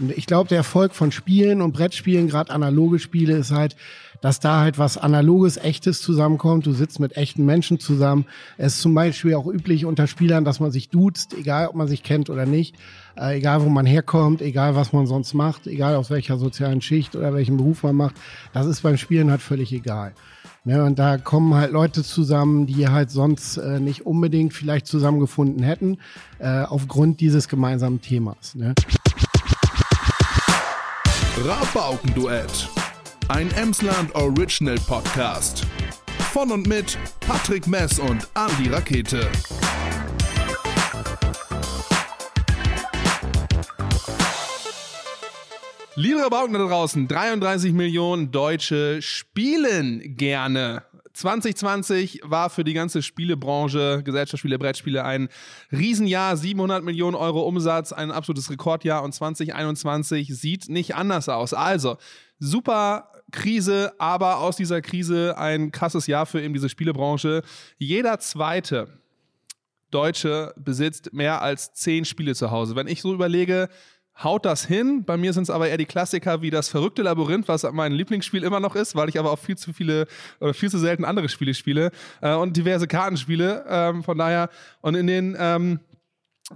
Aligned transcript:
Ich 0.00 0.26
glaube, 0.26 0.48
der 0.48 0.58
Erfolg 0.58 0.94
von 0.94 1.10
Spielen 1.10 1.60
und 1.60 1.72
Brettspielen, 1.72 2.28
gerade 2.28 2.52
analoge 2.52 2.98
Spiele, 2.98 3.36
ist 3.36 3.50
halt, 3.50 3.76
dass 4.20 4.40
da 4.40 4.60
halt 4.60 4.78
was 4.78 4.96
Analoges, 4.96 5.56
Echtes 5.56 6.00
zusammenkommt. 6.00 6.66
Du 6.66 6.72
sitzt 6.72 7.00
mit 7.00 7.16
echten 7.16 7.44
Menschen 7.44 7.78
zusammen. 7.78 8.26
Es 8.56 8.74
ist 8.74 8.82
zum 8.82 8.94
Beispiel 8.94 9.34
auch 9.34 9.46
üblich 9.46 9.84
unter 9.84 10.06
Spielern, 10.06 10.44
dass 10.44 10.60
man 10.60 10.70
sich 10.70 10.88
duzt, 10.88 11.34
egal 11.34 11.68
ob 11.68 11.74
man 11.74 11.88
sich 11.88 12.02
kennt 12.02 12.30
oder 12.30 12.46
nicht, 12.46 12.76
äh, 13.16 13.38
egal 13.38 13.62
wo 13.64 13.68
man 13.68 13.86
herkommt, 13.86 14.42
egal 14.42 14.74
was 14.74 14.92
man 14.92 15.06
sonst 15.06 15.34
macht, 15.34 15.66
egal 15.66 15.96
aus 15.96 16.10
welcher 16.10 16.38
sozialen 16.38 16.80
Schicht 16.80 17.16
oder 17.16 17.34
welchem 17.34 17.56
Beruf 17.56 17.82
man 17.82 17.96
macht. 17.96 18.16
Das 18.52 18.66
ist 18.66 18.82
beim 18.82 18.96
Spielen 18.96 19.30
halt 19.30 19.42
völlig 19.42 19.72
egal. 19.72 20.14
Ne, 20.64 20.84
und 20.84 20.98
da 20.98 21.16
kommen 21.16 21.54
halt 21.54 21.72
Leute 21.72 22.02
zusammen, 22.02 22.66
die 22.66 22.88
halt 22.88 23.10
sonst 23.10 23.56
äh, 23.56 23.80
nicht 23.80 24.04
unbedingt 24.04 24.52
vielleicht 24.52 24.86
zusammengefunden 24.86 25.62
hätten, 25.62 25.98
äh, 26.40 26.62
aufgrund 26.62 27.20
dieses 27.20 27.48
gemeinsamen 27.48 28.02
Themas. 28.02 28.54
Ne? 28.54 28.74
Rabaukenduett. 31.44 32.68
Ein 33.28 33.48
Emsland 33.52 34.12
Original 34.16 34.76
Podcast. 34.88 35.64
Von 36.32 36.50
und 36.50 36.66
mit 36.66 36.98
Patrick 37.20 37.66
Mess 37.68 38.00
und 38.00 38.26
Andy 38.34 38.68
Rakete. 38.70 39.30
Liebe 45.94 46.20
Rabauken 46.22 46.54
da 46.54 46.66
draußen, 46.66 47.06
33 47.06 47.72
Millionen 47.72 48.32
Deutsche 48.32 49.00
spielen 49.00 50.16
gerne. 50.16 50.82
2020 51.18 52.20
war 52.22 52.48
für 52.48 52.62
die 52.62 52.74
ganze 52.74 53.02
Spielebranche, 53.02 54.02
Gesellschaftsspiele, 54.04 54.56
Brettspiele 54.56 55.04
ein 55.04 55.28
Riesenjahr, 55.72 56.36
700 56.36 56.84
Millionen 56.84 57.16
Euro 57.16 57.42
Umsatz, 57.42 57.92
ein 57.92 58.12
absolutes 58.12 58.50
Rekordjahr 58.50 59.02
und 59.02 59.12
2021 59.12 60.28
sieht 60.36 60.68
nicht 60.68 60.94
anders 60.94 61.28
aus. 61.28 61.54
Also, 61.54 61.96
super 62.38 63.10
Krise, 63.32 63.94
aber 63.98 64.38
aus 64.38 64.56
dieser 64.56 64.80
Krise 64.80 65.36
ein 65.36 65.72
krasses 65.72 66.06
Jahr 66.06 66.24
für 66.24 66.40
eben 66.40 66.54
diese 66.54 66.68
Spielebranche. 66.68 67.42
Jeder 67.78 68.20
zweite 68.20 68.86
Deutsche 69.90 70.54
besitzt 70.56 71.12
mehr 71.12 71.42
als 71.42 71.72
zehn 71.72 72.04
Spiele 72.04 72.36
zu 72.36 72.52
Hause. 72.52 72.76
Wenn 72.76 72.86
ich 72.86 73.02
so 73.02 73.12
überlege, 73.12 73.68
haut 74.22 74.44
das 74.44 74.64
hin. 74.64 75.04
Bei 75.04 75.16
mir 75.16 75.32
sind 75.32 75.44
es 75.44 75.50
aber 75.50 75.68
eher 75.68 75.76
die 75.76 75.86
Klassiker 75.86 76.42
wie 76.42 76.50
das 76.50 76.68
verrückte 76.68 77.02
Labyrinth, 77.02 77.48
was 77.48 77.64
mein 77.72 77.92
Lieblingsspiel 77.92 78.42
immer 78.42 78.60
noch 78.60 78.74
ist, 78.74 78.96
weil 78.96 79.08
ich 79.08 79.18
aber 79.18 79.30
auch 79.30 79.38
viel 79.38 79.56
zu 79.56 79.72
viele 79.72 80.06
oder 80.40 80.54
viel 80.54 80.70
zu 80.70 80.78
selten 80.78 81.04
andere 81.04 81.28
Spiele 81.28 81.54
spiele 81.54 81.90
äh, 82.20 82.34
und 82.34 82.56
diverse 82.56 82.86
Kartenspiele. 82.86 83.64
Ähm, 83.68 84.02
von 84.02 84.18
daher 84.18 84.50
und 84.80 84.94
in 84.94 85.06
den 85.06 85.36
ähm, 85.38 85.80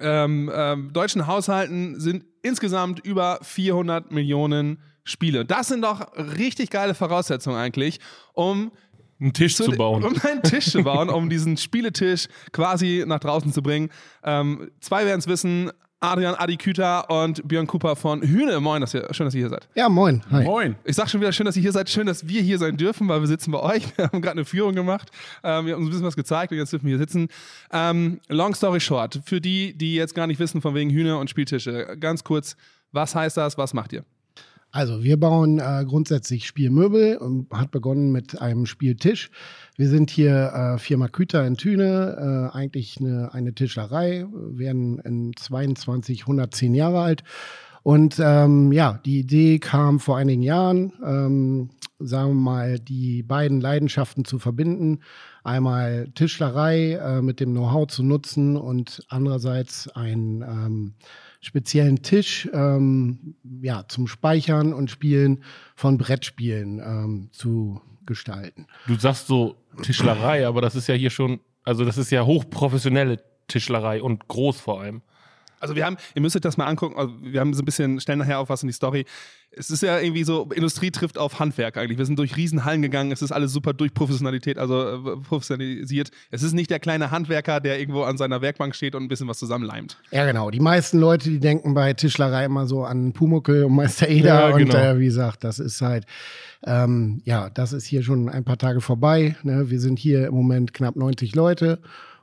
ähm, 0.01 0.51
ähm 0.53 0.93
deutschen 0.93 1.27
Haushalten 1.27 2.01
sind 2.01 2.25
insgesamt 2.43 3.05
über 3.05 3.39
400 3.43 4.11
Millionen 4.11 4.79
Spiele. 5.05 5.45
Das 5.45 5.69
sind 5.69 5.83
doch 5.83 6.17
richtig 6.17 6.71
geile 6.71 6.95
Voraussetzungen 6.95 7.57
eigentlich, 7.57 8.01
um 8.35 8.73
einen 9.21 9.33
Tisch 9.33 9.55
zu, 9.55 9.65
zu 9.65 9.73
bauen. 9.73 10.05
Um 10.05 10.15
einen 10.23 10.43
Tisch 10.43 10.71
zu 10.71 10.83
bauen, 10.83 11.09
um 11.09 11.29
diesen 11.31 11.57
Spieletisch 11.57 12.27
quasi 12.53 13.05
nach 13.07 13.21
draußen 13.21 13.53
zu 13.53 13.63
bringen. 13.63 13.91
Ähm, 14.25 14.71
zwei 14.81 15.05
werden 15.07 15.21
es 15.21 15.29
wissen, 15.29 15.71
Adrian 16.03 16.35
Adiküta 16.35 17.01
und 17.01 17.47
Björn 17.47 17.69
Cooper 17.69 17.95
von 17.95 18.23
Hühne. 18.23 18.59
Moin, 18.61 18.81
dass 18.81 18.93
ihr, 18.93 19.07
schön, 19.13 19.25
dass 19.25 19.35
ihr 19.35 19.43
hier 19.43 19.51
seid. 19.51 19.69
Ja, 19.77 19.89
moin. 19.89 20.21
Hi. 20.33 20.45
Moin. 20.45 20.75
Ich 20.85 20.97
sag 20.97 21.09
schon 21.09 21.21
wieder 21.21 21.33
schön, 21.33 21.47
dass 21.47 21.55
ihr 21.55 21.63
hier 21.63 21.71
seid. 21.71 21.89
Schön, 21.89 22.07
dass 22.07 22.27
wir 22.27 22.43
hier 22.43 22.59
sein 22.59 22.77
dürfen, 22.77 23.09
weil 23.09 23.21
wir 23.21 23.29
sitzen 23.29 23.53
bei 23.53 23.61
euch. 23.61 23.97
Wir 23.97 24.07
haben 24.07 24.21
gerade 24.21 24.39
eine 24.39 24.45
Führung 24.45 24.75
gemacht. 24.75 25.11
Ähm, 25.45 25.67
wir 25.67 25.75
haben 25.75 25.81
uns 25.81 25.89
ein 25.89 25.91
bisschen 25.91 26.07
was 26.07 26.17
gezeigt 26.17 26.51
und 26.51 26.59
jetzt 26.59 26.73
dürfen 26.73 26.87
wir 26.87 26.97
hier 26.97 26.99
sitzen. 26.99 27.29
Ähm, 27.73 28.21
long 28.29 28.53
story 28.55 28.81
short, 28.81 29.21
für 29.25 29.41
die, 29.41 29.79
die 29.79 29.95
jetzt 29.95 30.15
gar 30.17 30.27
nicht 30.27 30.41
wissen, 30.41 30.61
von 30.61 30.75
wegen 30.75 30.91
Hühne 30.91 31.17
und 31.19 31.31
Spieltische, 31.31 31.97
ganz 32.01 32.25
kurz, 32.25 32.57
was 32.91 33.15
heißt 33.15 33.37
das? 33.37 33.57
Was 33.57 33.73
macht 33.73 33.93
ihr? 33.93 34.05
Also 34.73 35.05
wir 35.05 35.21
bauen 35.21 35.59
äh, 35.59 35.85
grundsätzlich 35.87 36.47
Spielmöbel 36.47 37.19
und 37.19 37.47
hat 37.53 37.71
begonnen 37.71 38.11
mit 38.11 38.41
einem 38.41 38.65
Spieltisch. 38.65 39.31
Wir 39.77 39.91
sind 39.91 40.11
hier 40.11 40.51
äh, 40.55 40.79
Firma 40.79 41.09
Küter 41.09 41.47
in 41.47 41.59
Thüne, 41.59 42.51
äh, 42.55 42.57
eigentlich 42.57 42.99
eine, 42.99 43.35
eine 43.35 43.53
Tischlerei, 43.53 44.27
werden 44.33 44.99
in 45.01 45.37
22 45.37 46.23
110 46.23 46.75
Jahre 46.75 47.01
alt. 47.01 47.23
Und 47.83 48.19
ähm, 48.19 48.73
ja, 48.73 48.99
die 49.05 49.19
Idee 49.19 49.59
kam 49.59 50.01
vor 50.01 50.17
einigen 50.17 50.43
Jahren, 50.43 50.95
ähm, 51.05 51.71
sagen 51.99 52.31
wir 52.31 52.41
mal, 52.41 52.79
die 52.79 53.23
beiden 53.23 53.61
Leidenschaften 53.61 54.25
zu 54.25 54.39
verbinden. 54.39 55.01
Einmal 55.45 56.09
Tischlerei 56.15 56.93
äh, 56.93 57.21
mit 57.21 57.41
dem 57.41 57.51
Know-how 57.51 57.89
zu 57.89 58.03
nutzen 58.03 58.57
und 58.57 59.05
andererseits 59.09 59.89
ein 59.89 60.43
ähm, 60.43 60.95
speziellen 61.43 62.03
Tisch 62.03 62.49
ähm, 62.55 63.35
ja, 63.61 63.85
zum 63.89 64.07
Speichern 64.07 64.73
und 64.73 64.91
Spielen 64.91 65.43
von 65.75 65.99
Brettspielen 65.99 66.79
ähm, 66.79 67.29
zu 67.33 67.83
gestalten. 68.07 68.67
Du 68.87 68.95
sagst 68.95 69.27
so 69.27 69.57
Tischlerei, 69.83 70.47
aber 70.47 70.61
das 70.61 70.75
ist 70.75 70.87
ja 70.87 70.95
hier 70.95 71.11
schon, 71.11 71.41
also 71.65 71.85
das 71.85 71.99
ist 71.99 72.11
ja 72.11 72.25
hochprofessionelle 72.25 73.23
Tischlerei 73.49 74.03
und 74.03 74.29
groß 74.29 74.61
vor 74.61 74.81
allem. 74.81 75.03
Also 75.63 75.77
wir 75.77 75.87
haben, 75.87 75.97
ihr 76.15 76.23
müsstet 76.23 76.45
das 76.45 76.57
mal 76.57 76.67
angucken, 76.67 76.99
also 76.99 77.15
wir 77.23 77.39
haben 77.39 77.55
so 77.55 77.63
ein 77.63 77.65
bisschen, 77.65 78.01
stellen 78.01 78.19
nachher 78.19 78.41
auf 78.41 78.49
was 78.49 78.63
in 78.63 78.67
die 78.67 78.73
Story. 78.73 79.05
Es 79.55 79.71
ist 79.71 79.83
ja 79.83 80.01
irgendwie 80.01 80.25
so, 80.25 80.49
Industrie 80.55 80.91
trifft 80.91 81.19
auf 81.19 81.39
Handwerk 81.39 81.77
eigentlich. 81.77 81.99
Wir 81.99 82.07
sind 82.07 82.19
durch 82.19 82.37
Riesenhallen 82.37 82.83
gegangen, 82.83 83.13
es 83.13 83.23
ist 83.23 83.31
alles 83.31 83.53
super 83.53 83.73
durch 83.73 83.95
Professionalität, 83.95 84.59
also 84.59 85.13
äh, 85.13 85.17
professionalisiert. 85.29 86.11
Es 86.33 86.43
ist 86.43 86.53
nicht 86.53 86.69
der 86.71 86.81
kleine 86.81 87.13
Handwerker, 87.13 87.61
der 87.61 87.79
irgendwo 87.79 88.03
an 88.03 88.17
seiner 88.17 88.43
Werkbank 88.43 88.75
steht 88.75 88.97
und 88.97 89.05
ein 89.05 89.09
bisschen 89.09 89.29
was 89.29 89.39
zusammenleimt. 89.39 89.99
Ja, 90.11 90.27
genau. 90.27 90.51
Die 90.51 90.59
meisten 90.59 90.99
Leute, 90.99 91.31
die 91.31 91.39
denken 91.39 91.75
bei 91.75 91.93
Tischlerei 91.93 92.47
immer 92.47 92.67
so 92.67 92.85
an 92.85 93.13
Pumuckel 93.13 93.65
und 93.65 93.77
Meister 93.77 94.09
Eder 94.09 94.51
ja, 94.51 94.57
genau. 94.57 94.75
und 94.75 94.81
äh, 94.83 94.99
wie 94.99 95.05
gesagt, 95.05 95.45
das 95.45 95.61
ist 95.61 95.81
halt, 95.81 96.07
ähm, 96.65 97.23
ja, 97.25 97.51
das 97.51 97.73
ist 97.73 97.85
hier 97.85 98.03
schon 98.03 98.29
ein 98.29 98.43
paar 98.43 98.59
Tage 98.59 98.81
vorbei. 98.81 99.37
Ne? 99.45 99.71
Wir 99.71 99.79
sind 99.79 100.01
hier 100.01 100.27
im 100.27 100.35
Moment 100.35 100.75
knapp 100.75 100.97
90 100.97 101.37
Leute 101.37 101.79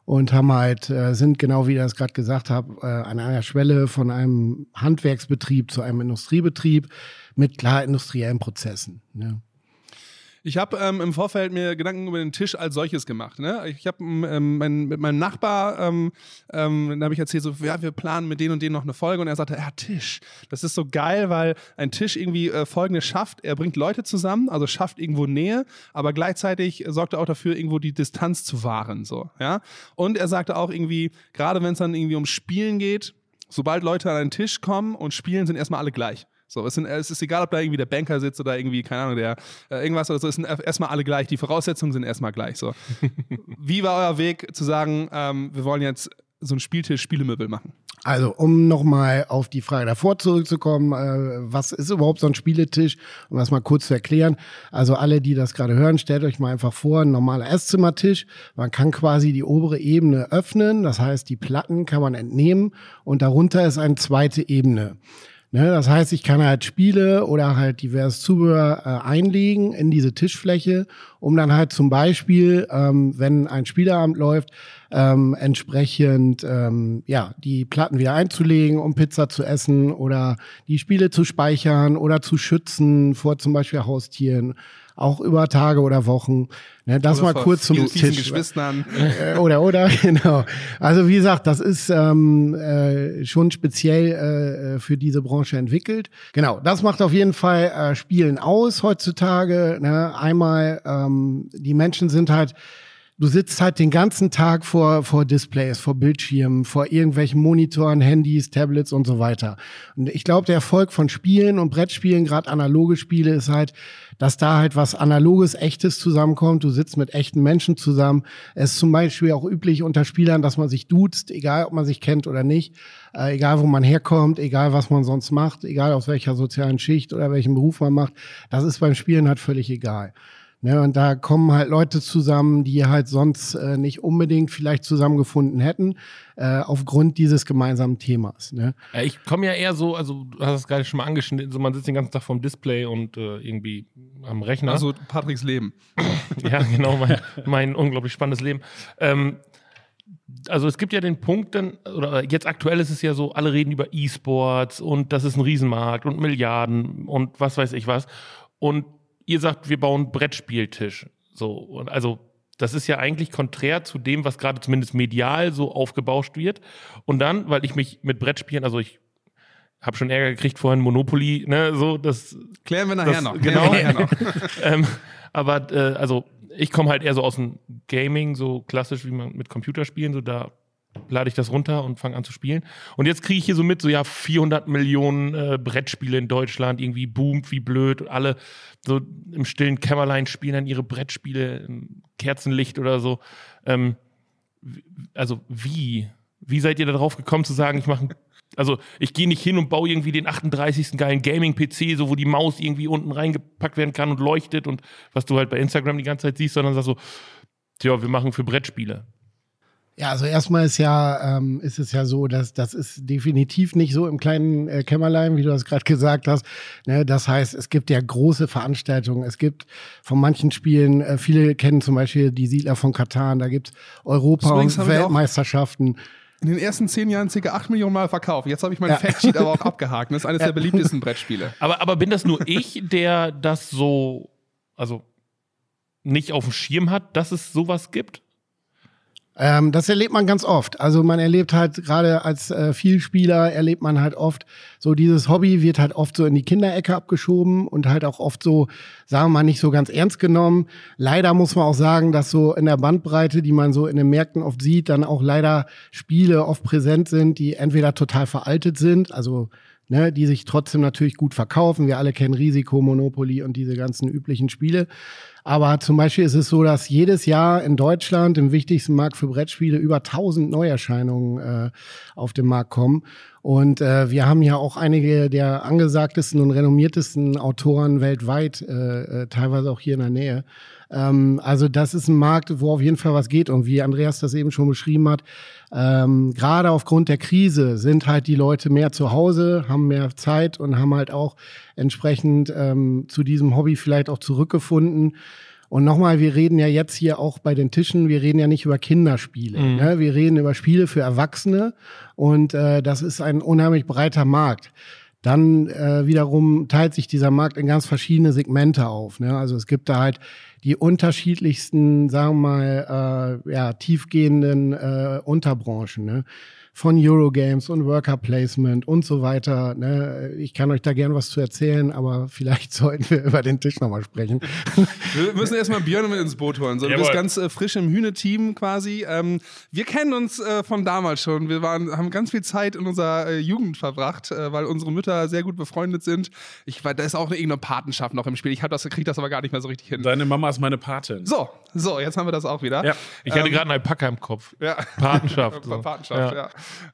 und 0.10 0.34
haben 0.34 0.52
halt, 0.52 0.90
äh, 0.90 1.14
sind 1.14 1.38
genau 1.38 1.68
wie 1.68 1.74
ich 1.74 1.78
das 1.78 1.96
gerade 1.96 2.14
gesagt 2.14 2.50
habe, 2.50 2.78
äh, 2.82 2.88
an 2.88 3.20
einer 3.20 3.44
Schwelle 3.44 3.88
von 3.88 4.10
einem 4.10 4.66
Handwerksbetrieb 4.74 5.70
zu 5.70 5.84
einem 5.84 6.02
Industriebetrieb 6.02 6.90
mit 7.36 7.60
klar 7.60 7.84
industriellen 7.84 8.40
Prozessen. 8.40 9.04
Ne? 9.14 9.40
Ich 10.44 10.58
habe 10.58 10.78
ähm, 10.78 11.02
im 11.02 11.14
Vorfeld 11.14 11.52
mir 11.52 11.76
Gedanken 11.76 12.08
über 12.08 12.20
den 12.20 12.32
Tisch 12.32 12.56
als 12.56 12.74
solches 12.74 13.06
gemacht. 13.06 13.40
Ne? 13.40 13.68
Ich 13.68 13.86
habe 13.86 13.98
ähm, 14.02 14.58
mein, 14.58 14.86
mit 14.86 15.00
meinem 15.00 15.20
Nachbar, 15.20 15.80
ähm, 15.80 16.12
ähm, 16.54 16.96
da 17.00 17.06
habe 17.06 17.14
ich 17.14 17.20
erzählt, 17.20 17.44
so, 17.44 17.56
ja, 17.62 17.82
wir 17.82 17.92
planen 17.92 18.28
mit 18.28 18.40
denen 18.40 18.54
und 18.54 18.62
denen 18.62 18.74
noch 18.74 18.84
eine 18.84 18.94
Folge 18.94 19.22
und 19.22 19.28
er 19.28 19.36
sagte, 19.36 19.56
ja, 19.56 19.70
Tisch. 19.76 20.22
Das 20.50 20.64
ist 20.64 20.76
so 20.76 20.86
geil, 20.86 21.30
weil 21.30 21.56
ein 21.76 21.92
Tisch 21.92 22.16
irgendwie 22.16 22.50
äh, 22.50 22.66
folgendes 22.66 23.06
schafft. 23.06 23.44
Er 23.44 23.56
bringt 23.56 23.76
Leute 23.76 24.04
zusammen, 24.04 24.50
also 24.50 24.66
schafft 24.68 25.00
irgendwo 25.00 25.26
Nähe, 25.26 25.66
aber 25.94 26.14
gleichzeitig 26.14 26.86
sorgt 26.88 27.14
er 27.14 27.20
auch 27.20 27.26
dafür, 27.26 27.56
irgendwo 27.56 27.80
die 27.80 27.94
Distanz 27.94 28.44
zu 28.44 28.64
wahren. 28.64 29.06
So, 29.06 29.30
ja? 29.40 29.62
Und 29.96 30.18
er 30.18 30.28
sagte 30.28 30.56
auch 30.56 30.70
irgendwie, 30.70 31.12
gerade 31.34 31.62
wenn 31.62 31.74
es 31.74 31.80
dann 31.80 31.94
irgendwie 31.94 32.16
um 32.16 32.26
Spielen 32.26 32.80
geht, 32.80 33.14
sobald 33.50 33.84
Leute 33.84 34.10
an 34.10 34.18
einen 34.18 34.32
Tisch 34.32 34.62
kommen 34.62 34.96
und 34.96 35.14
spielen, 35.14 35.48
sind 35.48 35.56
erstmal 35.56 35.80
alle 35.80 35.92
gleich. 35.92 36.28
So, 36.52 36.66
es, 36.66 36.74
sind, 36.74 36.86
es 36.86 37.12
ist 37.12 37.22
egal, 37.22 37.44
ob 37.44 37.52
da 37.52 37.60
irgendwie 37.60 37.78
der 37.78 37.86
Banker 37.86 38.20
sitzt 38.20 38.40
oder 38.40 38.58
irgendwie, 38.58 38.82
keine 38.82 39.04
Ahnung, 39.04 39.16
der 39.16 39.36
äh, 39.70 39.84
irgendwas 39.84 40.10
oder 40.10 40.18
so, 40.18 40.28
es 40.28 40.36
sind 40.36 40.46
erstmal 40.46 40.90
alle 40.90 41.04
gleich. 41.04 41.28
Die 41.28 41.38
Voraussetzungen 41.38 41.94
sind 41.94 42.04
erstmal 42.04 42.32
gleich. 42.32 42.58
So. 42.58 42.74
Wie 43.60 43.84
war 43.84 43.98
euer 44.00 44.18
Weg 44.18 44.56
zu 44.56 44.64
sagen, 44.64 45.10
ähm, 45.12 45.52
wir 45.54 45.64
wollen 45.64 45.84
jetzt 45.84 46.10
so 46.42 46.56
einen 46.56 46.60
Spieltisch 46.60 47.02
Spielemöbel 47.04 47.48
machen? 47.48 47.74
Also, 48.04 48.34
um 48.34 48.68
nochmal 48.68 49.26
auf 49.28 49.50
die 49.50 49.62
Frage 49.62 49.86
davor 49.86 50.18
zurückzukommen, 50.18 50.94
äh, 50.94 51.52
was 51.52 51.72
ist 51.72 51.92
überhaupt 51.92 52.20
so 52.20 52.28
ein 52.28 52.34
Spieletisch, 52.34 52.98
um 53.30 53.38
das 53.38 53.52
mal 53.52 53.60
kurz 53.60 53.88
zu 53.88 53.94
erklären. 53.94 54.38
Also 54.72 54.96
alle, 54.96 55.22
die 55.22 55.36
das 55.36 55.54
gerade 55.54 55.76
hören, 55.76 55.98
stellt 55.98 56.24
euch 56.24 56.40
mal 56.40 56.52
einfach 56.52 56.74
vor, 56.74 57.02
ein 57.02 57.12
normaler 57.12 57.48
Esszimmertisch. 57.48 58.26
Man 58.56 58.72
kann 58.72 58.92
quasi 58.92 59.34
die 59.34 59.44
obere 59.44 59.78
Ebene 59.78 60.32
öffnen, 60.32 60.82
das 60.82 61.00
heißt, 61.00 61.30
die 61.30 61.36
Platten 61.36 61.86
kann 61.86 62.02
man 62.02 62.16
entnehmen 62.16 62.74
und 63.04 63.22
darunter 63.22 63.68
ist 63.68 63.78
eine 63.78 63.96
zweite 63.96 64.48
Ebene. 64.48 64.98
Ne, 65.52 65.66
das 65.66 65.90
heißt, 65.90 66.14
ich 66.14 66.22
kann 66.22 66.44
halt 66.44 66.64
Spiele 66.64 67.26
oder 67.26 67.56
halt 67.56 67.82
diverses 67.82 68.22
Zubehör 68.22 68.84
äh, 68.86 69.08
einlegen 69.08 69.74
in 69.74 69.90
diese 69.90 70.14
Tischfläche, 70.14 70.86
um 71.20 71.36
dann 71.36 71.52
halt 71.52 71.74
zum 71.74 71.90
Beispiel, 71.90 72.68
ähm, 72.70 73.18
wenn 73.18 73.48
ein 73.48 73.66
Spieleabend 73.66 74.16
läuft, 74.16 74.52
ähm, 74.92 75.36
entsprechend 75.40 76.44
ähm, 76.44 77.02
ja 77.08 77.34
die 77.44 77.66
Platten 77.66 77.98
wieder 77.98 78.14
einzulegen, 78.14 78.78
um 78.78 78.94
Pizza 78.94 79.28
zu 79.28 79.44
essen 79.44 79.92
oder 79.92 80.38
die 80.68 80.78
Spiele 80.78 81.10
zu 81.10 81.26
speichern 81.26 81.98
oder 81.98 82.22
zu 82.22 82.38
schützen 82.38 83.16
vor 83.16 83.40
zum 83.40 83.52
Beispiel 83.52 83.86
Haustieren 83.86 84.54
auch 85.00 85.20
über 85.22 85.48
Tage 85.48 85.82
oder 85.82 86.06
Wochen. 86.06 86.48
Ne, 86.86 87.00
das 87.00 87.22
oder 87.22 87.34
mal 87.34 87.44
kurz 87.44 87.64
zum 87.64 87.78
Tisch. 87.88 88.18
Geschwistern. 88.18 88.86
Äh, 88.98 89.38
oder, 89.38 89.62
oder, 89.62 89.90
genau. 90.02 90.44
Also 90.80 91.08
wie 91.08 91.16
gesagt, 91.16 91.48
das 91.48 91.60
ist 91.60 91.90
ähm, 91.90 92.56
äh, 92.56 93.26
schon 93.26 93.52
speziell 93.52 94.76
äh, 94.76 94.80
für 94.80 94.98
diese 94.98 95.22
Branche 95.22 95.58
entwickelt. 95.58 96.10
Genau, 96.34 96.60
das 96.60 96.84
macht 96.84 97.02
auf 97.02 97.14
jeden 97.14 97.34
Fall 97.34 97.66
äh, 97.66 97.96
Spielen 97.96 98.38
aus 98.38 98.84
heutzutage. 98.84 99.78
Ne? 99.82 100.14
Einmal, 100.18 100.82
ähm, 100.86 101.50
die 101.54 101.74
Menschen 101.74 102.10
sind 102.10 102.30
halt 102.30 102.54
du 103.20 103.28
sitzt 103.28 103.60
halt 103.60 103.80
den 103.80 103.90
ganzen 103.90 104.32
Tag 104.32 104.66
vor, 104.66 105.04
vor 105.04 105.26
Displays, 105.26 105.78
vor 105.78 105.96
Bildschirmen, 105.96 106.64
vor 106.64 106.92
irgendwelchen 106.92 107.42
Monitoren, 107.42 108.00
Handys, 108.00 108.50
Tablets 108.50 108.94
und 108.94 109.06
so 109.06 109.20
weiter. 109.20 109.58
Und 109.96 110.10
ich 110.10 110.24
glaube, 110.24 110.46
der 110.46 110.56
Erfolg 110.56 110.94
von 110.94 111.10
Spielen 111.10 111.60
und 111.60 111.70
Brettspielen, 111.70 112.26
gerade 112.26 112.50
analoge 112.50 112.96
Spiele, 112.96 113.34
ist 113.34 113.50
halt, 113.50 113.74
dass 114.18 114.38
da 114.38 114.58
halt 114.58 114.76
was 114.76 114.96
Analoges, 114.96 115.54
Echtes 115.54 116.00
zusammenkommt. 116.00 116.64
Du 116.64 116.70
sitzt 116.70 116.96
mit 116.98 117.14
echten 117.14 117.44
Menschen 117.44 117.76
zusammen. 117.76 118.24
Es 118.56 118.72
ist 118.72 118.80
zum 118.80 118.92
Beispiel 118.92 119.34
auch 119.34 119.44
üblich 119.44 119.84
unter 119.84 120.06
Spielern, 120.06 120.42
dass 120.42 120.58
man 120.58 120.70
sich 120.70 120.88
duzt, 120.88 121.30
egal 121.30 121.66
ob 121.66 121.74
man 121.74 121.86
sich 121.86 122.00
kennt 122.00 122.26
oder 122.26 122.44
nicht, 122.44 122.76
äh, 123.14 123.36
egal 123.36 123.60
wo 123.60 123.66
man 123.66 123.84
herkommt, 123.84 124.40
egal 124.40 124.72
was 124.72 124.90
man 124.90 125.04
sonst 125.04 125.32
macht, 125.32 125.66
egal 125.66 125.92
aus 125.92 126.08
welcher 126.08 126.36
sozialen 126.36 126.80
Schicht 126.80 127.12
oder 127.12 127.32
welchen 127.32 127.54
Beruf 127.54 127.82
man 127.82 127.94
macht. 127.94 128.14
Das 128.50 128.64
ist 128.64 128.80
beim 128.80 128.96
Spielen 128.96 129.28
halt 129.28 129.40
völlig 129.40 129.70
egal. 129.70 130.14
Ne, 130.62 130.82
und 130.82 130.98
da 130.98 131.16
kommen 131.16 131.54
halt 131.54 131.70
Leute 131.70 132.02
zusammen, 132.02 132.66
die 132.66 132.86
halt 132.86 133.08
sonst 133.08 133.56
äh, 133.56 133.78
nicht 133.78 134.04
unbedingt 134.04 134.52
vielleicht 134.52 134.84
zusammengefunden 134.84 135.62
hätten, 135.62 135.96
äh, 136.36 136.60
aufgrund 136.60 137.18
dieses 137.18 137.46
gemeinsamen 137.46 137.98
Themas. 137.98 138.52
Ne? 138.52 138.76
Ja, 138.94 139.02
ich 139.02 139.24
komme 139.24 139.46
ja 139.46 139.54
eher 139.54 139.74
so, 139.74 139.96
also 139.96 140.26
du 140.26 140.46
hast 140.46 140.60
es 140.60 140.68
gerade 140.68 140.84
schon 140.84 140.98
mal 140.98 141.06
angeschnitten, 141.06 141.50
so 141.50 141.60
man 141.60 141.74
sitzt 141.74 141.88
den 141.88 141.96
ganzen 141.96 142.12
Tag 142.12 142.24
vorm 142.24 142.42
Display 142.42 142.84
und 142.84 143.16
äh, 143.16 143.38
irgendwie 143.38 143.88
am 144.24 144.44
Rechner. 144.44 144.74
Also 144.74 144.94
Patricks 145.08 145.44
Leben. 145.44 145.72
ja, 146.44 146.62
genau, 146.62 146.98
mein, 146.98 147.22
mein 147.46 147.74
unglaublich 147.74 148.12
spannendes 148.12 148.42
Leben. 148.42 148.60
Ähm, 149.00 149.38
also 150.50 150.68
es 150.68 150.78
gibt 150.78 150.92
ja 150.92 151.00
den 151.00 151.22
Punkt 151.22 151.56
dann, 151.56 151.78
oder 151.86 152.26
jetzt 152.26 152.46
aktuell 152.46 152.82
ist 152.82 152.90
es 152.90 153.02
ja 153.02 153.14
so, 153.14 153.32
alle 153.32 153.54
reden 153.54 153.72
über 153.72 153.94
E-Sports 153.94 154.82
und 154.82 155.14
das 155.14 155.24
ist 155.24 155.38
ein 155.38 155.42
Riesenmarkt 155.42 156.06
und 156.06 156.20
Milliarden 156.20 157.08
und 157.08 157.40
was 157.40 157.58
weiß 157.58 157.72
ich 157.72 157.88
was. 157.88 158.08
Und 158.60 158.84
ihr 159.30 159.40
sagt, 159.40 159.70
wir 159.70 159.80
bauen 159.80 160.12
Brettspieltisch. 160.12 161.06
So, 161.34 161.54
und 161.54 161.90
also 161.90 162.18
das 162.58 162.74
ist 162.74 162.88
ja 162.88 162.98
eigentlich 162.98 163.32
konträr 163.32 163.84
zu 163.84 164.00
dem, 164.00 164.26
was 164.26 164.40
gerade 164.40 164.60
zumindest 164.60 164.96
medial 164.96 165.54
so 165.54 165.72
aufgebauscht 165.72 166.36
wird. 166.36 166.62
Und 167.06 167.20
dann, 167.20 167.48
weil 167.48 167.64
ich 167.64 167.76
mich 167.76 168.00
mit 168.02 168.20
Brettspielen, 168.20 168.64
also 168.64 168.80
ich 168.80 169.00
habe 169.82 169.96
schon 169.96 170.10
Ärger 170.10 170.32
gekriegt 170.32 170.58
vorhin 170.58 170.82
Monopoly, 170.82 171.46
ne, 171.48 171.76
so 171.76 171.98
das 171.98 172.36
klären 172.66 172.90
wir 172.90 172.96
nachher 172.96 173.14
das, 173.14 173.24
noch. 173.24 173.40
Genau. 173.40 173.66
Nachher 173.72 173.94
noch. 173.94 174.12
ähm, 174.64 174.88
aber 175.32 175.72
äh, 175.72 175.96
also 175.96 176.26
ich 176.58 176.72
komme 176.72 176.90
halt 176.90 177.04
eher 177.04 177.14
so 177.14 177.24
aus 177.24 177.36
dem 177.36 177.60
Gaming, 177.88 178.36
so 178.36 178.62
klassisch 178.64 179.06
wie 179.06 179.12
man 179.12 179.34
mit 179.34 179.48
Computerspielen, 179.48 180.12
so 180.12 180.22
da 180.22 180.52
lade 181.08 181.28
ich 181.28 181.34
das 181.34 181.52
runter 181.52 181.84
und 181.84 182.00
fange 182.00 182.16
an 182.16 182.24
zu 182.24 182.32
spielen. 182.32 182.64
Und 182.98 183.06
jetzt 183.06 183.22
kriege 183.22 183.38
ich 183.38 183.46
hier 183.46 183.56
so 183.56 183.64
mit, 183.64 183.82
so 183.82 183.90
ja, 183.90 184.04
400 184.04 184.68
Millionen 184.68 185.34
äh, 185.34 185.58
Brettspiele 185.58 186.18
in 186.18 186.28
Deutschland, 186.28 186.82
irgendwie 186.82 187.08
boomt 187.08 187.52
wie 187.52 187.60
blöd. 187.60 188.02
Und 188.02 188.08
alle 188.08 188.36
so 188.86 189.02
im 189.32 189.46
stillen 189.46 189.80
Kämmerlein 189.80 190.26
spielen 190.26 190.54
dann 190.54 190.68
ihre 190.68 190.84
Brettspiele 190.84 191.58
im 191.60 192.04
Kerzenlicht 192.18 192.80
oder 192.80 193.00
so. 193.00 193.20
Ähm, 193.66 193.96
also 195.14 195.42
wie? 195.48 196.10
Wie 196.42 196.60
seid 196.60 196.80
ihr 196.80 196.86
darauf 196.86 197.18
gekommen 197.18 197.44
zu 197.44 197.54
sagen, 197.54 197.78
ich 197.78 197.88
mache 197.88 198.10
also 198.56 198.80
ich 199.00 199.14
gehe 199.14 199.28
nicht 199.28 199.44
hin 199.44 199.58
und 199.58 199.70
baue 199.70 199.90
irgendwie 199.90 200.12
den 200.12 200.26
38. 200.26 200.98
geilen 200.98 201.22
Gaming-PC, 201.22 201.96
so 201.96 202.10
wo 202.10 202.16
die 202.16 202.26
Maus 202.26 202.60
irgendwie 202.60 202.88
unten 202.88 203.12
reingepackt 203.12 203.78
werden 203.78 203.94
kann 203.94 204.10
und 204.10 204.20
leuchtet 204.20 204.66
und 204.66 204.82
was 205.14 205.26
du 205.26 205.38
halt 205.38 205.52
bei 205.52 205.60
Instagram 205.60 205.98
die 205.98 206.04
ganze 206.04 206.28
Zeit 206.28 206.38
siehst, 206.38 206.56
sondern 206.56 206.74
sag 206.74 206.84
so, 206.84 206.98
tja, 207.78 208.02
wir 208.02 208.10
machen 208.10 208.34
für 208.34 208.44
Brettspiele. 208.44 209.06
Ja, 210.00 210.12
also 210.12 210.26
erstmal 210.26 210.66
ist 210.66 210.78
ja, 210.78 211.38
ähm, 211.38 211.60
ist 211.60 211.78
es 211.78 211.92
ja 211.92 212.06
so, 212.06 212.28
dass 212.28 212.54
das 212.54 212.74
ist 212.74 213.02
definitiv 213.10 213.76
nicht 213.76 213.94
so 213.94 214.08
im 214.08 214.18
kleinen 214.18 214.70
äh, 214.70 214.84
Kämmerlein, 214.86 215.36
wie 215.36 215.42
du 215.44 215.50
das 215.50 215.66
gerade 215.66 215.84
gesagt 215.86 216.26
hast. 216.30 216.46
Ne, 216.88 217.06
das 217.06 217.28
heißt, 217.28 217.54
es 217.54 217.70
gibt 217.70 217.90
ja 217.90 218.00
große 218.00 218.48
Veranstaltungen. 218.48 219.24
Es 219.24 219.38
gibt 219.38 219.66
von 220.02 220.18
manchen 220.18 220.52
Spielen, 220.52 221.02
äh, 221.02 221.18
viele 221.18 221.54
kennen 221.54 221.82
zum 221.82 221.96
Beispiel 221.96 222.32
die 222.32 222.48
Siedler 222.48 222.78
von 222.78 222.94
Katan, 222.94 223.40
da 223.40 223.50
gibt's 223.50 223.74
Europa- 224.06 224.52
und 224.52 224.88
Weltmeisterschaften. 224.88 225.98
In 226.42 226.48
den 226.48 226.60
ersten 226.60 226.88
zehn 226.88 227.10
Jahren 227.10 227.28
ca. 227.28 227.50
8 227.50 227.70
Millionen 227.70 227.92
Mal 227.92 228.08
verkauft. 228.08 228.48
Jetzt 228.48 228.64
habe 228.64 228.74
ich 228.74 228.80
mein 228.80 228.92
Ja. 228.92 228.96
Factsheet 228.96 229.36
aber 229.36 229.52
auch 229.52 229.62
abgehakt. 229.66 230.12
Das 230.12 230.20
ist 230.22 230.26
eines 230.26 230.42
der 230.42 230.54
beliebtesten 230.54 231.02
Brettspiele. 231.02 231.54
Aber, 231.60 231.82
aber 231.82 231.98
bin 231.98 232.10
das 232.10 232.24
nur 232.24 232.40
ich, 232.48 232.82
der 232.86 233.34
das 233.34 233.70
so, 233.70 234.30
also 234.78 235.04
nicht 236.04 236.32
auf 236.32 236.46
dem 236.46 236.54
Schirm 236.54 236.90
hat, 236.90 237.18
dass 237.18 237.34
es 237.34 237.52
sowas 237.52 237.92
gibt? 237.92 238.22
Ähm, 239.40 239.72
das 239.72 239.88
erlebt 239.88 240.12
man 240.12 240.28
ganz 240.28 240.44
oft. 240.44 240.82
Also 240.82 241.02
man 241.02 241.18
erlebt 241.18 241.54
halt 241.54 241.76
gerade 241.76 242.26
als 242.26 242.52
äh, 242.52 242.74
Vielspieler 242.74 243.52
erlebt 243.52 243.82
man 243.82 244.02
halt 244.02 244.16
oft 244.16 244.46
so 244.80 244.96
dieses 244.96 245.28
Hobby 245.28 245.62
wird 245.62 245.78
halt 245.78 245.94
oft 245.94 246.16
so 246.16 246.26
in 246.26 246.36
die 246.36 246.44
Kinderecke 246.44 246.96
abgeschoben 246.96 247.68
und 247.68 247.86
halt 247.86 248.06
auch 248.06 248.20
oft 248.20 248.42
so, 248.42 248.68
sagen 249.06 249.26
wir 249.26 249.40
mal, 249.40 249.44
nicht 249.44 249.60
so 249.60 249.72
ganz 249.72 249.90
ernst 249.90 250.20
genommen. 250.20 250.68
Leider 250.96 251.34
muss 251.34 251.56
man 251.56 251.66
auch 251.66 251.74
sagen, 251.74 252.14
dass 252.14 252.32
so 252.32 252.56
in 252.56 252.66
der 252.66 252.78
Bandbreite, 252.78 253.42
die 253.42 253.52
man 253.52 253.74
so 253.74 253.88
in 253.88 253.98
den 253.98 254.10
Märkten 254.10 254.42
oft 254.42 254.62
sieht, 254.62 254.88
dann 254.88 255.04
auch 255.04 255.22
leider 255.22 255.66
Spiele 255.92 256.46
oft 256.46 256.64
präsent 256.64 257.10
sind, 257.10 257.40
die 257.40 257.56
entweder 257.56 257.94
total 257.94 258.26
veraltet 258.26 258.78
sind, 258.78 259.14
also 259.14 259.50
ne, 259.90 260.14
die 260.14 260.26
sich 260.26 260.46
trotzdem 260.46 260.82
natürlich 260.82 261.18
gut 261.18 261.34
verkaufen. 261.34 261.88
Wir 261.88 261.98
alle 261.98 262.14
kennen 262.14 262.34
Risiko, 262.34 262.82
Monopoly 262.82 263.42
und 263.42 263.58
diese 263.58 263.76
ganzen 263.76 264.08
üblichen 264.08 264.50
Spiele. 264.50 264.88
Aber 265.44 265.80
zum 265.80 265.98
Beispiel 265.98 266.26
ist 266.26 266.36
es 266.36 266.50
so, 266.50 266.64
dass 266.64 266.90
jedes 266.90 267.26
Jahr 267.26 267.64
in 267.64 267.76
Deutschland, 267.76 268.38
im 268.38 268.52
wichtigsten 268.52 268.94
Markt 268.94 269.18
für 269.18 269.28
Brettspiele, 269.28 269.78
über 269.78 269.98
1000 269.98 270.50
Neuerscheinungen 270.50 271.68
äh, 271.68 271.72
auf 272.16 272.34
den 272.34 272.46
Markt 272.46 272.70
kommen. 272.70 273.04
Und 273.42 273.82
äh, 273.82 274.12
wir 274.12 274.28
haben 274.28 274.42
ja 274.42 274.58
auch 274.58 274.78
einige 274.78 275.30
der 275.30 275.64
angesagtesten 275.64 276.42
und 276.42 276.52
renommiertesten 276.52 277.38
Autoren 277.38 278.02
weltweit, 278.02 278.62
äh, 278.62 279.24
äh, 279.24 279.28
teilweise 279.28 279.72
auch 279.72 279.80
hier 279.80 279.96
in 279.96 280.02
der 280.02 280.10
Nähe. 280.10 280.44
Ähm, 280.92 281.40
also 281.44 281.68
das 281.68 281.94
ist 281.94 282.08
ein 282.08 282.16
Markt, 282.16 282.60
wo 282.60 282.72
auf 282.72 282.82
jeden 282.82 282.98
Fall 282.98 283.14
was 283.14 283.30
geht. 283.30 283.50
Und 283.50 283.66
wie 283.66 283.82
Andreas 283.82 284.20
das 284.20 284.34
eben 284.34 284.52
schon 284.52 284.68
beschrieben 284.68 285.08
hat, 285.10 285.24
ähm, 285.72 286.34
gerade 286.34 286.72
aufgrund 286.72 287.10
der 287.10 287.18
Krise 287.18 287.78
sind 287.78 288.08
halt 288.08 288.28
die 288.28 288.36
Leute 288.36 288.70
mehr 288.70 288.92
zu 288.92 289.12
Hause, 289.12 289.66
haben 289.68 289.88
mehr 289.88 290.16
Zeit 290.16 290.60
und 290.60 290.78
haben 290.78 290.94
halt 290.94 291.12
auch 291.12 291.36
entsprechend 291.76 292.52
ähm, 292.56 293.06
zu 293.08 293.24
diesem 293.24 293.56
Hobby 293.56 293.76
vielleicht 293.76 294.10
auch 294.10 294.20
zurückgefunden. 294.20 295.16
Und 295.70 295.84
nochmal, 295.84 296.20
wir 296.20 296.34
reden 296.34 296.58
ja 296.58 296.66
jetzt 296.66 296.96
hier 296.96 297.20
auch 297.20 297.38
bei 297.38 297.54
den 297.54 297.70
Tischen, 297.70 298.10
wir 298.10 298.24
reden 298.24 298.40
ja 298.40 298.48
nicht 298.48 298.66
über 298.66 298.80
Kinderspiele. 298.80 299.60
Mhm. 299.60 299.76
Ne? 299.76 300.00
Wir 300.00 300.16
reden 300.16 300.38
über 300.38 300.56
Spiele 300.56 300.88
für 300.88 301.02
Erwachsene 301.02 301.76
und 302.16 302.56
äh, 302.56 302.82
das 302.82 303.04
ist 303.04 303.22
ein 303.22 303.42
unheimlich 303.42 303.86
breiter 303.86 304.26
Markt. 304.26 304.72
Dann 305.22 305.68
äh, 305.68 306.08
wiederum 306.08 306.68
teilt 306.70 306.94
sich 306.94 307.08
dieser 307.08 307.30
Markt 307.30 307.58
in 307.58 307.68
ganz 307.68 307.86
verschiedene 307.86 308.32
Segmente 308.32 308.88
auf. 308.88 309.20
Ne? 309.20 309.38
Also 309.38 309.56
es 309.58 309.68
gibt 309.68 309.90
da 309.90 310.00
halt 310.00 310.20
die 310.64 310.78
unterschiedlichsten, 310.78 312.10
sagen 312.10 312.42
wir 312.42 312.50
mal, 312.50 313.42
äh, 313.46 313.54
ja, 313.54 313.74
tiefgehenden 313.74 314.74
äh, 314.74 315.20
Unterbranchen. 315.24 316.06
Ne? 316.06 316.24
Von 316.80 316.96
Eurogames 316.98 317.68
und 317.68 317.84
Worker 317.84 318.16
Placement 318.16 318.88
und 318.88 319.04
so 319.04 319.22
weiter. 319.22 319.76
Ne? 319.76 320.32
Ich 320.38 320.54
kann 320.54 320.72
euch 320.72 320.82
da 320.82 320.94
gern 320.94 321.14
was 321.14 321.30
zu 321.30 321.42
erzählen, 321.42 321.92
aber 321.92 322.30
vielleicht 322.30 322.72
sollten 322.74 323.10
wir 323.10 323.22
über 323.22 323.42
den 323.42 323.60
Tisch 323.60 323.82
nochmal 323.82 324.02
sprechen. 324.02 324.40
Wir 325.14 325.34
müssen 325.34 325.56
erstmal 325.56 325.82
Björn 325.82 326.10
mit 326.10 326.22
ins 326.22 326.38
Boot 326.38 326.58
holen. 326.58 326.80
So, 326.80 326.86
du 326.86 326.94
Jawohl. 326.94 327.04
bist 327.04 327.12
ganz 327.14 327.36
äh, 327.36 327.50
frisch 327.50 327.76
im 327.76 327.90
Hühne-Team 327.90 328.56
quasi. 328.56 329.06
Ähm, 329.06 329.42
wir 329.72 329.84
kennen 329.84 330.14
uns 330.14 330.40
äh, 330.40 330.64
von 330.64 330.86
damals 330.86 331.22
schon. 331.22 331.50
Wir 331.50 331.62
waren, 331.62 331.92
haben 331.98 332.12
ganz 332.12 332.32
viel 332.32 332.44
Zeit 332.44 332.78
in 332.78 332.86
unserer 332.88 333.28
äh, 333.28 333.40
Jugend 333.40 333.76
verbracht, 333.76 334.32
äh, 334.32 334.54
weil 334.54 334.64
unsere 334.64 334.94
Mütter 334.94 335.28
sehr 335.28 335.44
gut 335.44 335.58
befreundet 335.58 336.06
sind. 336.06 336.32
Ich, 336.64 336.82
da 336.82 336.92
ist 336.92 337.14
auch 337.14 337.28
eine 337.28 337.36
irgendeine 337.36 337.58
Patenschaft 337.58 338.14
noch 338.14 338.26
im 338.26 338.38
Spiel. 338.38 338.54
Ich 338.54 338.64
habe 338.64 338.72
das 338.72 338.84
gekriegt, 338.84 339.10
das 339.10 339.20
aber 339.20 339.28
gar 339.28 339.42
nicht 339.42 339.52
mehr 339.52 339.60
so 339.60 339.68
richtig 339.68 339.90
hin. 339.90 340.02
Deine 340.02 340.24
Mama 340.24 340.48
ist 340.48 340.62
meine 340.62 340.78
Patin. 340.78 341.26
So, 341.26 341.50
so, 341.74 342.00
jetzt 342.00 342.16
haben 342.16 342.26
wir 342.28 342.32
das 342.32 342.46
auch 342.46 342.62
wieder. 342.62 342.86
Ja. 342.86 342.96
Ich 343.26 343.34
hatte 343.34 343.48
Ähm, 343.48 343.52
gerade 343.52 343.64
einen 343.64 343.72
Alpaka 343.72 344.08
im 344.08 344.22
Kopf. 344.22 344.56
Ja. 344.62 344.78
Patenschaft. 344.98 345.66
so. 345.66 345.82
Patenschaft, 345.82 346.36
ja. 346.36 346.50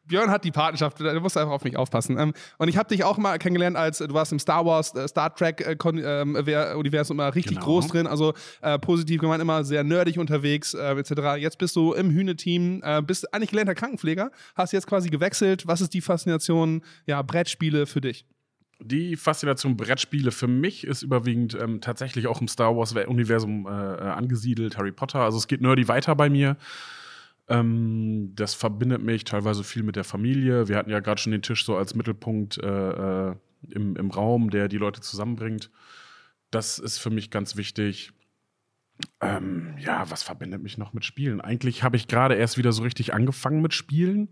Björn 0.06 0.30
hat 0.30 0.44
die 0.44 0.52
Patenschaft, 0.52 1.00
du 1.00 1.20
musst 1.20 1.38
einfach 1.38 1.54
auf 1.54 1.64
mich 1.64 1.78
aufpassen. 1.78 2.18
Ähm, 2.18 2.34
und 2.58 2.68
ich 2.68 2.78
habe 2.78 2.90
dich 2.90 3.04
auch 3.04 3.18
mal 3.18 3.38
kennengelernt, 3.38 3.78
als 3.78 4.00
du 4.00 4.14
warst 4.14 4.32
im 4.32 4.40
Star 4.40 4.66
Wars, 4.66 4.94
äh, 4.96 5.08
Star 5.08 5.34
Trek 5.34 5.62
äh, 5.62 5.76
ähm, 5.86 6.36
Universum 6.36 7.16
immer 7.18 7.34
richtig 7.34 7.56
Genau. 7.56 7.66
groß 7.66 7.88
drin, 7.88 8.08
also 8.08 8.34
äh, 8.62 8.78
positiv 8.80 9.22
gemeint, 9.22 9.42
immer 9.42 9.64
sehr 9.64 9.84
nerdig 9.84 10.18
unterwegs, 10.20 10.74
äh, 10.74 10.96
etc. 10.96 11.38
Jetzt 11.38 11.58
bist 11.58 11.76
du 11.76 11.94
im 11.94 12.12
Hühne-Team, 12.12 12.82
äh, 12.84 13.02
bist 13.02 13.34
eigentlich 13.34 13.52
gelernter 13.52 13.76
Krankenpfleger, 13.76 14.32
hast 14.56 14.74
jetzt 14.74 14.88
quasi 14.88 15.10
gewechselt. 15.10 15.68
Was 15.68 15.82
ist 15.82 15.94
die 15.94 16.02
Faszination, 16.02 16.82
ja, 17.06 17.22
Brettspiele 17.22 17.86
für 17.86 18.02
dich? 18.02 18.26
Die 18.82 19.16
Faszination 19.16 19.78
Brettspiele 19.78 20.32
für 20.32 20.48
mich 20.48 20.86
ist 20.86 21.02
überwiegend 21.02 21.58
ähm, 21.60 21.80
tatsächlich 21.80 22.28
auch 22.28 22.42
im 22.42 22.48
Star 22.50 22.76
Wars-Universum 22.76 23.68
äh, 23.68 23.70
äh, 23.70 24.02
angesiedelt, 24.02 24.78
Harry 24.78 24.92
Potter. 24.92 25.20
Also 25.20 25.38
es 25.38 25.48
geht 25.48 25.62
nerdy 25.62 25.88
weiter 25.88 26.14
bei 26.16 26.30
mir. 26.30 26.58
Ähm, 27.48 28.32
das 28.36 28.54
verbindet 28.54 29.02
mich 29.02 29.24
teilweise 29.24 29.64
viel 29.64 29.84
mit 29.84 29.96
der 29.96 30.04
Familie. 30.04 30.68
Wir 30.68 30.78
hatten 30.78 30.90
ja 30.90 31.00
gerade 31.00 31.22
schon 31.22 31.32
den 31.32 31.42
Tisch 31.42 31.66
so 31.66 31.76
als 31.78 31.96
Mittelpunkt 31.96 32.58
äh, 32.58 33.30
äh, 33.30 33.36
im, 33.70 33.96
im 33.96 34.12
Raum, 34.12 34.50
der 34.50 34.68
die 34.68 34.78
Leute 34.78 35.02
zusammenbringt. 35.02 35.70
Das 36.52 36.80
ist 36.80 36.98
für 36.98 37.10
mich 37.10 37.30
ganz 37.30 37.56
wichtig. 37.56 38.14
Ähm, 39.22 39.76
ja, 39.78 40.10
was 40.10 40.24
verbindet 40.24 40.64
mich 40.64 40.78
noch 40.78 40.94
mit 40.94 41.06
Spielen? 41.06 41.42
Eigentlich 41.42 41.84
habe 41.84 41.98
ich 41.98 42.08
gerade 42.08 42.36
erst 42.36 42.58
wieder 42.58 42.72
so 42.72 42.84
richtig 42.84 43.14
angefangen 43.14 43.62
mit 43.62 43.74
Spielen. 43.74 44.30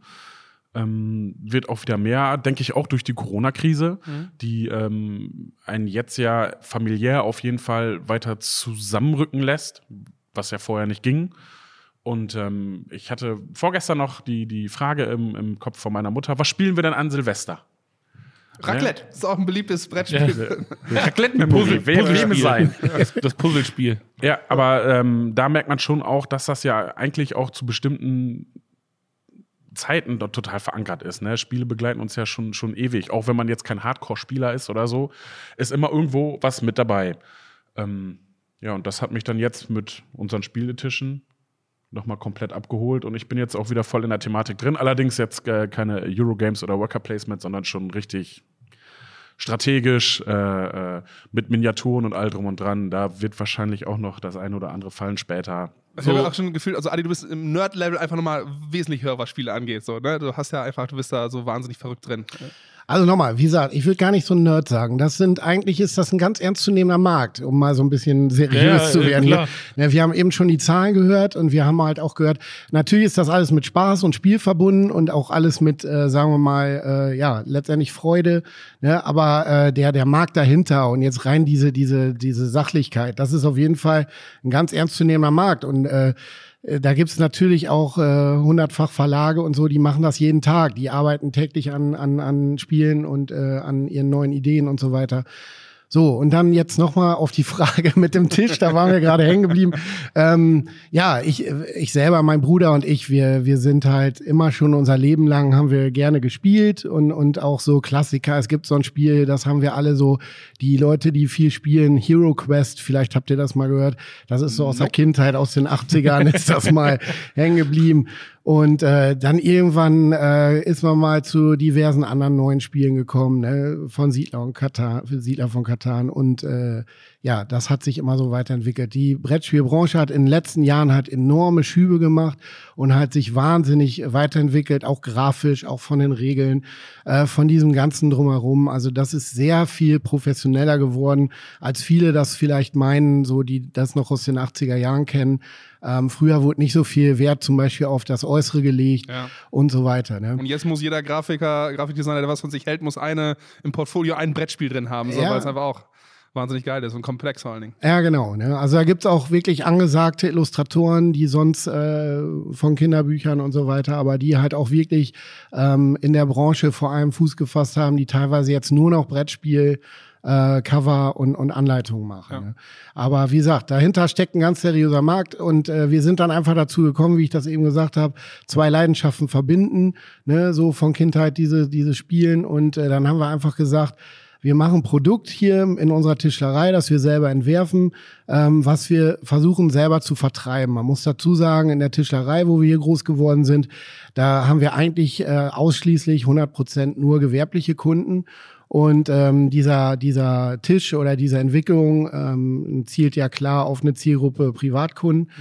Ähm, 0.75 1.36
wird 1.38 1.70
auch 1.70 1.84
wieder 1.84 1.98
mehr, 1.98 2.38
denke 2.38 2.62
ich, 2.62 2.74
auch 2.75 2.88
durch 2.88 3.03
die 3.03 3.13
Corona-Krise, 3.13 4.00
die 4.41 4.70
ähm, 4.70 5.53
einen 5.65 5.86
jetzt 5.86 6.17
ja 6.17 6.55
familiär 6.62 7.24
auf 7.24 7.41
jeden 7.41 7.60
Fall 7.60 8.08
weiter 8.10 8.39
zusammenrücken 8.39 9.39
lässt, 9.39 9.84
was 10.34 10.50
ja 10.50 10.58
vorher 10.58 10.88
nicht 10.88 11.03
ging. 11.03 11.36
Und 12.04 12.36
ähm, 12.36 12.86
ich 12.90 13.12
hatte 13.12 13.40
vorgestern 13.54 13.98
noch 13.98 14.20
die, 14.20 14.46
die 14.46 14.68
Frage 14.68 15.04
im, 15.04 15.36
im 15.36 15.60
Kopf 15.60 15.80
von 15.80 15.94
meiner 15.94 16.12
Mutter, 16.12 16.38
was 16.38 16.48
spielen 16.48 16.76
wir 16.76 16.84
denn 16.84 16.94
an 16.94 17.10
Silvester? 17.10 17.66
Raclette 18.62 19.04
ist 19.10 19.26
auch 19.26 19.38
ein 19.38 19.46
beliebtes 19.46 19.88
Brettspiel. 19.88 20.66
Raclette-Memory, 20.92 21.86
wer 21.86 22.08
wem 22.08 22.32
es 22.32 22.42
sein? 22.42 22.76
Das, 22.82 23.14
das 23.14 23.34
Puzzlespiel. 23.34 24.00
Ja, 24.22 24.40
aber 24.48 24.86
ähm, 24.86 25.34
da 25.34 25.50
merkt 25.50 25.70
man 25.70 25.80
schon 25.80 26.04
auch, 26.04 26.26
dass 26.26 26.46
das 26.46 26.64
ja 26.64 26.96
eigentlich 26.96 27.36
auch 27.36 27.50
zu 27.50 27.66
bestimmten 27.66 28.48
Zeiten 29.74 30.20
dort 30.20 30.36
total 30.36 30.60
verankert 30.60 31.02
ist. 31.02 31.22
Ne? 31.22 31.38
Spiele 31.38 31.66
begleiten 31.66 32.00
uns 32.00 32.16
ja 32.16 32.26
schon, 32.26 32.54
schon 32.54 32.76
ewig. 32.76 33.10
Auch 33.10 33.28
wenn 33.28 33.36
man 33.36 33.48
jetzt 33.48 33.64
kein 33.64 33.84
Hardcore-Spieler 33.84 34.54
ist 34.54 34.70
oder 34.70 34.88
so, 34.88 35.12
ist 35.58 35.72
immer 35.72 35.90
irgendwo 35.90 36.38
was 36.42 36.62
mit 36.62 36.78
dabei. 36.78 37.18
Ähm, 37.76 38.20
ja, 38.62 38.74
und 38.74 38.86
das 38.86 39.02
hat 39.02 39.12
mich 39.12 39.24
dann 39.24 39.40
jetzt 39.40 39.70
mit 39.72 40.04
unseren 40.14 40.44
Spieletischen 40.44 41.24
nochmal 41.94 42.18
komplett 42.18 42.52
abgeholt 42.52 43.06
und 43.06 43.16
ich 43.16 43.28
bin 43.28 43.38
jetzt 43.38 43.56
auch 43.56 43.70
wieder 43.70 43.84
voll 43.84 44.04
in 44.04 44.10
der 44.10 44.20
Thematik 44.20 44.58
drin. 44.58 44.76
Allerdings 44.76 45.18
jetzt 45.18 45.48
äh, 45.48 45.68
keine 45.68 46.04
Eurogames 46.04 46.64
oder 46.64 46.80
Worker 46.80 47.00
Placement, 47.00 47.42
sondern 47.42 47.64
schon 47.64 47.92
richtig 47.92 48.44
strategisch 49.38 50.22
äh, 50.26 50.98
äh, 50.98 51.02
mit 51.32 51.50
Miniaturen 51.50 52.06
und 52.06 52.14
all 52.14 52.30
drum 52.30 52.46
und 52.46 52.60
dran. 52.60 52.90
Da 52.90 53.22
wird 53.22 53.38
wahrscheinlich 53.40 53.88
auch 53.88 53.98
noch 53.98 54.20
das 54.20 54.38
eine 54.38 54.56
oder 54.56 54.72
andere 54.72 54.92
fallen 54.92 55.18
später. 55.18 55.74
Ich 56.00 56.08
habe 56.08 56.28
auch 56.28 56.34
schon 56.34 56.54
gefühlt, 56.54 56.76
also 56.76 56.90
Adi, 56.90 57.04
du 57.04 57.10
bist 57.10 57.24
im 57.24 57.52
Nerd-Level 57.52 57.98
einfach 57.98 58.16
nochmal 58.16 58.46
wesentlich 58.72 59.04
höher, 59.04 59.18
was 59.20 59.30
Spiele 59.30 59.54
angeht. 59.54 59.84
So, 59.86 60.00
ne? 60.00 60.18
Du 60.18 60.36
hast 60.36 60.52
ja 60.52 60.64
einfach, 60.64 60.88
du 60.88 60.96
bist 60.96 61.12
da 61.12 61.30
so 61.30 61.46
wahnsinnig 61.46 61.78
verrückt 61.78 62.08
drin. 62.08 62.26
Also 62.86 63.06
nochmal, 63.06 63.38
wie 63.38 63.44
gesagt, 63.44 63.74
ich 63.74 63.86
will 63.86 63.96
gar 63.96 64.12
nicht 64.12 64.25
so 64.25 64.34
ein 64.34 64.44
Nerd 64.44 64.68
sagen. 64.68 64.98
Das 64.98 65.18
sind 65.18 65.42
eigentlich 65.42 65.80
ist 65.80 65.98
das 65.98 66.12
ein 66.12 66.18
ganz 66.18 66.40
ernstzunehmender 66.42 66.98
Markt, 66.98 67.40
um 67.40 67.58
mal 67.58 67.75
so 67.75 67.84
ein 67.84 67.90
bisschen 67.90 68.30
seriös 68.30 68.84
Ja, 68.84 68.92
zu 68.92 69.06
werden. 69.06 69.25
klar. 69.28 69.48
Ja, 69.75 69.92
wir 69.92 70.02
haben 70.02 70.13
eben 70.13 70.32
schon 70.32 70.48
die 70.50 70.58
Zahlen 70.58 70.94
gehört 70.94 71.36
und 71.36 71.52
wir 71.52 71.66
haben 71.66 71.82
halt 71.82 72.00
auch 72.00 72.16
gehört, 72.16 72.40
natürlich 72.72 73.06
ist 73.06 73.18
das 73.18 73.30
alles 73.30 73.52
mit 73.52 73.66
Spaß 73.66 74.04
und 74.04 74.16
Spiel 74.16 74.38
verbunden 74.38 74.92
und 74.92 75.12
auch 75.12 75.30
alles 75.30 75.62
mit, 75.62 75.86
äh, 75.86 76.10
sagen 76.10 76.32
wir 76.32 76.38
mal, 76.38 77.12
äh, 77.13 77.18
ja, 77.18 77.42
letztendlich 77.46 77.92
Freude. 77.94 78.44
Ne? 78.82 79.06
Aber 79.06 79.48
äh, 79.48 79.74
der, 79.74 79.92
der 79.92 80.06
Markt 80.06 80.36
dahinter 80.36 80.90
und 80.90 81.02
jetzt 81.02 81.25
rein 81.25 81.46
diese, 81.46 81.72
diese, 81.72 82.13
diese 82.13 82.48
Sachlichkeit, 82.50 83.18
das 83.20 83.32
ist 83.32 83.46
auf 83.46 83.58
jeden 83.58 83.75
Fall 83.75 84.08
ein 84.44 84.50
ganz 84.50 84.74
ernstzunehmender 84.74 85.32
Markt. 85.32 85.63
Und 85.63 85.86
äh, 85.86 86.13
da 86.63 86.93
gibt's 86.93 87.20
natürlich 87.20 87.67
auch 87.67 87.98
äh, 87.98 88.38
hundertfach 88.38 88.89
Verlage 88.89 89.41
und 89.41 89.53
so, 89.55 89.67
die 89.67 89.79
machen 89.79 90.01
das 90.01 90.20
jeden 90.20 90.41
Tag. 90.41 90.75
Die 90.75 90.89
arbeiten 90.89 91.34
täglich 91.34 91.72
an, 91.72 91.93
an, 91.93 92.22
an 92.22 92.58
Spielen 92.58 93.05
und 93.05 93.32
äh, 93.32 93.58
an 93.58 93.88
ihren 93.88 94.10
neuen 94.10 94.32
Ideen 94.32 94.70
und 94.70 94.79
so 94.79 94.93
weiter. 94.93 95.25
So, 95.94 96.16
und 96.16 96.32
dann 96.32 96.54
jetzt 96.54 96.80
nochmal 96.80 97.14
auf 97.14 97.30
die 97.30 97.44
Frage 97.44 97.94
mit 98.00 98.16
dem 98.16 98.28
Tisch, 98.28 98.58
da 98.58 98.74
waren 98.74 98.92
wir 98.92 99.00
gerade 99.00 99.26
hängen 99.26 99.44
geblieben. 99.44 99.74
Ähm, 100.16 100.68
ja, 100.90 101.22
ich, 101.22 101.46
ich 101.76 101.94
selber, 101.94 102.24
mein 102.24 102.42
Bruder 102.42 102.72
und 102.72 102.84
ich, 102.84 103.12
wir, 103.12 103.46
wir 103.46 103.60
sind 103.60 103.86
halt 103.86 104.20
immer 104.20 104.52
schon 104.52 104.74
unser 104.74 104.98
Leben 104.98 105.28
lang, 105.28 105.54
haben 105.54 105.70
wir 105.70 105.92
gerne 105.92 106.20
gespielt 106.20 106.84
und, 106.84 107.12
und 107.12 107.44
auch 107.44 107.60
so 107.60 107.80
Klassiker. 107.80 108.40
Es 108.40 108.48
gibt 108.48 108.66
so 108.66 108.74
ein 108.74 108.84
Spiel, 108.84 109.28
das 109.28 109.46
haben 109.46 109.62
wir 109.62 109.76
alle 109.76 109.96
so, 109.96 110.18
die 110.62 110.78
Leute, 110.78 111.12
die 111.12 111.28
viel 111.28 111.52
spielen, 111.52 111.98
Hero 111.98 112.34
Quest, 112.34 112.82
vielleicht 112.82 113.16
habt 113.16 113.30
ihr 113.30 113.38
das 113.38 113.54
mal 113.54 113.70
gehört. 113.70 113.96
Das 114.28 114.42
ist 114.42 114.56
so 114.56 114.66
aus 114.66 114.78
der 114.78 114.90
Kindheit, 114.90 115.36
aus 115.36 115.54
den 115.54 115.68
80ern 115.68 116.34
ist 116.34 116.50
das 116.50 116.72
mal 116.72 116.98
hängen 117.36 117.58
geblieben. 117.58 118.08
Und 118.44 118.84
äh, 118.84 119.16
dann 119.16 119.40
irgendwann 119.40 120.12
äh, 120.12 120.60
ist 120.64 120.84
man 120.84 120.98
mal 120.98 121.24
zu 121.24 121.56
diversen 121.56 122.04
anderen 122.04 122.36
neuen 122.36 122.60
Spielen 122.60 122.96
gekommen, 122.96 123.40
ne? 123.40 123.86
von 123.88 124.12
Siedler 124.12 124.42
und 124.42 124.54
Katan, 124.54 125.02
Siedler 125.06 125.48
von 125.48 125.64
Katan. 125.64 126.10
Und 126.10 126.44
äh, 126.44 126.84
ja, 127.22 127.46
das 127.46 127.70
hat 127.70 127.84
sich 127.84 127.98
immer 127.98 128.18
so 128.18 128.32
weiterentwickelt. 128.32 128.94
Die 128.94 129.16
Brettspielbranche 129.16 129.98
hat 129.98 130.12
in 130.12 130.24
den 130.24 130.28
letzten 130.28 130.62
Jahren 130.64 130.92
halt 130.92 131.08
enorme 131.08 131.64
Schübe 131.64 132.00
gemacht 132.00 132.38
und 132.76 132.94
hat 132.94 133.14
sich 133.14 133.34
wahnsinnig 133.34 134.04
weiterentwickelt, 134.08 134.84
auch 134.84 135.00
grafisch, 135.00 135.64
auch 135.64 135.80
von 135.80 136.00
den 136.00 136.12
Regeln, 136.12 136.66
äh, 137.06 137.28
von 137.28 137.48
diesem 137.48 137.72
ganzen 137.72 138.10
drumherum. 138.10 138.68
Also 138.68 138.92
das 138.92 139.14
ist 139.14 139.32
sehr 139.32 139.68
viel 139.68 140.02
professioneller 140.02 140.78
geworden, 140.78 141.32
als 141.62 141.82
viele 141.82 142.12
das 142.12 142.36
vielleicht 142.36 142.76
meinen, 142.76 143.24
so 143.24 143.42
die 143.42 143.72
das 143.72 143.96
noch 143.96 144.12
aus 144.12 144.26
den 144.26 144.38
80er 144.38 144.76
Jahren 144.76 145.06
kennen. 145.06 145.40
Ähm, 145.84 146.10
früher 146.10 146.42
wurde 146.44 146.62
nicht 146.62 146.74
so 146.74 146.84
viel 146.84 147.20
Wert 147.20 147.44
zum 147.44 147.58
Beispiel 147.58 147.88
auf 147.88 148.06
das 148.06 148.24
Äußere 148.24 148.62
gelegt 148.62 149.10
Ja. 149.10 149.30
und 149.52 149.72
so 149.72 149.84
weiter. 149.84 150.20
Ne? 150.20 150.38
Und 150.40 150.46
jetzt 150.46 150.66
muss 150.66 150.82
jeder 150.82 151.04
Grafiker, 151.04 151.74
Grafikdesigner, 151.74 152.20
der 152.22 152.30
was 152.30 152.42
von 152.42 152.52
sich 152.52 152.66
hält, 152.66 152.82
muss 152.82 152.98
eine 152.98 153.36
im 153.63 153.72
Portfolio 153.72 154.16
ein 154.16 154.34
Brettspiel 154.34 154.70
drin 154.70 154.90
haben, 154.90 155.12
so, 155.12 155.22
Ja. 155.22 155.32
weil 155.32 155.40
es 155.40 155.46
einfach 155.46 155.62
auch 155.62 155.82
wahnsinnig 156.36 156.63
geil 156.66 156.84
ist 156.84 156.96
und 156.96 157.04
komplex 157.04 157.44
vor 157.44 157.52
allen 157.52 157.62
Dingen. 157.62 157.75
Ja, 157.84 158.02
genau. 158.02 158.36
Ne? 158.36 158.58
Also 158.58 158.78
da 158.78 158.84
gibt's 158.86 159.06
auch 159.06 159.30
wirklich 159.30 159.66
angesagte 159.68 160.28
Illustratoren, 160.28 161.13
die 161.13 161.28
sonst 161.28 161.68
äh, 161.68 162.22
von 162.54 162.74
Kinderbüchern 162.75 163.40
und 163.40 163.52
so 163.52 163.68
weiter, 163.68 163.98
aber 163.98 164.18
die 164.18 164.38
halt 164.38 164.56
auch 164.56 164.72
wirklich 164.72 165.13
ähm, 165.54 165.96
in 166.02 166.12
der 166.13 166.25
Branche 166.25 166.72
vor 166.72 166.92
allem 166.92 167.12
Fuß 167.12 167.38
gefasst 167.38 167.78
haben, 167.78 167.98
die 167.98 168.08
teilweise 168.08 168.52
jetzt 168.52 168.72
nur 168.72 168.90
noch 168.90 169.08
Brettspiel 169.08 169.80
äh, 170.24 170.62
Cover 170.62 171.18
und, 171.18 171.36
und 171.36 171.51
Anleitungen 171.51 172.08
machen. 172.08 172.34
Ja. 172.34 172.42
Ne? 172.42 172.56
Aber 172.96 173.32
wie 173.32 173.38
gesagt, 173.38 173.72
dahinter 173.72 174.08
steckt 174.08 174.36
ein 174.36 174.39
ganz 174.39 174.62
seriöser 174.62 175.01
Markt 175.01 175.36
und 175.36 175.70
äh, 175.70 175.92
wir 175.92 176.01
sind 176.01 176.20
dann 176.20 176.32
einfach 176.32 176.56
dazu 176.56 176.84
gekommen, 176.84 177.18
wie 177.18 177.25
ich 177.25 177.30
das 177.30 177.46
eben 177.46 177.63
gesagt 177.63 177.98
habe, 177.98 178.15
zwei 178.48 178.70
Leidenschaften 178.70 179.27
verbinden, 179.27 179.94
ne? 180.25 180.53
so 180.53 180.72
von 180.72 180.94
Kindheit 180.94 181.38
diese, 181.38 181.70
diese 181.70 181.94
Spielen 181.94 182.46
und 182.46 182.77
äh, 182.77 182.89
dann 182.89 183.08
haben 183.08 183.20
wir 183.20 183.27
einfach 183.27 183.56
gesagt, 183.56 184.00
wir 184.44 184.56
machen 184.56 184.80
ein 184.80 184.84
Produkt 184.84 185.30
hier 185.30 185.63
in 185.63 185.89
unserer 185.89 186.18
Tischlerei, 186.18 186.74
das 186.74 186.89
wir 186.89 187.00
selber 187.00 187.32
entwerfen, 187.32 187.96
ähm, 188.27 188.65
was 188.65 188.89
wir 188.89 189.18
versuchen 189.24 189.70
selber 189.70 190.01
zu 190.01 190.15
vertreiben. 190.15 190.75
Man 190.75 190.86
muss 190.86 191.03
dazu 191.03 191.34
sagen, 191.34 191.70
in 191.70 191.80
der 191.80 191.92
Tischlerei, 191.92 192.46
wo 192.46 192.60
wir 192.60 192.68
hier 192.68 192.77
groß 192.77 193.06
geworden 193.06 193.46
sind, 193.46 193.70
da 194.15 194.46
haben 194.46 194.60
wir 194.60 194.74
eigentlich 194.74 195.22
äh, 195.22 195.50
ausschließlich 195.50 196.24
100 196.24 196.51
Prozent 196.51 196.98
nur 196.98 197.22
gewerbliche 197.22 197.74
Kunden. 197.74 198.25
Und 198.74 199.08
ähm, 199.08 199.51
dieser, 199.51 199.98
dieser 199.98 200.60
Tisch 200.63 200.96
oder 200.96 201.15
diese 201.15 201.38
Entwicklung 201.38 202.10
ähm, 202.12 202.86
zielt 202.88 203.15
ja 203.15 203.30
klar 203.30 203.68
auf 203.68 203.84
eine 203.84 203.94
Zielgruppe 203.94 204.51
Privatkunden. 204.51 205.32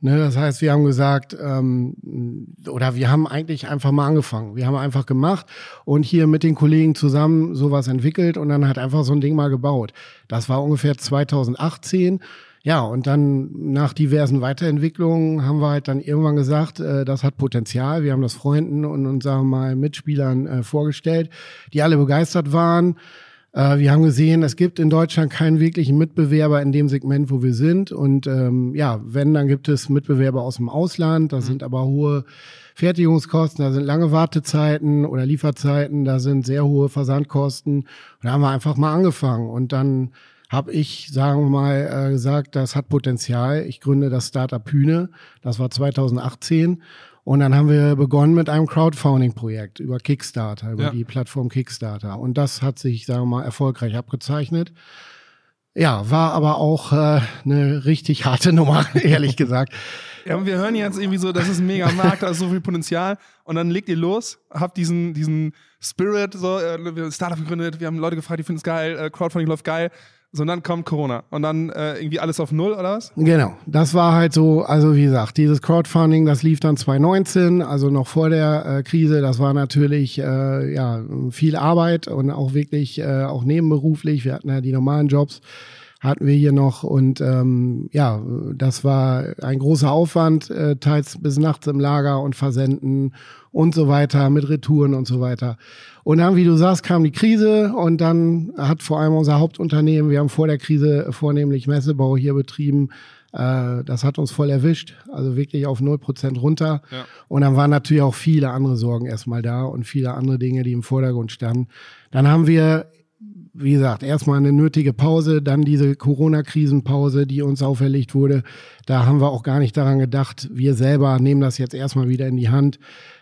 Ne, 0.00 0.16
das 0.16 0.38
heißt, 0.38 0.62
wir 0.62 0.72
haben 0.72 0.86
gesagt, 0.86 1.36
ähm, 1.38 2.46
oder 2.66 2.94
wir 2.94 3.10
haben 3.10 3.26
eigentlich 3.26 3.68
einfach 3.68 3.90
mal 3.90 4.06
angefangen. 4.06 4.56
Wir 4.56 4.66
haben 4.66 4.74
einfach 4.74 5.04
gemacht 5.04 5.44
und 5.84 6.02
hier 6.02 6.26
mit 6.26 6.42
den 6.42 6.54
Kollegen 6.54 6.94
zusammen 6.94 7.54
sowas 7.54 7.88
entwickelt 7.88 8.38
und 8.38 8.48
dann 8.48 8.66
halt 8.66 8.78
einfach 8.78 9.04
so 9.04 9.12
ein 9.12 9.20
Ding 9.20 9.36
mal 9.36 9.50
gebaut. 9.50 9.92
Das 10.26 10.48
war 10.48 10.64
ungefähr 10.64 10.96
2018. 10.96 12.20
Ja, 12.68 12.82
und 12.82 13.06
dann 13.06 13.48
nach 13.72 13.94
diversen 13.94 14.42
Weiterentwicklungen 14.42 15.42
haben 15.46 15.58
wir 15.62 15.70
halt 15.70 15.88
dann 15.88 16.00
irgendwann 16.00 16.36
gesagt, 16.36 16.80
äh, 16.80 17.06
das 17.06 17.24
hat 17.24 17.38
Potenzial. 17.38 18.02
Wir 18.02 18.12
haben 18.12 18.20
das 18.20 18.34
Freunden 18.34 18.84
und, 18.84 19.06
und 19.06 19.22
sagen 19.22 19.48
mal 19.48 19.74
Mitspielern 19.74 20.46
äh, 20.46 20.62
vorgestellt, 20.62 21.30
die 21.72 21.80
alle 21.80 21.96
begeistert 21.96 22.52
waren. 22.52 22.96
Äh, 23.54 23.78
wir 23.78 23.90
haben 23.90 24.02
gesehen, 24.02 24.42
es 24.42 24.54
gibt 24.54 24.78
in 24.78 24.90
Deutschland 24.90 25.32
keinen 25.32 25.60
wirklichen 25.60 25.96
Mitbewerber 25.96 26.60
in 26.60 26.70
dem 26.70 26.90
Segment, 26.90 27.30
wo 27.30 27.42
wir 27.42 27.54
sind. 27.54 27.90
Und 27.90 28.26
ähm, 28.26 28.74
ja, 28.74 29.00
wenn, 29.02 29.32
dann 29.32 29.48
gibt 29.48 29.70
es 29.70 29.88
Mitbewerber 29.88 30.42
aus 30.42 30.56
dem 30.56 30.68
Ausland. 30.68 31.32
Da 31.32 31.40
sind 31.40 31.62
aber 31.62 31.86
hohe 31.86 32.26
Fertigungskosten, 32.74 33.64
da 33.64 33.72
sind 33.72 33.84
lange 33.84 34.12
Wartezeiten 34.12 35.06
oder 35.06 35.24
Lieferzeiten, 35.24 36.04
da 36.04 36.18
sind 36.18 36.44
sehr 36.44 36.66
hohe 36.66 36.90
Versandkosten. 36.90 37.78
Und 37.78 37.86
da 38.20 38.32
haben 38.32 38.42
wir 38.42 38.50
einfach 38.50 38.76
mal 38.76 38.92
angefangen. 38.92 39.48
Und 39.48 39.72
dann 39.72 40.10
habe 40.48 40.72
ich, 40.72 41.08
sagen 41.12 41.42
wir 41.42 41.50
mal, 41.50 42.06
äh, 42.08 42.10
gesagt, 42.10 42.56
das 42.56 42.74
hat 42.74 42.88
Potenzial. 42.88 43.64
Ich 43.66 43.80
gründe 43.80 44.08
das 44.10 44.28
Startup 44.28 44.66
Hühne. 44.70 45.10
Das 45.42 45.58
war 45.58 45.70
2018. 45.70 46.82
Und 47.24 47.40
dann 47.40 47.54
haben 47.54 47.68
wir 47.68 47.94
begonnen 47.96 48.32
mit 48.34 48.48
einem 48.48 48.66
Crowdfunding-Projekt 48.66 49.80
über 49.80 49.98
Kickstarter, 49.98 50.72
über 50.72 50.84
Ja. 50.84 50.90
die 50.90 51.04
Plattform 51.04 51.50
Kickstarter. 51.50 52.18
Und 52.18 52.38
das 52.38 52.62
hat 52.62 52.78
sich, 52.78 53.04
sagen 53.04 53.22
wir 53.22 53.26
mal, 53.26 53.44
erfolgreich 53.44 53.94
abgezeichnet. 53.96 54.72
Ja, 55.74 56.10
war 56.10 56.32
aber 56.32 56.56
auch 56.56 56.92
äh, 56.92 57.20
eine 57.44 57.84
richtig 57.84 58.24
harte 58.24 58.52
Nummer, 58.54 58.86
ehrlich 58.94 59.36
gesagt. 59.36 59.74
Ja, 60.24 60.36
und 60.36 60.46
wir 60.46 60.56
hören 60.56 60.74
jetzt 60.74 60.98
irgendwie 60.98 61.18
so, 61.18 61.30
das 61.32 61.48
ist 61.48 61.58
ein 61.60 61.66
mega 61.66 61.90
Markt, 61.92 62.22
da 62.22 62.30
ist 62.30 62.38
so 62.38 62.48
viel 62.48 62.60
Potenzial. 62.62 63.18
Und 63.44 63.56
dann 63.56 63.70
legt 63.70 63.88
ihr 63.88 63.96
los, 63.96 64.38
habt 64.50 64.76
diesen, 64.76 65.12
diesen 65.14 65.52
Spirit, 65.80 66.32
so, 66.34 66.58
äh, 66.58 66.78
wir 66.96 67.04
haben 67.04 67.12
Startup 67.12 67.38
gegründet, 67.38 67.78
wir 67.80 67.86
haben 67.86 67.98
Leute 67.98 68.16
gefragt, 68.16 68.40
die 68.40 68.44
finden 68.44 68.56
es 68.58 68.64
geil, 68.64 68.98
äh, 68.98 69.10
Crowdfunding 69.10 69.46
läuft 69.48 69.64
geil. 69.64 69.90
So, 70.30 70.42
und 70.42 70.48
dann 70.48 70.62
kommt 70.62 70.84
Corona. 70.84 71.24
Und 71.30 71.42
dann 71.42 71.70
äh, 71.70 71.94
irgendwie 71.94 72.20
alles 72.20 72.38
auf 72.38 72.52
Null, 72.52 72.72
oder 72.72 72.96
was? 72.96 73.12
Genau, 73.16 73.56
das 73.66 73.94
war 73.94 74.12
halt 74.12 74.34
so, 74.34 74.62
also 74.62 74.94
wie 74.94 75.04
gesagt, 75.04 75.38
dieses 75.38 75.62
Crowdfunding, 75.62 76.26
das 76.26 76.42
lief 76.42 76.60
dann 76.60 76.76
2019, 76.76 77.62
also 77.62 77.88
noch 77.88 78.06
vor 78.06 78.28
der 78.28 78.66
äh, 78.66 78.82
Krise. 78.82 79.22
Das 79.22 79.38
war 79.38 79.54
natürlich 79.54 80.18
äh, 80.18 80.74
ja 80.74 81.02
viel 81.30 81.56
Arbeit 81.56 82.08
und 82.08 82.30
auch 82.30 82.52
wirklich 82.52 82.98
äh, 82.98 83.24
auch 83.24 83.44
nebenberuflich. 83.44 84.26
Wir 84.26 84.34
hatten 84.34 84.50
ja 84.50 84.60
die 84.60 84.72
normalen 84.72 85.08
Jobs 85.08 85.40
hatten 86.00 86.26
wir 86.26 86.34
hier 86.34 86.52
noch 86.52 86.84
und 86.84 87.20
ähm, 87.20 87.88
ja, 87.92 88.22
das 88.54 88.84
war 88.84 89.34
ein 89.42 89.58
großer 89.58 89.90
Aufwand, 89.90 90.48
äh, 90.48 90.76
teils 90.76 91.20
bis 91.20 91.38
nachts 91.38 91.66
im 91.66 91.80
Lager 91.80 92.20
und 92.20 92.36
Versenden 92.36 93.14
und 93.58 93.74
so 93.74 93.88
weiter 93.88 94.30
mit 94.30 94.48
Retouren 94.48 94.94
und 94.94 95.08
so 95.08 95.20
weiter. 95.20 95.56
Und 96.04 96.18
dann, 96.18 96.36
wie 96.36 96.44
du 96.44 96.54
sagst, 96.54 96.84
kam 96.84 97.02
die 97.02 97.10
Krise 97.10 97.72
und 97.74 98.00
dann 98.00 98.52
hat 98.56 98.84
vor 98.84 99.00
allem 99.00 99.14
unser 99.14 99.40
Hauptunternehmen, 99.40 100.12
wir 100.12 100.20
haben 100.20 100.28
vor 100.28 100.46
der 100.46 100.58
Krise 100.58 101.08
vornehmlich 101.10 101.66
Messebau 101.66 102.16
hier 102.16 102.34
betrieben, 102.34 102.90
Äh, 103.32 103.84
das 103.84 104.04
hat 104.04 104.18
uns 104.18 104.30
voll 104.30 104.48
erwischt, 104.48 104.94
also 105.12 105.36
wirklich 105.36 105.66
auf 105.66 105.80
0% 105.80 106.38
runter. 106.38 106.82
Ja. 106.90 107.04
Und 107.28 107.42
dann 107.42 107.56
waren 107.56 107.70
natürlich 107.70 108.02
auch 108.02 108.14
viele 108.14 108.50
andere 108.50 108.76
Sorgen 108.76 109.06
erstmal 109.06 109.42
da 109.42 109.64
und 109.64 109.84
viele 109.84 110.14
andere 110.14 110.38
Dinge, 110.38 110.62
die 110.62 110.72
im 110.72 110.82
Vordergrund 110.82 111.30
standen. 111.30 111.68
Dann 112.10 112.26
haben 112.26 112.46
wir, 112.46 112.86
wie 113.52 113.72
gesagt, 113.72 114.02
erstmal 114.02 114.38
eine 114.38 114.52
nötige 114.52 114.94
Pause, 114.94 115.42
dann 115.42 115.62
diese 115.62 115.94
Corona-Krisenpause, 115.94 117.26
die 117.26 117.42
uns 117.42 117.62
auferlegt 117.62 118.14
wurde. 118.14 118.44
Da 118.86 119.04
haben 119.04 119.20
wir 119.20 119.30
auch 119.30 119.42
gar 119.42 119.58
nicht 119.58 119.76
daran 119.76 119.98
gedacht, 119.98 120.48
wir 120.50 120.72
selber 120.74 121.18
nehmen 121.18 121.42
das 121.42 121.58
jetzt 121.58 121.74
erstmal 121.74 122.08
wieder 122.08 122.26
in 122.28 122.36
die 122.36 122.48
Hand. 122.48 122.78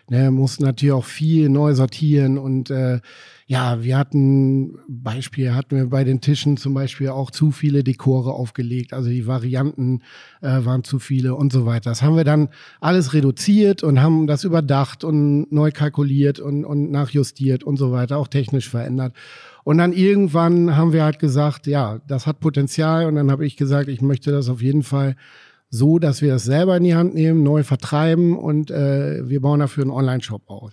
Ne, 0.09 0.31
mussten 0.31 0.63
natürlich 0.63 0.93
auch 0.93 1.03
viel 1.03 1.49
neu 1.49 1.73
sortieren 1.73 2.37
und 2.37 2.69
äh, 2.69 3.01
ja, 3.45 3.83
wir 3.83 3.97
hatten 3.97 4.77
Beispiel 4.87 5.53
hatten 5.53 5.75
wir 5.75 5.89
bei 5.89 6.05
den 6.05 6.21
Tischen 6.21 6.55
zum 6.55 6.73
Beispiel 6.73 7.09
auch 7.09 7.29
zu 7.29 7.51
viele 7.51 7.83
Dekore 7.83 8.31
aufgelegt, 8.31 8.93
also 8.93 9.09
die 9.09 9.27
Varianten 9.27 10.01
äh, 10.41 10.63
waren 10.65 10.85
zu 10.85 10.99
viele 10.99 11.35
und 11.35 11.51
so 11.51 11.65
weiter. 11.65 11.91
Das 11.91 12.03
haben 12.03 12.15
wir 12.15 12.23
dann 12.23 12.47
alles 12.79 13.13
reduziert 13.13 13.83
und 13.83 14.01
haben 14.01 14.27
das 14.27 14.45
überdacht 14.45 15.03
und 15.03 15.51
neu 15.51 15.71
kalkuliert 15.71 16.39
und, 16.39 16.63
und 16.63 16.89
nachjustiert 16.89 17.65
und 17.65 17.75
so 17.75 17.91
weiter, 17.91 18.17
auch 18.17 18.29
technisch 18.29 18.69
verändert. 18.69 19.13
Und 19.65 19.77
dann 19.77 19.91
irgendwann 19.91 20.77
haben 20.77 20.93
wir 20.93 21.03
halt 21.03 21.19
gesagt, 21.19 21.67
ja, 21.67 21.99
das 22.07 22.27
hat 22.27 22.39
Potenzial 22.39 23.07
und 23.07 23.15
dann 23.15 23.29
habe 23.29 23.45
ich 23.45 23.57
gesagt, 23.57 23.89
ich 23.89 24.01
möchte 24.01 24.31
das 24.31 24.47
auf 24.47 24.61
jeden 24.61 24.83
Fall 24.83 25.17
so, 25.69 25.99
dass 25.99 26.21
wir 26.21 26.33
das 26.33 26.43
selber 26.43 26.77
in 26.77 26.83
die 26.83 26.95
Hand 26.95 27.13
nehmen, 27.13 27.43
neu 27.43 27.63
vertreiben 27.63 28.37
und 28.37 28.71
äh, 28.71 29.27
wir 29.27 29.41
bauen 29.41 29.59
dafür 29.59 29.83
einen 29.83 29.91
Online-Shop 29.91 30.43
aus. 30.47 30.71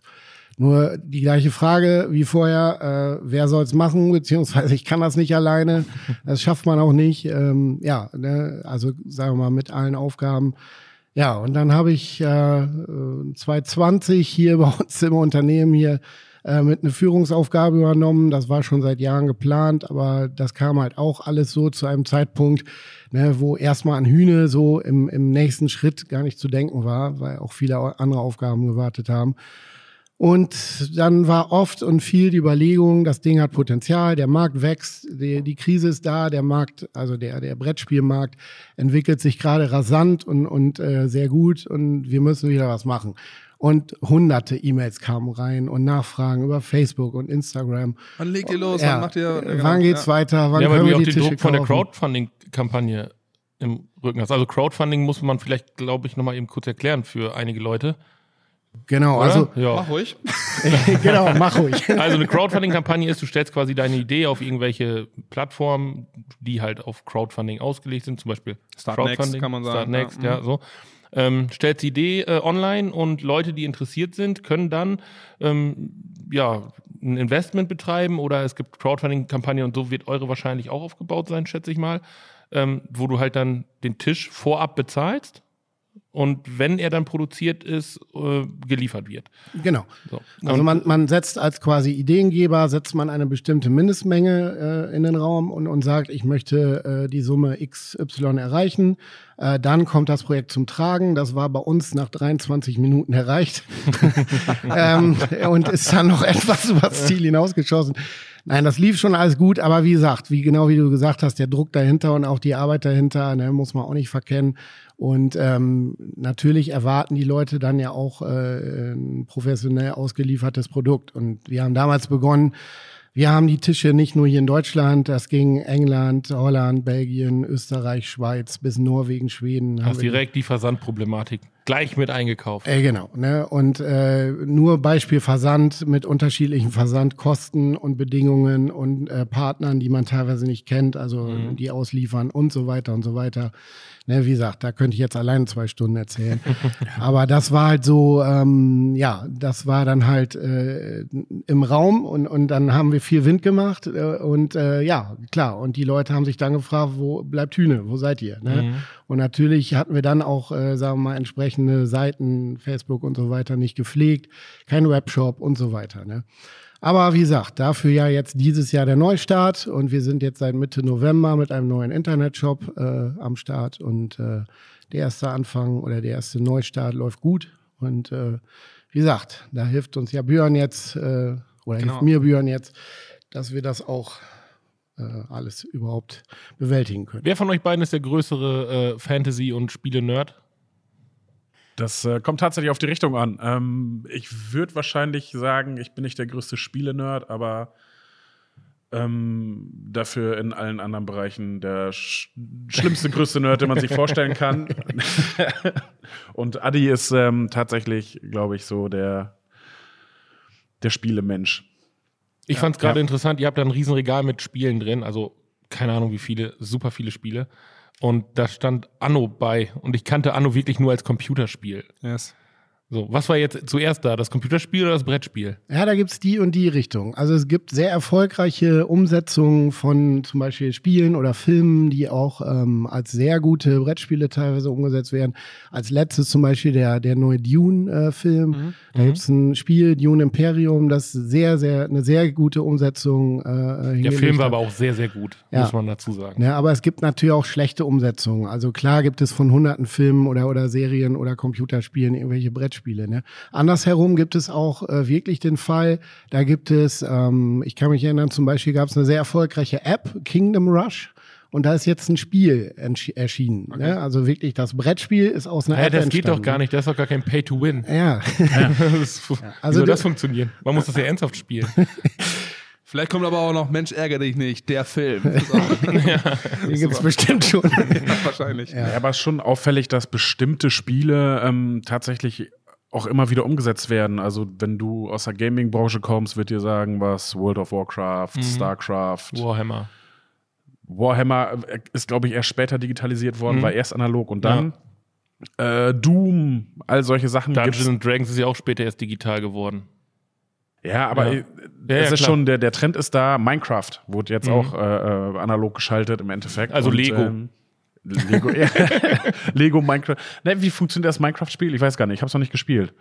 Nur 0.57 0.99
die 0.99 1.21
gleiche 1.21 1.51
Frage 1.51 2.09
wie 2.11 2.25
vorher, 2.25 3.21
äh, 3.21 3.25
wer 3.25 3.49
soll 3.49 3.65
es 3.65 3.75
machen, 3.75 4.13
beziehungsweise 4.13 4.75
ich 4.75 4.85
kann 4.85 5.01
das 5.01 5.17
nicht 5.17 5.35
alleine, 5.35 5.85
das 6.25 6.43
schafft 6.43 6.65
man 6.65 6.79
auch 6.79 6.93
nicht. 6.93 7.25
Ähm, 7.25 7.81
ja, 7.83 8.09
ne, 8.17 8.63
also 8.65 8.93
sagen 9.07 9.33
wir 9.33 9.45
mal 9.45 9.51
mit 9.51 9.73
allen 9.73 9.97
Aufgaben. 9.97 10.55
Ja, 11.15 11.37
und 11.37 11.55
dann 11.55 11.73
habe 11.73 11.93
ich 11.93 12.21
äh, 12.21 12.67
2020 13.35 14.29
hier 14.29 14.59
bei 14.59 14.71
uns 14.79 15.03
im 15.03 15.15
Unternehmen 15.15 15.75
hier 15.75 16.01
äh, 16.45 16.63
mit 16.63 16.83
einer 16.83 16.93
Führungsaufgabe 16.93 17.79
übernommen. 17.79 18.31
Das 18.31 18.49
war 18.49 18.63
schon 18.63 18.83
seit 18.83 19.01
Jahren 19.01 19.27
geplant, 19.27 19.91
aber 19.91 20.29
das 20.29 20.53
kam 20.55 20.79
halt 20.79 20.99
auch 20.99 21.27
alles 21.27 21.53
so 21.53 21.71
zu 21.71 21.87
einem 21.87 22.05
Zeitpunkt, 22.05 22.65
ne, 23.11 23.41
wo 23.41 23.57
erstmal 23.57 23.97
an 23.97 24.05
Hühne 24.05 24.49
so 24.49 24.81
im, 24.81 25.09
im 25.09 25.31
nächsten 25.31 25.69
Schritt 25.69 26.09
gar 26.09 26.23
nicht 26.23 26.39
zu 26.39 26.49
denken 26.49 26.85
war, 26.85 27.19
weil 27.19 27.39
auch 27.39 27.53
viele 27.53 27.99
andere 27.99 28.21
Aufgaben 28.21 28.67
gewartet 28.67 29.09
haben. 29.09 29.37
Und 30.17 30.97
dann 30.97 31.27
war 31.27 31.51
oft 31.51 31.83
und 31.83 32.01
viel 32.01 32.31
die 32.31 32.37
Überlegung, 32.37 33.05
das 33.05 33.21
Ding 33.21 33.41
hat 33.41 33.51
Potenzial, 33.51 34.15
der 34.15 34.29
Markt 34.29 34.63
wächst, 34.63 35.07
die, 35.11 35.43
die 35.43 35.57
Krise 35.57 35.89
ist 35.89 36.07
da, 36.07 36.31
der 36.31 36.43
Markt, 36.43 36.89
also 36.93 37.17
der, 37.17 37.41
der 37.41 37.57
Brettspielmarkt 37.57 38.37
entwickelt 38.77 39.21
sich 39.21 39.39
gerade 39.41 39.73
rasant 39.73 40.25
und, 40.25 40.47
und 40.47 40.79
äh, 40.79 41.09
sehr 41.09 41.29
gut 41.29 41.67
und 41.67 42.11
wir 42.11 42.21
müssen 42.21 42.49
wieder 42.49 42.69
was 42.69 42.85
machen. 42.85 43.15
Und 43.65 43.97
hunderte 44.03 44.59
E-Mails 44.59 45.01
kamen 45.01 45.31
rein 45.31 45.71
und 45.71 45.85
Nachfragen 45.85 46.45
über 46.45 46.61
Facebook 46.61 47.15
und 47.15 47.31
Instagram. 47.31 47.97
Wann 48.19 48.29
legt 48.29 48.51
ihr 48.51 48.59
los? 48.59 48.83
Ja, 48.83 48.93
Wann 48.97 49.01
macht 49.01 49.17
ihr? 49.17 49.43
äh, 49.43 49.63
wann 49.63 49.81
geht's 49.81 50.07
weiter? 50.07 50.53
Wann 50.53 50.61
ja, 50.61 50.69
weil 50.69 50.81
können 50.81 50.85
du 50.85 50.91
wir 50.91 50.97
auch 50.97 50.99
die 50.99 51.05
den 51.07 51.15
Tische 51.15 51.29
Druck 51.31 51.41
von 51.41 51.53
der? 51.55 51.63
Crowdfunding-Kampagne 51.63 53.09
im 53.61 53.89
Rücken 54.03 54.21
hast. 54.21 54.31
Also 54.31 54.45
Crowdfunding 54.45 55.05
muss 55.05 55.23
man 55.23 55.39
vielleicht, 55.39 55.79
glaube 55.79 56.07
ich, 56.07 56.19
nochmal 56.19 56.35
eben 56.35 56.47
kurz 56.47 56.67
erklären 56.67 57.05
für 57.05 57.37
einige 57.37 57.59
Leute. 57.59 57.97
Genau, 58.87 59.17
Oder? 59.17 59.25
also 59.25 59.49
ja. 59.55 59.77
Mach 59.77 59.89
ruhig. 59.89 60.15
genau, 61.03 61.33
mach 61.33 61.59
ruhig. 61.59 61.89
Also 61.99 62.17
eine 62.17 62.27
Crowdfunding-Kampagne 62.27 63.09
ist, 63.09 63.23
du 63.23 63.27
stellst 63.27 63.55
quasi 63.55 63.75
deine 63.75 63.97
Idee 63.97 64.27
auf 64.27 64.43
irgendwelche 64.43 65.09
Plattformen, 65.31 66.07
die 66.39 66.61
halt 66.61 66.85
auf 66.85 67.07
Crowdfunding 67.07 67.63
ausgelegt 67.63 68.05
sind, 68.05 68.21
zum 68.21 68.29
Beispiel 68.29 68.59
Startnext 68.77 69.17
Crowdfunding, 69.17 69.41
kann 69.41 69.53
man 69.53 69.65
sagen, 69.65 69.77
Startnext, 69.77 70.23
ja, 70.23 70.37
ja, 70.37 70.43
so. 70.43 70.61
Ähm, 71.15 71.49
stellst 71.53 71.83
die 71.83 71.89
Idee 71.89 72.23
äh, 72.23 72.41
online 72.43 72.93
und 72.93 73.23
Leute, 73.23 73.53
die 73.53 73.65
interessiert 73.65 74.15
sind, 74.15 74.43
können 74.43 74.69
dann 74.69 75.01
ähm, 75.41 75.93
ja 76.33 76.73
ein 77.03 77.17
Investment 77.17 77.69
betreiben 77.69 78.19
oder 78.19 78.43
es 78.43 78.57
gibt 78.57 78.79
Crowdfunding-Kampagnen 78.81 79.65
und 79.65 79.77
so 79.77 79.91
wird 79.91 80.09
eure 80.09 80.29
wahrscheinlich 80.29 80.71
auch 80.71 80.83
aufgebaut 80.83 81.29
sein, 81.29 81.47
schätze 81.47 81.71
ich 81.71 81.79
mal, 81.79 82.01
ähm, 82.51 82.83
wo 82.91 83.07
du 83.07 83.21
halt 83.21 83.37
dann 83.37 83.65
den 83.85 83.99
Tisch 83.99 84.29
vorab 84.31 84.75
bezahlst 84.75 85.44
und 86.15 86.61
wenn 86.61 86.79
er 86.79 86.91
dann 86.91 87.05
produziert 87.05 87.65
ist, 87.65 87.99
äh, 88.15 88.45
geliefert 88.69 89.09
wird. 89.09 89.27
Genau. 89.65 89.85
So. 90.09 90.21
Also 90.45 90.63
man, 90.63 90.83
man 90.85 91.09
setzt 91.09 91.39
als 91.39 91.61
quasi 91.61 91.91
Ideengeber, 91.91 92.69
setzt 92.69 92.95
man 92.95 93.11
eine 93.11 93.27
bestimmte 93.27 93.69
Mindestmenge 93.69 94.91
äh, 94.93 94.97
in 94.97 95.03
den 95.03 95.17
Raum 95.17 95.51
und, 95.51 95.67
und 95.67 95.83
sagt, 95.83 96.11
ich 96.11 96.23
möchte 96.23 96.85
äh, 97.07 97.09
die 97.09 97.21
Summe 97.21 97.59
XY 97.59 98.39
erreichen. 98.39 98.97
Äh, 99.39 99.59
dann 99.59 99.87
kommt 99.87 100.09
das 100.09 100.23
Projekt 100.23 100.53
zum 100.53 100.67
Tragen. 100.67 101.17
Das 101.17 101.35
war 101.35 101.49
bei 101.49 101.59
uns 101.59 101.95
nach 101.95 102.11
23 102.11 102.79
Minuten 102.79 103.13
erreicht 103.13 103.65
ähm, 104.73 105.17
und 105.51 105.69
ist 105.69 105.93
dann 105.93 106.07
noch 106.07 106.23
etwas 106.23 106.71
übers 106.71 107.07
Ziel 107.07 107.25
hinausgeschossen. 107.25 107.97
Nein, 108.47 108.65
das 108.65 108.79
lief 108.79 108.99
schon 108.99 109.15
alles 109.15 109.39
gut, 109.39 109.59
aber 109.59 109.85
wie 109.85 109.93
gesagt, 109.93 110.31
wie 110.31 110.43
genau 110.43 110.69
wie 110.69 110.77
du 110.77 110.91
gesagt 110.91 111.23
hast, 111.23 111.39
der 111.39 111.47
Druck 111.47 111.73
dahinter 111.73 112.13
und 112.13 112.27
auch 112.27 112.39
die 112.39 112.55
Arbeit 112.55 112.85
dahinter, 112.85 113.35
ne, 113.37 113.51
muss 113.53 113.73
man 113.73 113.85
auch 113.85 113.95
nicht 113.95 114.11
verkennen. 114.11 114.59
Und 114.97 115.37
ähm, 115.39 115.97
natürlich 116.17 116.71
erwarten 116.71 117.15
die 117.17 117.25
Leute 117.25 117.59
dann 117.59 117.79
ja 117.81 117.91
auch 117.91 118.23
äh, 118.23 118.93
ein 118.93 119.27
professionell 119.27 119.93
ausgeliefertes 119.93 120.69
Produkt. 120.69 121.15
Und 121.15 121.41
wir 121.51 121.65
haben 121.65 121.75
damals 121.75 122.07
begonnen, 122.07 122.55
wir 123.13 123.31
haben 123.31 123.47
die 123.47 123.59
Tische 123.59 123.93
nicht 123.93 124.17
nur 124.17 124.27
hier 124.27 124.41
in 124.41 124.47
Deutschland, 124.47 125.09
das 125.09 125.29
ging 125.29 125.59
England, 125.59 126.31
Holland, 126.31 126.85
Belgien, 126.85 127.45
Österreich, 127.45 128.09
Schweiz 128.09 128.59
bis 128.59 128.77
Norwegen, 128.79 129.29
Schweden. 129.29 129.85
wir- 130.03 130.11
direkt 130.11 130.35
die 130.35 130.43
Versandproblematik 130.43 131.41
gleich 131.65 131.97
mit 131.97 132.11
eingekauft. 132.11 132.67
äh, 132.67 132.83
genau, 132.83 133.11
ne? 133.15 133.47
Und 133.49 133.81
äh, 133.81 134.31
nur 134.31 134.79
Beispiel 134.79 135.21
Versand 135.21 135.87
mit 135.87 136.05
unterschiedlichen 136.07 136.71
Versandkosten 136.71 137.77
und 137.77 137.97
Bedingungen 137.97 138.71
und 138.71 139.09
äh, 139.09 139.25
Partnern, 139.27 139.81
die 139.81 139.89
man 139.89 140.05
teilweise 140.05 140.45
nicht 140.47 140.67
kennt, 140.67 140.97
also 140.97 141.35
die 141.55 141.71
ausliefern 141.71 142.31
und 142.31 142.53
so 142.53 142.67
weiter 142.67 142.93
und 142.93 143.03
so 143.03 143.15
weiter. 143.15 143.53
Ne, 144.07 144.27
wie 144.27 144.33
gesagt, 144.33 144.63
da 144.63 144.71
könnte 144.71 144.95
ich 144.95 144.99
jetzt 144.99 145.17
allein 145.17 145.47
zwei 145.47 145.67
Stunden 145.67 145.97
erzählen. 145.97 146.39
Aber 147.01 147.27
das 147.27 147.53
war 147.53 147.69
halt 147.69 147.85
so, 147.85 148.23
ähm, 148.23 148.95
ja, 148.97 149.27
das 149.31 149.67
war 149.67 149.87
dann 149.87 150.07
halt 150.07 150.35
äh, 150.35 151.07
im 151.47 151.63
Raum 151.63 152.05
und, 152.05 152.27
und 152.27 152.49
dann 152.49 152.75
haben 152.75 152.93
wir 152.93 153.01
viel 153.01 153.25
Wind 153.25 153.41
gemacht 153.41 153.87
äh, 153.87 154.17
und 154.17 154.57
äh, 154.57 154.83
ja, 154.83 155.17
klar. 155.33 155.59
Und 155.59 155.77
die 155.77 155.85
Leute 155.85 156.13
haben 156.13 156.27
sich 156.27 156.37
dann 156.37 156.53
gefragt, 156.53 156.93
wo 156.97 157.23
bleibt 157.23 157.57
Hühne, 157.57 157.89
wo 157.89 157.97
seid 157.97 158.21
ihr? 158.21 158.41
Ne? 158.43 158.75
Und 159.07 159.19
natürlich 159.19 159.75
hatten 159.75 159.95
wir 159.95 160.03
dann 160.03 160.23
auch, 160.23 160.51
äh, 160.53 160.77
sagen 160.77 160.99
wir 161.01 161.11
mal, 161.11 161.17
entsprechende 161.17 161.87
Seiten, 161.87 162.59
Facebook 162.59 163.03
und 163.03 163.17
so 163.17 163.31
weiter 163.31 163.57
nicht 163.57 163.77
gepflegt, 163.77 164.29
kein 164.67 164.89
Webshop 164.89 165.41
und 165.41 165.59
so 165.59 165.73
weiter. 165.73 166.05
Ne? 166.05 166.25
Aber 166.81 167.15
wie 167.15 167.21
gesagt, 167.21 167.59
dafür 167.61 167.91
ja 167.91 168.09
jetzt 168.09 168.39
dieses 168.41 168.73
Jahr 168.73 168.87
der 168.87 168.97
Neustart 168.97 169.67
und 169.67 169.91
wir 169.91 170.03
sind 170.03 170.23
jetzt 170.23 170.39
seit 170.39 170.55
Mitte 170.55 170.83
November 170.85 171.37
mit 171.37 171.51
einem 171.53 171.69
neuen 171.69 171.91
Internetshop 171.91 172.77
äh, 172.77 173.21
am 173.21 173.37
Start 173.37 173.81
und 173.81 174.19
äh, 174.19 174.43
der 174.93 175.01
erste 175.01 175.29
Anfang 175.31 175.81
oder 175.81 176.01
der 176.01 176.13
erste 176.13 176.43
Neustart 176.43 176.95
läuft 176.95 177.21
gut 177.21 177.57
und 177.81 178.13
äh, 178.13 178.39
wie 178.91 178.99
gesagt, 179.01 179.49
da 179.51 179.67
hilft 179.67 179.97
uns 179.97 180.13
ja 180.13 180.23
Björn 180.23 180.55
jetzt 180.55 180.95
äh, 180.97 181.37
oder 181.67 181.79
Genau. 181.79 181.93
hilft 181.93 182.03
mir 182.03 182.21
Björn 182.21 182.47
jetzt, 182.47 182.75
dass 183.31 183.53
wir 183.53 183.63
das 183.63 183.81
auch 183.87 184.13
alles 185.03 185.65
überhaupt 185.65 186.23
bewältigen 186.59 187.07
können. 187.07 187.25
Wer 187.25 187.37
von 187.37 187.51
euch 187.51 187.61
beiden 187.61 187.83
ist 187.83 187.93
der 187.93 188.01
größere 188.01 188.95
äh, 188.95 188.99
Fantasy- 188.99 189.53
und 189.53 189.73
Spiele-Nerd? 189.73 190.41
Das 191.77 192.05
äh, 192.05 192.21
kommt 192.21 192.41
tatsächlich 192.41 192.71
auf 192.71 192.79
die 192.79 192.87
Richtung 192.87 193.17
an. 193.17 193.39
Ähm, 193.43 194.07
ich 194.09 194.53
würde 194.53 194.75
wahrscheinlich 194.77 195.33
sagen, 195.33 195.77
ich 195.77 195.93
bin 195.93 196.05
nicht 196.05 196.19
der 196.19 196.27
größte 196.27 196.57
Spiele-Nerd, 196.57 197.29
aber 197.31 197.75
ähm, 198.93 199.71
dafür 199.73 200.39
in 200.39 200.53
allen 200.53 200.79
anderen 200.79 201.05
Bereichen 201.05 201.61
der 201.61 201.93
sch 201.93 202.31
schlimmste, 202.69 203.11
größte 203.11 203.41
Nerd, 203.41 203.61
den 203.61 203.69
man 203.69 203.81
sich 203.81 203.93
vorstellen 203.93 204.35
kann. 204.35 204.69
Und 206.33 206.63
Adi 206.63 206.89
ist 206.89 207.11
ähm, 207.11 207.49
tatsächlich, 207.51 208.21
glaube 208.23 208.55
ich, 208.55 208.65
so 208.65 208.89
der, 208.89 209.37
der 210.83 210.91
Spielemensch. 210.91 211.69
Ich 212.47 212.59
fand 212.59 212.77
es 212.77 212.81
gerade 212.81 212.99
Ja. 212.99 213.03
interessant, 213.03 213.41
ihr 213.41 213.47
habt 213.47 213.59
da 213.59 213.63
ein 213.63 213.71
Riesenregal 213.71 214.23
mit 214.23 214.43
Spielen 214.43 214.81
drin, 214.81 215.03
also 215.03 215.35
keine 215.71 215.93
Ahnung 215.93 216.13
wie 216.13 216.19
viele, 216.19 216.55
super 216.59 216.91
viele 216.91 217.11
Spiele. 217.11 217.49
Und 218.01 218.25
da 218.35 218.49
stand 218.49 218.89
Anno 218.99 219.29
bei 219.29 219.71
und 219.81 219.95
ich 219.97 220.05
kannte 220.05 220.35
Anno 220.35 220.55
wirklich 220.55 220.79
nur 220.81 220.91
als 220.91 221.05
Computerspiel. 221.05 221.85
Yes. 222.03 222.35
So, 222.91 223.09
was 223.11 223.29
war 223.31 223.37
jetzt 223.39 223.69
zuerst 223.69 224.05
da? 224.05 224.15
Das 224.15 224.31
Computerspiel 224.31 224.83
oder 224.83 224.93
das 224.93 225.05
Brettspiel? 225.05 225.57
Ja, 225.71 225.87
da 225.87 225.95
gibt's 225.95 226.21
die 226.21 226.39
und 226.39 226.55
die 226.55 226.69
Richtung. 226.69 227.15
Also 227.15 227.33
es 227.33 227.49
gibt 227.49 227.71
sehr 227.71 227.91
erfolgreiche 227.91 228.87
Umsetzungen 228.87 229.73
von 229.73 230.23
zum 230.23 230.39
Beispiel 230.39 230.73
Spielen 230.75 231.17
oder 231.17 231.33
Filmen, 231.33 231.89
die 231.89 232.11
auch 232.11 232.43
ähm, 232.43 232.87
als 232.87 233.11
sehr 233.11 233.41
gute 233.41 233.81
Brettspiele 233.81 234.29
teilweise 234.29 234.71
umgesetzt 234.71 235.15
werden. 235.15 235.35
Als 235.71 235.89
letztes 235.91 236.29
zum 236.29 236.43
Beispiel 236.43 236.73
der, 236.73 237.01
der 237.01 237.17
neue 237.17 237.39
Dune-Film. 237.41 238.51
Mhm. 238.51 238.75
Da 238.93 239.05
gibt's 239.07 239.29
ein 239.29 239.55
Spiel, 239.55 239.97
Dune 239.97 240.23
Imperium, 240.23 240.91
das 240.91 241.11
sehr, 241.11 241.57
sehr, 241.57 241.85
eine 241.87 242.05
sehr 242.05 242.31
gute 242.33 242.63
Umsetzung 242.63 243.41
äh, 243.41 244.03
Der 244.03 244.13
Film 244.13 244.37
war 244.37 244.45
hat. 244.45 244.53
aber 244.53 244.59
auch 244.59 244.71
sehr, 244.71 244.93
sehr 244.95 245.09
gut, 245.09 245.37
Ja. 245.51 245.63
muss 245.63 245.73
man 245.73 245.87
dazu 245.87 246.13
sagen. 246.13 246.41
Ja, 246.43 246.55
aber 246.57 246.71
es 246.71 246.83
gibt 246.83 247.01
natürlich 247.01 247.33
auch 247.33 247.47
schlechte 247.47 247.87
Umsetzungen. 247.87 248.47
Also 248.47 248.73
klar 248.73 249.03
gibt 249.03 249.23
es 249.23 249.33
von 249.33 249.51
hunderten 249.51 249.87
Filmen 249.87 250.27
oder, 250.27 250.47
oder 250.49 250.69
Serien 250.69 251.17
oder 251.17 251.35
Computerspielen 251.35 252.15
irgendwelche 252.15 252.51
Brettspiele. 252.51 252.84
Ne? 252.87 253.23
Andersherum 253.53 254.17
gibt 254.17 254.35
es 254.35 254.51
auch 254.51 254.89
äh, 254.89 255.09
wirklich 255.09 255.41
den 255.41 255.57
Fall, 255.57 255.99
da 256.31 256.45
gibt 256.45 256.71
es, 256.71 257.03
ähm, 257.03 257.63
ich 257.67 257.75
kann 257.77 257.91
mich 257.91 258.05
erinnern, 258.05 258.31
zum 258.31 258.45
Beispiel 258.45 258.73
gab 258.73 258.89
es 258.89 258.97
eine 258.97 259.07
sehr 259.07 259.17
erfolgreiche 259.19 259.85
App, 259.85 260.15
Kingdom 260.25 260.69
Rush. 260.69 261.11
Und 261.51 261.65
da 261.67 261.73
ist 261.75 261.87
jetzt 261.87 262.09
ein 262.09 262.17
Spiel 262.17 262.75
erschienen. 263.15 263.73
Ne? 263.79 264.01
Also 264.01 264.27
wirklich, 264.27 264.55
das 264.55 264.77
Brettspiel 264.77 265.27
ist 265.29 265.47
aus 265.47 265.69
einer 265.69 265.79
Ja, 265.79 265.85
App 265.87 265.93
das 265.93 266.09
geht 266.09 266.27
doch 266.27 266.43
gar 266.43 266.59
nicht, 266.59 266.73
das 266.73 266.81
ist 266.81 266.89
doch 266.89 266.97
gar 266.97 267.07
kein 267.07 267.23
Pay-to-Win. 267.23 267.85
Ja, 267.89 268.19
Das 268.39 269.01
ist- 269.01 269.31
Wie 269.31 269.37
also 269.63 269.79
soll 269.79 269.87
das 269.87 270.03
funktionieren? 270.03 270.51
Man 270.65 270.75
muss 270.75 270.87
das 270.87 270.97
ja 270.97 271.05
ernsthaft 271.05 271.37
spielen. 271.37 271.69
Vielleicht 272.87 273.11
kommt 273.11 273.25
aber 273.25 273.39
auch 273.39 273.53
noch 273.53 273.71
Mensch, 273.71 273.93
ärgere 273.93 274.19
dich 274.21 274.37
nicht, 274.37 274.69
der 274.69 274.85
Film. 274.85 275.23
Das 275.33 275.43
ist 275.45 275.55
auch- 275.55 276.69
die 276.69 276.75
gibt's 276.75 277.01
bestimmt 277.01 277.45
schon. 277.45 277.63
wahrscheinlich. 278.25 278.73
Ja, 278.73 278.95
aber 278.97 279.11
es 279.11 279.17
ist 279.17 279.23
schon 279.23 279.41
auffällig, 279.41 279.89
dass 279.89 280.07
bestimmte 280.09 280.71
Spiele 280.71 281.41
ähm, 281.45 281.83
tatsächlich 281.85 282.51
auch 282.95 283.07
immer 283.07 283.29
wieder 283.31 283.45
umgesetzt 283.45 283.91
werden. 283.91 284.19
Also 284.19 284.47
wenn 284.59 284.79
du 284.79 285.11
aus 285.11 285.25
der 285.25 285.35
Gaming-Branche 285.35 286.01
kommst, 286.01 286.37
wird 286.37 286.51
dir 286.51 286.61
sagen, 286.61 287.01
was 287.01 287.35
World 287.35 287.59
of 287.59 287.73
Warcraft, 287.73 288.43
StarCraft, 288.43 289.33
Warhammer. 289.35 289.89
Warhammer 290.85 291.59
äh, 291.67 291.81
ist, 291.93 292.09
glaube 292.09 292.29
ich, 292.29 292.35
erst 292.35 292.49
später 292.49 292.79
digitalisiert 292.79 293.41
worden, 293.41 293.63
war 293.63 293.73
erst 293.73 293.95
analog 293.95 294.31
und 294.31 294.45
dann 294.45 294.75
äh, 295.59 295.93
Doom, 295.93 296.67
all 296.87 297.03
solche 297.03 297.29
Sachen. 297.29 297.55
Dungeons 297.55 297.77
gibt's. 297.77 297.89
and 297.89 298.05
Dragons 298.05 298.31
ist 298.31 298.39
ja 298.39 298.47
auch 298.47 298.57
später 298.57 298.85
erst 298.85 299.01
digital 299.01 299.41
geworden. 299.41 299.83
Ja, 300.83 301.09
aber 301.09 301.33
Ja. 301.33 301.45
Ja, 301.87 301.97
es 301.97 302.09
ja, 302.09 302.15
ist 302.15 302.19
klar. 302.21 302.31
schon, 302.31 302.47
der, 302.47 302.59
der 302.59 302.73
Trend 302.73 302.97
ist 302.97 303.15
da. 303.15 303.37
Minecraft 303.37 303.91
wurde 304.07 304.33
jetzt 304.33 304.49
auch 304.49 304.73
äh, 304.73 304.79
äh, 304.79 305.39
analog 305.39 305.75
geschaltet 305.75 306.23
im 306.23 306.31
Endeffekt. 306.31 306.73
Also 306.73 306.91
Lego. 306.91 307.21
ähm, 307.23 307.51
Lego, 308.05 308.51
ja. 308.55 308.69
Lego, 309.55 309.81
Minecraft. 309.81 310.17
Ne, 310.45 310.61
wie 310.61 310.71
funktioniert 310.71 311.09
das 311.09 311.21
Minecraft-Spiel? 311.21 311.75
Ich 311.75 311.81
weiß 311.81 311.97
gar 311.97 312.07
nicht, 312.07 312.17
ich 312.17 312.23
habe 312.23 312.29
es 312.29 312.35
noch 312.35 312.41
nicht 312.41 312.53
gespielt. 312.53 312.93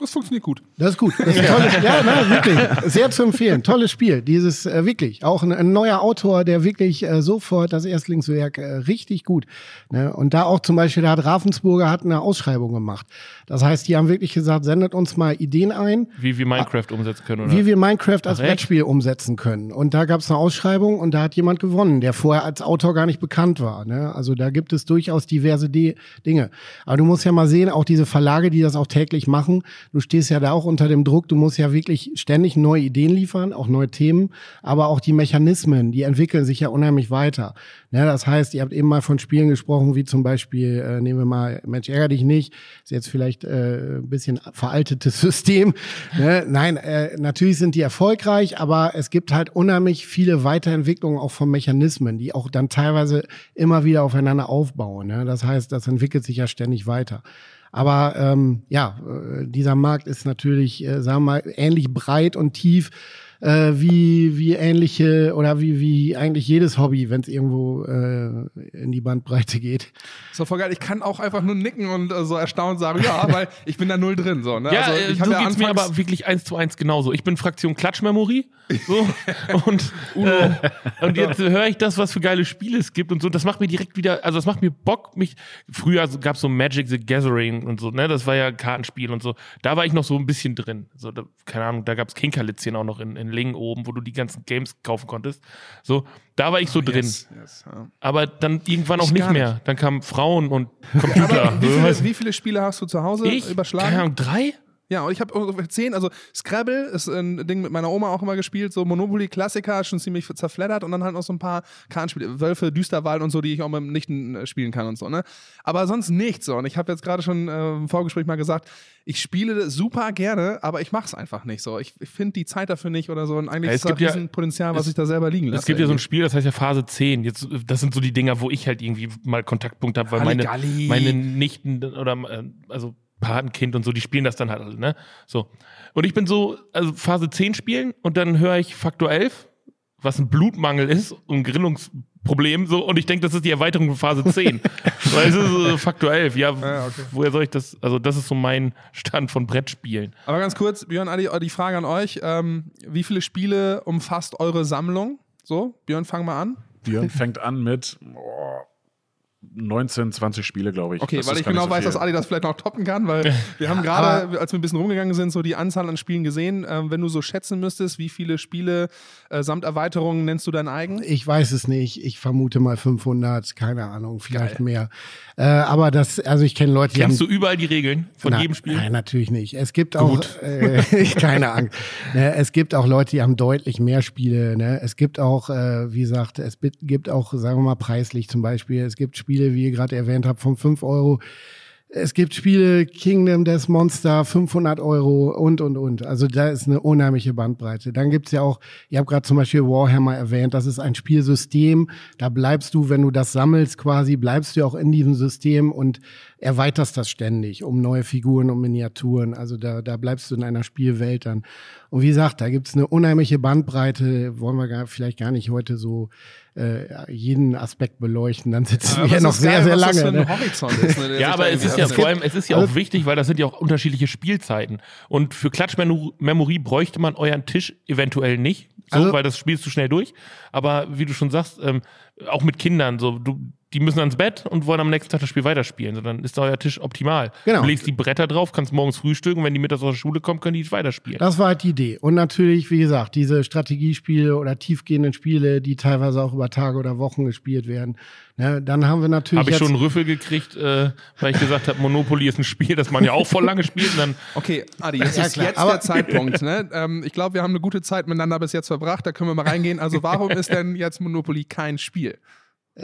Das 0.00 0.10
funktioniert 0.10 0.42
gut. 0.42 0.62
Das 0.78 0.90
ist 0.90 0.98
gut. 0.98 1.14
Das 1.16 1.28
ist 1.28 1.38
ein 1.38 1.46
tolles, 1.46 1.74
ja, 1.80 2.02
ne, 2.02 2.30
wirklich. 2.30 2.58
Sehr 2.92 3.10
zu 3.10 3.22
empfehlen. 3.22 3.62
Tolles 3.62 3.90
Spiel. 3.90 4.20
Dieses, 4.20 4.66
äh, 4.66 4.84
wirklich. 4.84 5.24
Auch 5.24 5.44
ein, 5.44 5.52
ein 5.52 5.72
neuer 5.72 6.00
Autor, 6.00 6.44
der 6.44 6.64
wirklich 6.64 7.04
äh, 7.04 7.22
sofort 7.22 7.72
das 7.72 7.84
Erstlingswerk 7.84 8.58
äh, 8.58 8.64
richtig 8.78 9.22
gut. 9.22 9.46
Ne? 9.90 10.12
Und 10.12 10.34
da 10.34 10.42
auch 10.42 10.58
zum 10.60 10.74
Beispiel, 10.74 11.04
da 11.04 11.10
hat 11.10 11.24
Ravensburger 11.24 11.88
hat 11.88 12.02
eine 12.02 12.20
Ausschreibung 12.20 12.72
gemacht. 12.72 13.06
Das 13.52 13.62
heißt, 13.62 13.86
die 13.86 13.98
haben 13.98 14.08
wirklich 14.08 14.32
gesagt, 14.32 14.64
sendet 14.64 14.94
uns 14.94 15.18
mal 15.18 15.34
Ideen 15.38 15.72
ein, 15.72 16.06
Wie 16.18 16.38
wir 16.38 16.46
Minecraft 16.46 16.86
umsetzen 16.90 17.22
können, 17.26 17.42
oder? 17.42 17.52
wie 17.52 17.66
wir 17.66 17.76
Minecraft 17.76 18.22
als 18.24 18.40
Ach? 18.40 18.44
Brettspiel 18.46 18.82
umsetzen 18.82 19.36
können. 19.36 19.72
Und 19.72 19.92
da 19.92 20.06
gab 20.06 20.20
es 20.20 20.30
eine 20.30 20.38
Ausschreibung 20.38 20.98
und 20.98 21.12
da 21.12 21.20
hat 21.20 21.34
jemand 21.34 21.60
gewonnen, 21.60 22.00
der 22.00 22.14
vorher 22.14 22.44
als 22.44 22.62
Autor 22.62 22.94
gar 22.94 23.04
nicht 23.04 23.20
bekannt 23.20 23.60
war. 23.60 23.84
Ne? 23.84 24.14
Also 24.14 24.34
da 24.34 24.48
gibt 24.48 24.72
es 24.72 24.86
durchaus 24.86 25.26
diverse 25.26 25.68
De 25.68 25.96
Dinge. 26.24 26.48
Aber 26.86 26.96
du 26.96 27.04
musst 27.04 27.26
ja 27.26 27.32
mal 27.32 27.46
sehen, 27.46 27.68
auch 27.68 27.84
diese 27.84 28.06
Verlage, 28.06 28.48
die 28.48 28.62
das 28.62 28.74
auch 28.74 28.86
täglich 28.86 29.26
machen, 29.26 29.64
du 29.92 30.00
stehst 30.00 30.30
ja 30.30 30.40
da 30.40 30.52
auch 30.52 30.64
unter 30.64 30.88
dem 30.88 31.04
Druck, 31.04 31.28
du 31.28 31.36
musst 31.36 31.58
ja 31.58 31.74
wirklich 31.74 32.12
ständig 32.14 32.56
neue 32.56 32.80
Ideen 32.80 33.10
liefern, 33.10 33.52
auch 33.52 33.68
neue 33.68 33.88
Themen, 33.88 34.30
aber 34.62 34.86
auch 34.86 34.98
die 34.98 35.12
Mechanismen, 35.12 35.92
die 35.92 36.04
entwickeln 36.04 36.46
sich 36.46 36.60
ja 36.60 36.68
unheimlich 36.68 37.10
weiter. 37.10 37.52
Ne? 37.90 38.06
Das 38.06 38.26
heißt, 38.26 38.54
ihr 38.54 38.62
habt 38.62 38.72
eben 38.72 38.88
mal 38.88 39.02
von 39.02 39.18
Spielen 39.18 39.50
gesprochen, 39.50 39.94
wie 39.94 40.04
zum 40.04 40.22
Beispiel, 40.22 40.78
äh, 40.78 41.02
nehmen 41.02 41.18
wir 41.18 41.26
mal, 41.26 41.60
Mensch, 41.66 41.90
ärger 41.90 42.08
dich 42.08 42.24
nicht, 42.24 42.54
ist 42.82 42.92
jetzt 42.92 43.10
vielleicht 43.10 43.41
äh, 43.44 43.98
ein 43.98 44.08
bisschen 44.08 44.40
veraltetes 44.52 45.20
System. 45.20 45.74
Ne? 46.16 46.44
Nein, 46.46 46.76
äh, 46.76 47.16
natürlich 47.18 47.58
sind 47.58 47.74
die 47.74 47.80
erfolgreich, 47.80 48.58
aber 48.58 48.92
es 48.94 49.10
gibt 49.10 49.32
halt 49.32 49.50
unheimlich 49.50 50.06
viele 50.06 50.44
Weiterentwicklungen 50.44 51.18
auch 51.18 51.30
von 51.30 51.50
Mechanismen, 51.50 52.18
die 52.18 52.34
auch 52.34 52.50
dann 52.50 52.68
teilweise 52.68 53.24
immer 53.54 53.84
wieder 53.84 54.02
aufeinander 54.02 54.48
aufbauen. 54.48 55.06
Ne? 55.06 55.24
Das 55.24 55.44
heißt, 55.44 55.72
das 55.72 55.86
entwickelt 55.86 56.24
sich 56.24 56.36
ja 56.36 56.46
ständig 56.46 56.86
weiter. 56.86 57.22
Aber 57.72 58.14
ähm, 58.16 58.62
ja, 58.68 58.98
äh, 59.00 59.46
dieser 59.46 59.74
Markt 59.74 60.06
ist 60.06 60.26
natürlich, 60.26 60.84
äh, 60.84 61.00
sagen 61.00 61.24
wir 61.24 61.32
mal, 61.32 61.42
ähnlich 61.56 61.88
breit 61.88 62.36
und 62.36 62.52
tief 62.52 62.90
äh, 63.42 63.72
wie, 63.74 64.38
wie 64.38 64.54
ähnliche 64.54 65.34
oder 65.34 65.60
wie, 65.60 65.80
wie 65.80 66.16
eigentlich 66.16 66.46
jedes 66.46 66.78
Hobby, 66.78 67.10
wenn 67.10 67.22
es 67.22 67.28
irgendwo 67.28 67.82
äh, 67.84 68.46
in 68.72 68.92
die 68.92 69.00
Bandbreite 69.00 69.58
geht. 69.58 69.92
Doch 70.38 70.46
voll 70.46 70.58
geil. 70.58 70.72
Ich 70.72 70.78
kann 70.78 71.02
auch 71.02 71.18
einfach 71.18 71.42
nur 71.42 71.56
nicken 71.56 71.88
und 71.88 72.12
äh, 72.12 72.24
so 72.24 72.36
erstaunt 72.36 72.78
sagen, 72.78 73.02
ja, 73.02 73.26
weil 73.32 73.48
ich 73.66 73.76
bin 73.76 73.88
da 73.88 73.98
null 73.98 74.14
drin. 74.14 74.44
So, 74.44 74.60
ne? 74.60 74.72
Ja, 74.72 74.82
also, 74.82 74.92
äh, 74.92 75.10
ich 75.10 75.18
so 75.18 75.24
hab 75.24 75.32
ja 75.32 75.42
geht's 75.42 75.58
mir 75.58 75.68
aber 75.68 75.96
wirklich 75.96 76.26
eins 76.26 76.44
zu 76.44 76.56
eins 76.56 76.76
genauso. 76.76 77.12
Ich 77.12 77.24
bin 77.24 77.36
Fraktion 77.36 77.74
Klatschmemory. 77.74 78.46
So, 78.86 79.06
und, 79.66 79.92
äh, 80.14 80.50
und 81.00 81.16
jetzt 81.16 81.38
höre 81.38 81.66
ich 81.66 81.76
das, 81.76 81.98
was 81.98 82.12
für 82.12 82.20
geile 82.20 82.44
Spiele 82.44 82.78
es 82.78 82.92
gibt 82.92 83.10
und 83.10 83.20
so. 83.20 83.28
Das 83.28 83.44
macht 83.44 83.60
mir 83.60 83.66
direkt 83.66 83.96
wieder, 83.96 84.24
also 84.24 84.38
das 84.38 84.46
macht 84.46 84.62
mir 84.62 84.70
Bock, 84.70 85.16
mich. 85.16 85.34
Früher 85.70 86.06
gab 86.20 86.36
es 86.36 86.42
so 86.42 86.48
Magic 86.48 86.88
the 86.88 86.98
Gathering 86.98 87.66
und 87.66 87.80
so, 87.80 87.90
ne? 87.90 88.06
Das 88.06 88.26
war 88.26 88.36
ja 88.36 88.46
ein 88.46 88.56
Kartenspiel 88.56 89.10
und 89.10 89.22
so. 89.22 89.34
Da 89.62 89.76
war 89.76 89.84
ich 89.84 89.92
noch 89.92 90.04
so 90.04 90.16
ein 90.16 90.26
bisschen 90.26 90.54
drin. 90.54 90.86
So, 90.94 91.10
da, 91.10 91.24
keine 91.44 91.64
Ahnung, 91.64 91.84
da 91.84 91.94
gab 91.94 92.08
es 92.08 92.14
Kinkerlitzchen 92.14 92.76
auch 92.76 92.84
noch 92.84 93.00
in, 93.00 93.16
in 93.16 93.31
Lingen 93.32 93.54
oben, 93.54 93.86
wo 93.86 93.92
du 93.92 94.00
die 94.00 94.12
ganzen 94.12 94.44
Games 94.44 94.76
kaufen 94.82 95.06
konntest. 95.06 95.42
So, 95.82 96.06
da 96.36 96.52
war 96.52 96.60
ich 96.60 96.70
so 96.70 96.80
drin. 96.80 97.04
Yes, 97.04 97.28
yes, 97.34 97.64
ja. 97.66 97.88
Aber 98.00 98.26
dann 98.26 98.60
irgendwann 98.66 99.00
auch 99.00 99.06
Ich 99.06 99.12
nicht 99.12 99.22
gar 99.22 99.32
mehr. 99.32 99.60
Dann 99.64 99.76
kamen 99.76 100.02
Frauen 100.02 100.48
und 100.48 100.68
Computer. 101.00 101.60
Wie 101.60 101.66
viele, 101.66 102.04
wie 102.04 102.14
viele 102.14 102.32
Spiele 102.32 102.62
hast 102.62 102.80
du 102.80 102.86
zu 102.86 103.02
Hause 103.02 103.28
ich? 103.28 103.50
überschlagen? 103.50 103.88
Keine 103.88 104.02
Ahnung, 104.02 104.14
drei? 104.14 104.54
Ja, 104.92 105.02
und 105.02 105.12
ich 105.12 105.20
habe 105.20 105.32
ungefähr 105.34 105.68
zehn. 105.68 105.94
Also 105.94 106.10
Scrabble 106.34 106.84
ist 106.92 107.08
ein 107.08 107.46
Ding 107.46 107.62
mit 107.62 107.72
meiner 107.72 107.90
Oma 107.90 108.08
auch 108.08 108.20
immer 108.22 108.36
gespielt. 108.36 108.72
So 108.72 108.84
Monopoly 108.84 109.28
Klassiker, 109.28 109.82
schon 109.84 109.98
ziemlich 109.98 110.26
zerfleddert. 110.26 110.84
Und 110.84 110.92
dann 110.92 111.02
halt 111.02 111.14
noch 111.14 111.22
so 111.22 111.32
ein 111.32 111.38
paar 111.38 111.62
Kartenspiele. 111.88 112.40
Wölfe, 112.40 112.70
Düsterwald 112.70 113.22
und 113.22 113.30
so, 113.30 113.40
die 113.40 113.54
ich 113.54 113.62
auch 113.62 113.68
mit 113.68 113.78
dem 113.80 113.90
Nichten 113.92 114.34
äh, 114.36 114.46
spielen 114.46 114.70
kann 114.70 114.86
und 114.86 114.98
so. 114.98 115.08
Ne? 115.08 115.22
Aber 115.64 115.86
sonst 115.86 116.10
nichts. 116.10 116.46
So. 116.46 116.56
Und 116.56 116.66
ich 116.66 116.76
habe 116.76 116.92
jetzt 116.92 117.02
gerade 117.02 117.22
schon 117.22 117.48
äh, 117.48 117.72
im 117.76 117.88
Vorgespräch 117.88 118.26
mal 118.26 118.36
gesagt, 118.36 118.68
ich 119.04 119.20
spiele 119.20 119.68
super 119.68 120.12
gerne, 120.12 120.62
aber 120.62 120.80
ich 120.80 120.92
mache 120.92 121.06
es 121.06 121.14
einfach 121.14 121.44
nicht 121.44 121.62
so. 121.62 121.78
Ich, 121.80 121.94
ich 121.98 122.08
finde 122.08 122.34
die 122.34 122.44
Zeit 122.44 122.70
dafür 122.70 122.90
nicht 122.90 123.10
oder 123.10 123.26
so. 123.26 123.36
Und 123.36 123.48
eigentlich 123.48 123.70
Ja, 123.70 123.74
ist 123.74 123.84
da 123.84 123.88
gibt 123.88 124.00
ja- 124.02 124.08
Riesenpotenzial, 124.08 124.74
was 124.74 124.82
es- 124.82 124.88
ich 124.88 124.94
da 124.94 125.06
selber 125.06 125.30
liegen 125.30 125.48
lasse. 125.48 125.60
Es 125.60 125.66
gibt 125.66 125.80
ja 125.80 125.86
so 125.86 125.92
ein. 125.92 125.98
Spiel, 125.98 126.22
das 126.22 126.34
heißt 126.34 126.44
ja 126.44 126.52
Phase 126.52 126.84
10. 126.84 127.24
Jetzt, 127.24 127.48
das 127.66 127.80
sind 127.80 127.94
so 127.94 128.00
die 128.00 128.12
Dinger, 128.12 128.40
wo 128.40 128.50
ich 128.50 128.66
halt 128.66 128.82
irgendwie 128.82 129.08
mal 129.24 129.42
Kontaktpunkt 129.42 129.96
habe, 129.98 130.10
weil 130.12 130.24
meine, 130.24 130.44
meine 130.88 131.12
Nichten 131.12 131.82
oder 131.82 132.12
äh, 132.28 132.44
also 132.68 132.94
Patenkind 133.22 133.74
und 133.74 133.84
so, 133.84 133.92
die 133.92 134.02
spielen 134.02 134.24
das 134.24 134.36
dann 134.36 134.50
halt 134.50 134.60
alle, 134.60 134.76
ne? 134.76 134.94
So. 135.26 135.48
Und 135.94 136.04
ich 136.04 136.12
bin 136.12 136.26
so, 136.26 136.58
also 136.74 136.92
Phase 136.92 137.30
10 137.30 137.54
spielen 137.54 137.94
und 138.02 138.18
dann 138.18 138.38
höre 138.38 138.58
ich 138.58 138.74
Faktor 138.74 139.10
11, 139.10 139.48
was 140.02 140.18
ein 140.18 140.28
Blutmangel 140.28 140.90
ist 140.90 141.12
und 141.12 141.38
ein 141.38 141.44
Gerinnungsproblem, 141.44 142.66
so, 142.66 142.84
und 142.84 142.98
ich 142.98 143.06
denke, 143.06 143.24
das 143.24 143.32
ist 143.34 143.44
die 143.44 143.52
Erweiterung 143.52 143.86
von 143.86 143.96
Phase 143.96 144.24
10. 144.24 144.60
Weil 145.14 145.28
es 145.28 145.34
ist 145.34 145.48
so 145.48 145.78
Faktor 145.78 146.12
11, 146.12 146.36
ja, 146.36 146.50
Ja, 146.50 146.86
okay. 146.86 147.02
woher 147.12 147.30
soll 147.30 147.44
ich 147.44 147.50
das, 147.50 147.78
also 147.80 147.98
das 147.98 148.16
ist 148.16 148.28
so 148.28 148.34
mein 148.34 148.74
Stand 148.90 149.30
von 149.30 149.46
Brettspielen. 149.46 150.14
Aber 150.26 150.40
ganz 150.40 150.56
kurz, 150.56 150.84
Björn, 150.84 151.08
Adi, 151.08 151.28
die 151.40 151.50
Frage 151.50 151.78
an 151.78 151.84
euch. 151.84 152.20
Ähm, 152.22 152.72
wie 152.86 153.04
viele 153.04 153.22
Spiele 153.22 153.82
umfasst 153.84 154.40
eure 154.40 154.64
Sammlung? 154.64 155.20
So, 155.44 155.80
Björn, 155.86 156.04
fang 156.04 156.24
mal 156.24 156.40
an. 156.42 156.56
Björn 156.82 157.08
fängt 157.08 157.38
an 157.38 157.62
mit 157.62 157.98
oh, 158.16 158.58
19, 159.54 160.12
20 160.12 160.46
Spiele, 160.46 160.72
glaube 160.72 160.96
ich. 160.96 161.02
Okay, 161.02 161.16
Das 161.16 161.26
weil 161.26 161.38
ich 161.38 161.44
genau 161.44 161.64
so 161.64 161.70
weiß, 161.70 161.80
viel. 161.80 161.92
dass 161.92 161.96
Adi 161.96 162.12
das 162.12 162.26
vielleicht 162.26 162.44
noch 162.44 162.56
toppen 162.56 162.84
kann, 162.84 163.06
weil 163.08 163.34
wir 163.58 163.68
haben 163.68 163.82
gerade, 163.82 164.38
als 164.38 164.52
wir 164.52 164.58
ein 164.58 164.62
bisschen 164.62 164.78
rumgegangen 164.78 165.14
sind, 165.14 165.30
so 165.30 165.42
die 165.42 165.56
Anzahl 165.56 165.88
an 165.88 165.96
Spielen 165.96 166.24
gesehen. 166.24 166.64
Ähm, 166.68 166.90
wenn 166.90 167.00
du 167.00 167.08
so 167.08 167.22
schätzen 167.22 167.60
müsstest, 167.60 167.98
wie 167.98 168.08
viele 168.08 168.38
Spiele 168.38 168.88
äh, 169.30 169.42
samt 169.42 169.64
Erweiterungen 169.64 170.24
nennst 170.24 170.46
du 170.46 170.50
dein 170.52 170.68
eigen? 170.68 171.02
Ich 171.02 171.26
weiß 171.26 171.52
es 171.52 171.68
nicht. 171.68 172.02
Ich 172.04 172.18
vermute 172.18 172.60
mal 172.60 172.76
500, 172.76 173.56
keine 173.56 173.84
Ahnung, 173.86 174.20
vielleicht 174.20 174.60
mehr. 174.60 174.88
Äh, 175.36 175.42
aber 175.42 175.90
das, 175.90 176.20
also 176.20 176.44
ich 176.44 176.54
kenne 176.54 176.72
Leute, 176.72 176.94
die 176.94 177.00
Kennst 177.00 177.20
haben 177.20 177.28
du 177.28 177.34
überall 177.34 177.56
die 177.56 177.66
Regeln 177.66 178.08
von 178.16 178.32
Na, 178.32 178.40
jedem 178.40 178.54
Spiel? 178.54 178.74
Nein, 178.74 178.92
natürlich 178.92 179.30
nicht. 179.30 179.54
Es 179.54 179.72
gibt 179.72 179.96
auch, 179.96 180.20
äh, 180.42 180.82
keine 181.16 181.52
Angst. 181.52 181.74
Ne, 182.14 182.34
es 182.36 182.52
gibt 182.52 182.74
auch 182.74 182.86
Leute, 182.86 183.10
die 183.10 183.22
haben 183.22 183.36
deutlich 183.36 183.80
mehr 183.80 184.02
Spiele. 184.02 184.56
Ne? 184.56 184.80
Es 184.82 184.96
gibt 184.96 185.18
auch, 185.18 185.50
äh, 185.50 185.92
wie 185.92 186.00
gesagt, 186.00 186.38
es 186.38 186.58
gibt 186.80 187.08
auch, 187.10 187.32
sagen 187.34 187.58
wir 187.58 187.62
mal, 187.64 187.74
preislich 187.74 188.28
zum 188.28 188.40
Beispiel. 188.42 188.82
Es 188.84 188.96
gibt 188.96 189.16
Spiele, 189.16 189.31
wie 189.38 189.64
ihr 189.64 189.70
gerade 189.70 189.96
erwähnt 189.96 190.26
habt, 190.26 190.40
von 190.40 190.56
5 190.56 190.82
Euro. 190.82 191.20
Es 191.94 192.14
gibt 192.14 192.32
Spiele, 192.32 192.86
Kingdom 192.86 193.44
Death 193.44 193.68
Monster, 193.68 194.24
500 194.24 194.80
Euro 194.80 195.30
und, 195.30 195.60
und, 195.60 195.76
und. 195.76 196.06
Also 196.06 196.26
da 196.26 196.48
ist 196.48 196.66
eine 196.66 196.80
unheimliche 196.80 197.34
Bandbreite. 197.34 197.92
Dann 197.92 198.08
gibt's 198.08 198.32
ja 198.32 198.40
auch, 198.40 198.60
ihr 198.88 198.98
habt 198.98 199.10
gerade 199.10 199.26
zum 199.28 199.36
Beispiel 199.36 199.62
Warhammer 199.62 200.16
erwähnt, 200.16 200.54
das 200.54 200.64
ist 200.64 200.78
ein 200.78 200.94
Spielsystem. 200.94 201.90
Da 202.16 202.30
bleibst 202.30 202.72
du, 202.72 202.88
wenn 202.88 203.02
du 203.02 203.10
das 203.10 203.32
sammelst 203.32 203.76
quasi, 203.76 204.16
bleibst 204.16 204.56
du 204.56 204.64
auch 204.64 204.74
in 204.74 204.90
diesem 204.90 205.14
System 205.14 205.70
und 205.70 206.00
erweiterst 206.38 206.96
das 206.96 207.10
ständig 207.10 207.62
um 207.62 207.82
neue 207.82 208.04
Figuren, 208.04 208.48
um 208.48 208.62
Miniaturen. 208.62 209.34
Also 209.34 209.58
da, 209.58 209.82
da 209.82 209.98
bleibst 209.98 210.30
du 210.30 210.34
in 210.34 210.44
einer 210.44 210.64
Spielwelt 210.64 211.26
dann. 211.26 211.42
Und 211.90 212.00
wie 212.00 212.08
gesagt, 212.08 212.40
da 212.40 212.48
gibt's 212.48 212.72
eine 212.72 212.86
unheimliche 212.86 213.38
Bandbreite, 213.38 214.40
wollen 214.40 214.56
wir 214.56 214.66
gar, 214.66 214.86
vielleicht 214.86 215.18
gar 215.18 215.30
nicht 215.30 215.50
heute 215.50 215.76
so 215.76 216.08
äh, 216.56 217.10
jeden 217.12 217.56
Aspekt 217.56 217.98
beleuchten. 217.98 218.52
Dann 218.52 218.64
sitzen 218.64 218.96
Aber 219.00 219.10
wir 219.10 219.16
es 219.16 219.22
noch 219.22 219.32
sehr, 219.32 219.52
geil, 219.52 219.64
sehr 219.64 219.72
was 219.74 219.80
lange. 219.80 219.92
Das 219.92 220.02
für 220.02 220.08
ein 220.08 220.14
ne? 220.14 220.28
Horizont 220.28 220.78
ist, 220.82 220.98
ne, 220.98 221.18
Ja, 221.20 221.32
aber 221.32 221.50
es 221.50 221.64
ist 221.64 221.78
ja 221.78 221.88
vor 221.88 222.06
allem, 222.06 222.20
es 222.22 222.34
ist 222.34 222.48
ja 222.48 222.56
auch 222.58 222.74
wichtig, 222.74 223.06
weil 223.06 223.16
das 223.16 223.26
sind 223.26 223.38
ja 223.38 223.46
auch 223.46 223.60
unterschiedliche 223.60 224.06
Spielzeiten. 224.06 224.80
Und 225.08 225.34
für 225.34 225.50
Klatschmemory 225.50 226.58
bräuchte 226.58 226.98
man 226.98 227.14
euren 227.14 227.46
Tisch 227.46 227.74
eventuell 227.86 228.38
nicht, 228.38 228.70
so, 228.90 228.98
Also- 228.98 229.12
weil 229.12 229.22
das 229.22 229.38
spielst 229.38 229.64
du 229.66 229.70
schnell 229.70 229.88
durch. 229.88 230.12
Aber 230.52 230.86
wie 230.90 231.06
du 231.06 231.14
schon 231.14 231.30
sagst, 231.30 231.58
ähm, 231.62 231.82
auch 232.28 232.42
mit 232.42 232.58
Kindern, 232.58 232.98
so 232.98 233.18
du, 233.18 233.40
die 233.72 233.80
müssen 233.80 233.98
ans 234.00 234.16
Bett 234.16 234.44
und 234.46 234.66
wollen 234.66 234.80
am 234.80 234.90
nächsten 234.90 235.10
Tag 235.10 235.20
das 235.20 235.28
Spiel 235.28 235.44
weiterspielen. 235.44 235.94
So, 235.94 236.00
dann 236.00 236.20
ist 236.24 236.38
euer 236.38 236.58
Tisch 236.58 236.80
optimal. 236.80 237.32
Genau. 237.44 237.62
Du 237.62 237.66
legst 237.68 237.86
die 237.86 237.92
Bretter 237.92 238.26
drauf, 238.26 238.52
kannst 238.52 238.72
morgens 238.72 238.96
frühstücken 238.98 239.38
und 239.40 239.44
wenn 239.44 239.54
die 239.54 239.60
mittags 239.60 239.82
aus 239.82 239.94
der 239.94 239.98
Schule 239.98 240.20
kommen, 240.20 240.40
können 240.40 240.54
die 240.54 240.70
weiterspielen. 240.70 241.18
Das 241.18 241.38
war 241.38 241.48
halt 241.48 241.62
die 241.62 241.70
Idee. 241.70 241.98
Und 242.00 242.14
natürlich, 242.14 242.70
wie 242.70 242.78
gesagt, 242.78 243.14
diese 243.14 243.44
Strategiespiele 243.44 244.36
oder 244.36 244.58
tiefgehenden 244.58 245.12
Spiele, 245.12 245.60
die 245.60 245.76
teilweise 245.76 246.22
auch 246.22 246.32
über 246.32 246.50
Tage 246.50 246.78
oder 246.78 246.98
Wochen 246.98 247.24
gespielt 247.24 247.66
werden. 247.66 247.96
Ne, 248.38 248.62
dann 248.62 248.86
haben 248.86 249.02
wir 249.02 249.08
natürlich. 249.08 249.40
Habe 249.40 249.50
ich 249.50 249.54
jetzt- 249.58 249.66
schon 249.66 249.74
einen 249.76 249.84
Rüffel 249.84 250.04
gekriegt, 250.04 250.56
äh, 250.56 250.90
weil 251.20 251.34
ich 251.34 251.40
gesagt 251.40 251.68
habe, 251.68 251.78
Monopoly 251.80 252.26
ist 252.28 252.38
ein 252.38 252.44
Spiel, 252.44 252.74
das 252.76 252.90
man 252.90 253.04
ja 253.04 253.12
auch 253.12 253.26
voll 253.26 253.44
lange 253.44 253.62
spielt. 253.62 253.90
Und 253.92 253.98
dann 253.98 254.14
Okay, 254.34 254.64
Adi, 254.80 254.98
jetzt 254.98 255.16
Ja, 255.18 255.24
ist 255.26 255.34
klar, 255.34 255.46
jetzt 255.48 255.58
aber- 255.58 255.72
der 255.72 255.80
Zeitpunkt. 255.82 256.40
Ne? 256.40 256.68
Ähm, 256.72 257.02
ich 257.04 257.12
glaube, 257.12 257.34
wir 257.34 257.42
haben 257.42 257.50
eine 257.52 257.60
gute 257.60 257.82
Zeit 257.82 258.06
miteinander 258.06 258.38
bis 258.38 258.52
jetzt 258.52 258.68
verbracht. 258.68 259.06
Da 259.06 259.12
können 259.12 259.28
wir 259.28 259.34
mal 259.34 259.46
reingehen. 259.46 259.78
Also, 259.80 260.02
warum 260.02 260.30
ist 260.30 260.50
denn 260.50 260.76
jetzt 260.76 261.00
Monopoly 261.00 261.44
kein 261.44 261.76
Spiel? 261.78 262.18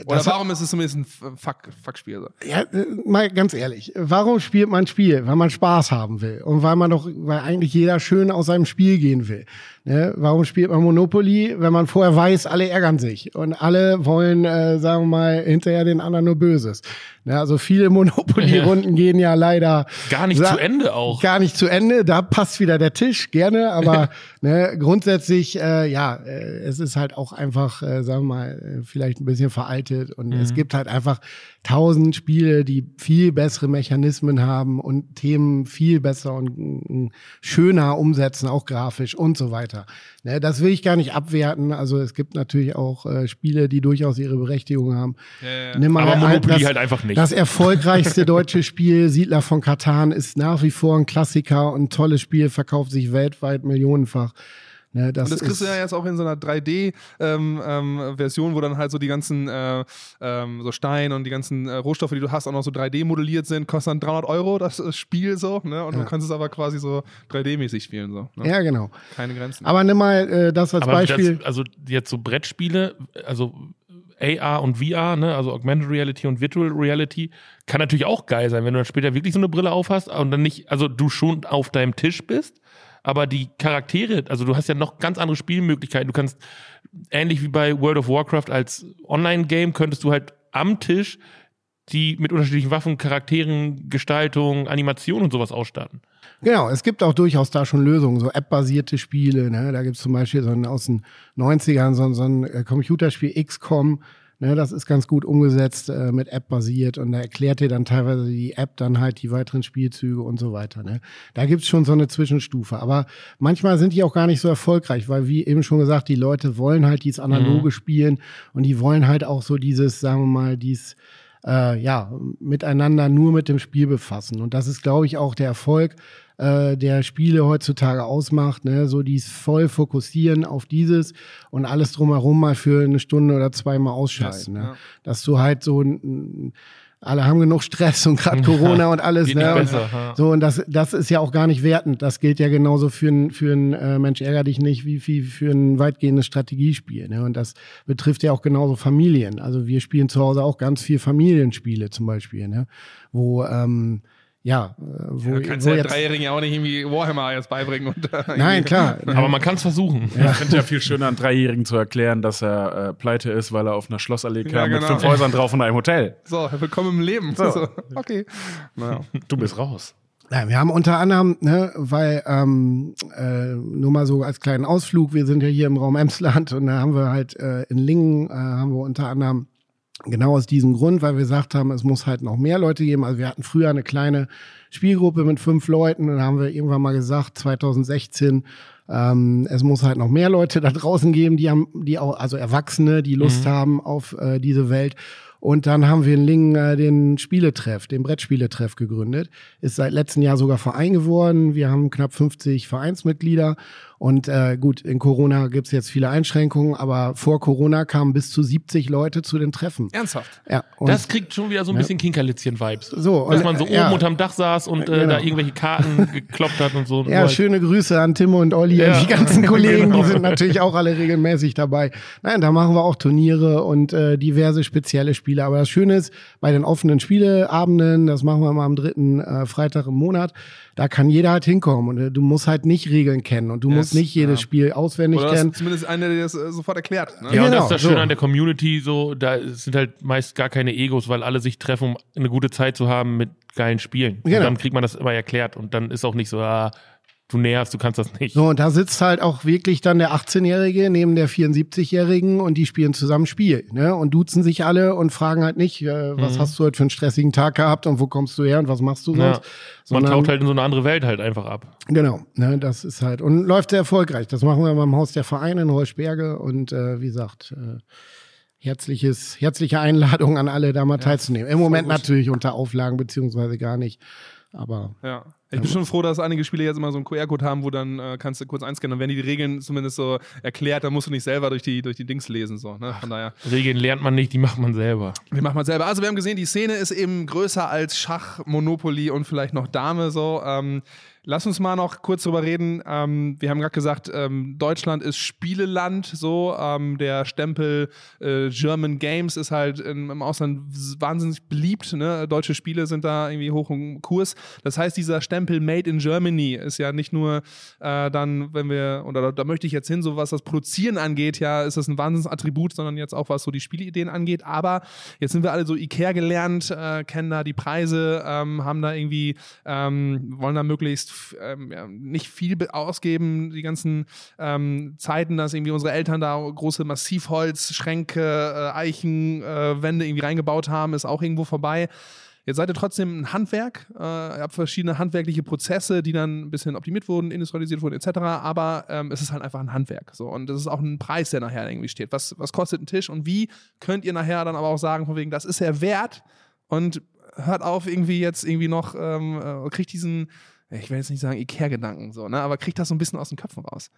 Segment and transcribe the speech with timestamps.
[0.05, 2.21] Oder Das- warum ist es zumindest ein Fuck, Fuck-Spiel?
[2.21, 2.29] So?
[2.47, 5.27] Ja, äh, mal ganz ehrlich, warum spielt man ein Spiel?
[5.27, 8.67] Weil man Spaß haben will und weil man doch, weil eigentlich jeder schön aus seinem
[8.67, 9.47] Spiel gehen will.
[9.85, 10.13] Ne?
[10.19, 14.79] Warum spielt man Monopoly, wenn man vorher weiß, alle ärgern sich und alle wollen, äh,
[14.79, 16.83] sagen wir mal, hinterher den anderen nur Böses.
[17.25, 17.39] Ne?
[17.41, 21.23] Also viele Monopoly-Runden gehen ja leider gar nicht zu Ende auch.
[21.23, 24.11] Gar nicht zu Ende, da passt wieder der Tisch, gerne, aber
[24.43, 28.85] ne, grundsätzlich, äh, ja, äh, es ist halt auch einfach, äh, sagen wir mal, äh,
[28.85, 29.78] vielleicht ein bisschen veraltet
[30.17, 30.33] und Mhm.
[30.41, 31.21] es gibt halt einfach
[31.63, 37.11] tausend Spiele, die viel bessere Mechanismen haben und Themen viel besser und
[37.41, 39.87] schöner umsetzen, auch grafisch und so weiter.
[40.25, 43.81] Ne, das will ich gar nicht abwerten, also es gibt natürlich auch äh, Spiele, die
[43.81, 45.17] durchaus ihre Berechtigung haben.
[45.79, 47.17] Nimm mal Aber ein- Monopoly das- halt einfach nicht.
[47.19, 51.91] Das erfolgreichste deutsche Spiel, Siedler von Katan, ist nach wie vor ein Klassiker und ein
[51.91, 54.33] tolles Spiel, verkauft sich weltweit millionenfach.
[54.93, 58.61] Ne, das Und das kriegst ist, du ja jetzt auch in so einer 3D-Version, wo
[58.61, 59.85] dann halt so die ganzen äh,
[60.21, 63.05] ähm, so Stein und die ganzen äh, Rohstoffe, die du hast, auch noch so 3D
[63.05, 65.85] modelliert sind, kostet dann 300 Euro das äh, Spiel so, ne?
[65.85, 68.31] Und du kannst es aber quasi so 3D-mäßig spielen so.
[68.37, 68.49] Ne?
[68.49, 68.91] ja, genau.
[69.15, 69.67] Keine Grenzen.
[69.67, 71.37] Aber nimm mal äh, das als Aber Beispiel.
[71.37, 72.97] Das, also jetzt so Brettspiele,
[73.27, 73.53] also
[74.21, 77.31] AR und VR, ne, also Augmented Reality und Virtual Reality,
[77.67, 80.31] kann natürlich auch geil sein, wenn du dann später wirklich so eine Brille aufhast und
[80.31, 82.61] dann nicht, also du schon auf deinem Tisch bist,
[83.03, 86.07] aber die Charaktere, also du hast ja noch ganz andere Spielmöglichkeiten.
[86.09, 86.39] Du kannst,
[87.11, 91.19] ähnlich wie bei World of Warcraft als Online-Game, könntest du halt am Tisch
[91.91, 96.03] die mit unterschiedlichen Waffen, Charakteren, Gestaltung, Animation und sowas ausstatten.
[96.43, 99.51] Genau, es gibt auch durchaus da schon Lösungen, so App-basierte Spiele.
[99.51, 99.73] Ne?
[99.73, 101.03] Da gibt's zum Beispiel so ein, aus den
[101.39, 104.03] 90ern so, ein- so ein äh, Computerspiel XCOM.
[104.41, 104.55] Ne?
[104.55, 108.27] Das ist ganz gut umgesetzt, äh, mit App basiert und da erklärt dir dann teilweise
[108.27, 110.83] die App dann halt die weiteren Spielzüge und so weiter.
[110.83, 111.01] Ne?
[111.35, 112.79] Da gibt's schon so eine Zwischenstufe.
[112.79, 113.07] Aber
[113.39, 116.57] manchmal sind die auch gar nicht so erfolgreich, weil wie eben schon gesagt, die Leute
[116.57, 118.21] wollen halt dieses analoge spielen
[118.53, 120.97] und die wollen halt auch so dieses, sagen wir mal, dieses
[121.47, 124.41] äh, ja, miteinander nur mit dem Spiel befassen.
[124.41, 125.97] Und das ist, glaube ich, auch der Erfolg,
[126.39, 128.65] äh, der Spiele heutzutage ausmacht.
[128.65, 128.89] Ne?
[128.89, 131.13] So dies voll fokussieren auf dieses
[131.51, 134.53] und alles drumherum mal für eine Stunde oder zwei mal ausschalten.
[134.55, 134.59] ne?
[134.61, 134.77] ja.
[135.03, 136.53] Dass du halt so ein,
[137.01, 139.35] alle haben genug Stress und gerade Corona und alles.
[139.35, 139.55] Ne?
[139.55, 140.15] Und- ja.
[140.17, 142.03] so, und das, das ist ja auch gar nicht wertend.
[142.03, 145.23] Das gilt ja genauso für ein, für ein äh, Mensch ärger dich nicht, wie, wie
[145.23, 147.09] für ein weitgehendes Strategiespiel.
[147.09, 147.23] Ne?
[147.25, 147.55] Und das
[147.87, 149.39] betrifft ja auch genauso Familien.
[149.41, 152.67] Also wir spielen zu Hause auch ganz viel Familienspiele zum Beispiel, ne?
[153.13, 154.03] wo ähm,
[154.49, 157.93] ja, äh, wo, du kannst wo ja Dreijährigen ja auch nicht irgendwie Warhammer jetzt beibringen.
[157.95, 158.97] Und, äh, Nein, klar.
[159.07, 160.05] Aber man kann es versuchen.
[160.05, 163.67] Ich finde ja viel schöner, einem Dreijährigen zu erklären, dass er äh, pleite ist, weil
[163.67, 164.87] er auf einer Schlossallee kam Ja, mit genau.
[164.87, 166.17] fünf Häusern drauf und einem Hotel.
[166.25, 167.35] So, willkommen im Leben.
[167.37, 167.69] So.
[167.95, 168.25] Okay.
[168.75, 169.01] Naja.
[169.29, 169.95] Du bist raus.
[170.31, 175.13] Ja, wir haben unter anderem, ne, weil ähm, äh, nur mal so als kleinen Ausflug,
[175.13, 178.31] wir sind ja hier im Raum Emsland und da haben wir halt äh, in Lingen,
[178.31, 179.47] äh, haben wir unter anderem
[180.05, 183.05] genau aus diesem Grund, weil wir gesagt haben, es muss halt noch mehr Leute geben.
[183.05, 184.29] Also wir hatten früher eine kleine
[184.71, 188.45] Spielgruppe mit fünf Leuten und da haben wir irgendwann mal gesagt, 2016,
[188.89, 192.37] ähm, es muss halt noch mehr Leute da draußen geben, die haben, die auch, also
[192.37, 194.95] Erwachsene, die Lust haben auf äh, diese Welt.
[195.41, 199.31] Und dann haben wir in Lingen äh, den Spieletreff, den Brettspieletreff gegründet.
[199.61, 201.55] Ist seit letztem Jahr sogar Verein geworden.
[201.55, 203.57] Wir haben knapp 50 Vereinsmitglieder.
[203.99, 208.43] Und äh, gut, in Corona gibt's jetzt viele Einschränkungen, aber vor Corona kamen bis zu
[208.43, 209.89] 70 Leute zu den Treffen.
[209.93, 210.41] Ernsthaft.
[210.49, 212.89] Ja, und Das kriegt schon wieder so ein bisschen Kinkerlitzchen-Vibes.
[212.91, 213.87] So, Dass und, man so ja.
[213.87, 215.07] oben unterm Dach saß und äh, Genau.
[215.15, 217.05] da irgendwelche Karten gekloppt hat und so.
[217.05, 218.95] Ja, Nur schöne Grüße an Timo und Olli Ja.
[218.95, 220.03] und die ganzen Kollegen, Genau.
[220.03, 221.91] die sind natürlich auch alle regelmäßig dabei.
[222.23, 225.29] Nein, da machen wir auch Turniere und äh, diverse spezielle Spiele.
[225.29, 225.45] Spiele.
[225.45, 229.47] Aber das Schöne ist, bei den offenen Spieleabenden, das machen wir mal am dritten äh,
[229.47, 230.33] Freitag im Monat,
[230.79, 233.69] da kann jeder halt hinkommen und äh, du musst halt nicht Regeln kennen und du
[233.69, 234.43] Yes, musst nicht jedes ja.
[234.45, 235.53] Spiel auswendig Oder kennen.
[235.53, 237.21] zumindest einer, der das äh, sofort erklärt.
[237.21, 237.35] Ne?
[237.35, 237.89] Ja, und Genau, das ist das so.
[237.89, 241.59] Schöne an der Community, so, da sind halt meist gar keine Egos, weil alle sich
[241.59, 244.21] treffen, um eine gute Zeit zu haben mit geilen Spielen.
[244.23, 244.37] Genau.
[244.37, 246.71] Und dann kriegt man das immer erklärt und dann ist auch nicht so, ah,
[247.29, 248.35] du nervst, du kannst das nicht.
[248.35, 252.65] So, und da sitzt halt auch wirklich dann der 18-Jährige neben der 74-Jährigen und die
[252.67, 253.95] spielen zusammen Spiel, ne?
[253.95, 256.39] Und duzen sich alle und fragen halt nicht, äh, was Mhm.
[256.41, 258.81] hast du heute für einen stressigen Tag gehabt und wo kommst du her und was
[258.81, 259.35] machst du Ja.
[259.35, 259.41] sonst?
[259.91, 261.77] Man Sondern- taucht halt in so eine andere Welt halt einfach ab.
[261.89, 264.27] Genau, ne, das ist halt und läuft sehr erfolgreich.
[264.27, 267.79] Das machen wir beim Haus der Vereine in Holzberge und äh, wie gesagt, äh,
[268.59, 271.49] herzliches, herzliche Einladung an alle, da mal teilzunehmen.
[271.49, 274.01] Im Moment natürlich unter Auflagen beziehungsweise gar nicht,
[274.53, 275.25] aber Ja.
[275.51, 277.99] Ich bin schon froh, dass einige Spiele jetzt immer so einen QR-Code haben, wo dann
[277.99, 281.11] äh, kannst du kurz einscannen und werden die Regeln zumindest so erklärt, dann musst du
[281.11, 282.59] nicht selber durch die, durch die Dings lesen.
[282.59, 282.95] So, ne?
[283.01, 285.15] Von daher, Regeln lernt man nicht, die macht man selber.
[285.31, 285.87] wie macht man selber?
[285.87, 289.67] Also wir haben gesehen, die Szene ist eben größer als Schach, Monopoly und vielleicht noch
[289.67, 290.11] Dame.
[290.11, 290.43] So.
[290.45, 290.83] Ähm,
[291.29, 292.83] lass uns mal noch kurz drüber reden.
[292.87, 296.07] Ähm, wir haben gerade gesagt, ähm, Deutschland ist Spieleland.
[296.07, 300.63] So, ähm, der Stempel äh, German Games ist halt in, im Ausland
[300.99, 301.93] wahnsinnig beliebt.
[301.93, 302.27] Ne?
[302.27, 304.37] Deutsche Spiele sind da irgendwie hoch im Kurs.
[304.65, 307.43] Das heißt, dieser Stempel Made in Germany ist ja nicht nur
[307.81, 310.97] äh, dann, wenn wir, oder da, da möchte ich jetzt hin, so was das Produzieren
[310.97, 314.45] angeht, ja, ist das ein Wahnsinnsattribut, sondern jetzt auch was so die Spieleideen angeht.
[314.45, 314.81] Aber
[315.21, 318.95] jetzt sind wir alle so Ikea gelernt, äh, kennen da die Preise, ähm, haben da
[318.95, 319.37] irgendwie,
[319.67, 324.07] ähm, wollen da möglichst ähm, ja, nicht viel be- ausgeben, die ganzen
[324.39, 330.95] ähm, Zeiten, dass irgendwie unsere Eltern da große Massivholzschränke, äh, Eichen, äh, irgendwie reingebaut haben,
[330.95, 331.89] ist auch irgendwo vorbei.
[332.47, 336.51] Jetzt seid ihr trotzdem ein Handwerk, äh, ihr habt verschiedene handwerkliche Prozesse, die dann ein
[336.51, 338.19] bisschen optimiert wurden, industrialisiert wurden, etc.
[338.21, 340.15] Aber ähm, es ist halt einfach ein Handwerk.
[340.15, 340.29] So.
[340.29, 342.11] Und das ist auch ein Preis, der nachher irgendwie steht.
[342.11, 343.49] Was, was kostet ein Tisch und wie
[343.81, 346.23] könnt ihr nachher dann aber auch sagen, von wegen, das ist er wert
[346.69, 347.03] und
[347.37, 350.31] hört auf, irgendwie jetzt irgendwie noch, ähm, äh, kriegt diesen,
[350.71, 352.41] ich will jetzt nicht sagen Ikea-Gedanken, so, ne?
[352.41, 353.91] aber kriegt das so ein bisschen aus den Köpfen raus.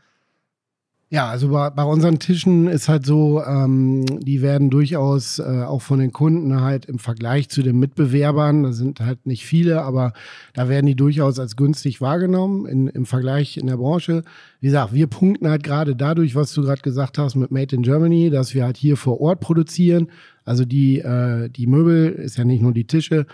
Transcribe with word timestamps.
Ja, 1.13 1.29
also 1.29 1.49
bei, 1.49 1.71
bei 1.71 1.83
unseren 1.83 2.21
Tischen 2.21 2.69
ist 2.69 2.89
halt 2.89 3.05
so, 3.05 3.43
ähm, 3.43 4.07
die 4.21 4.43
werden 4.43 4.71
durchaus 4.71 5.41
äh, 5.41 5.65
auch 5.65 5.83
von 5.83 5.99
den 5.99 6.13
Kunden 6.13 6.61
halt 6.61 6.87
im 6.87 7.01
Vergleich 7.01 7.49
zu 7.49 7.63
den 7.63 7.81
Mitbewerbern, 7.81 8.63
das 8.63 8.77
sind 8.77 9.01
halt 9.01 9.27
nicht 9.27 9.45
viele, 9.45 9.83
aber 9.83 10.13
da 10.55 10.69
werden 10.69 10.87
die 10.87 10.95
durchaus 10.95 11.41
als 11.41 11.57
günstig 11.57 12.01
wahrgenommen 12.01 12.65
in, 12.67 12.87
im 12.87 13.07
Vergleich 13.07 13.57
in 13.57 13.67
der 13.67 13.79
Branche. 13.79 14.23
Wie 14.61 14.69
gesagt, 14.69 14.95
wir 14.95 15.09
punkten 15.09 15.49
halt 15.49 15.65
gerade 15.65 15.97
dadurch, 15.97 16.37
was 16.37 16.53
du 16.53 16.63
gerade 16.63 16.83
gesagt 16.83 17.19
hast 17.19 17.35
mit 17.35 17.51
Made 17.51 17.75
in 17.75 17.83
Germany, 17.83 18.31
dass 18.31 18.55
wir 18.55 18.65
halt 18.65 18.77
hier 18.77 18.97
vor 18.97 19.21
Ort 19.21 19.41
produzieren. 19.41 20.13
Also 20.45 20.65
die, 20.65 21.01
äh, 21.01 21.49
die 21.49 21.67
Möbel 21.67 22.13
ist 22.13 22.39
ja 22.39 22.45
nicht 22.45 22.63
nur 22.63 22.73
die 22.73 22.87
Tische, 22.87 23.27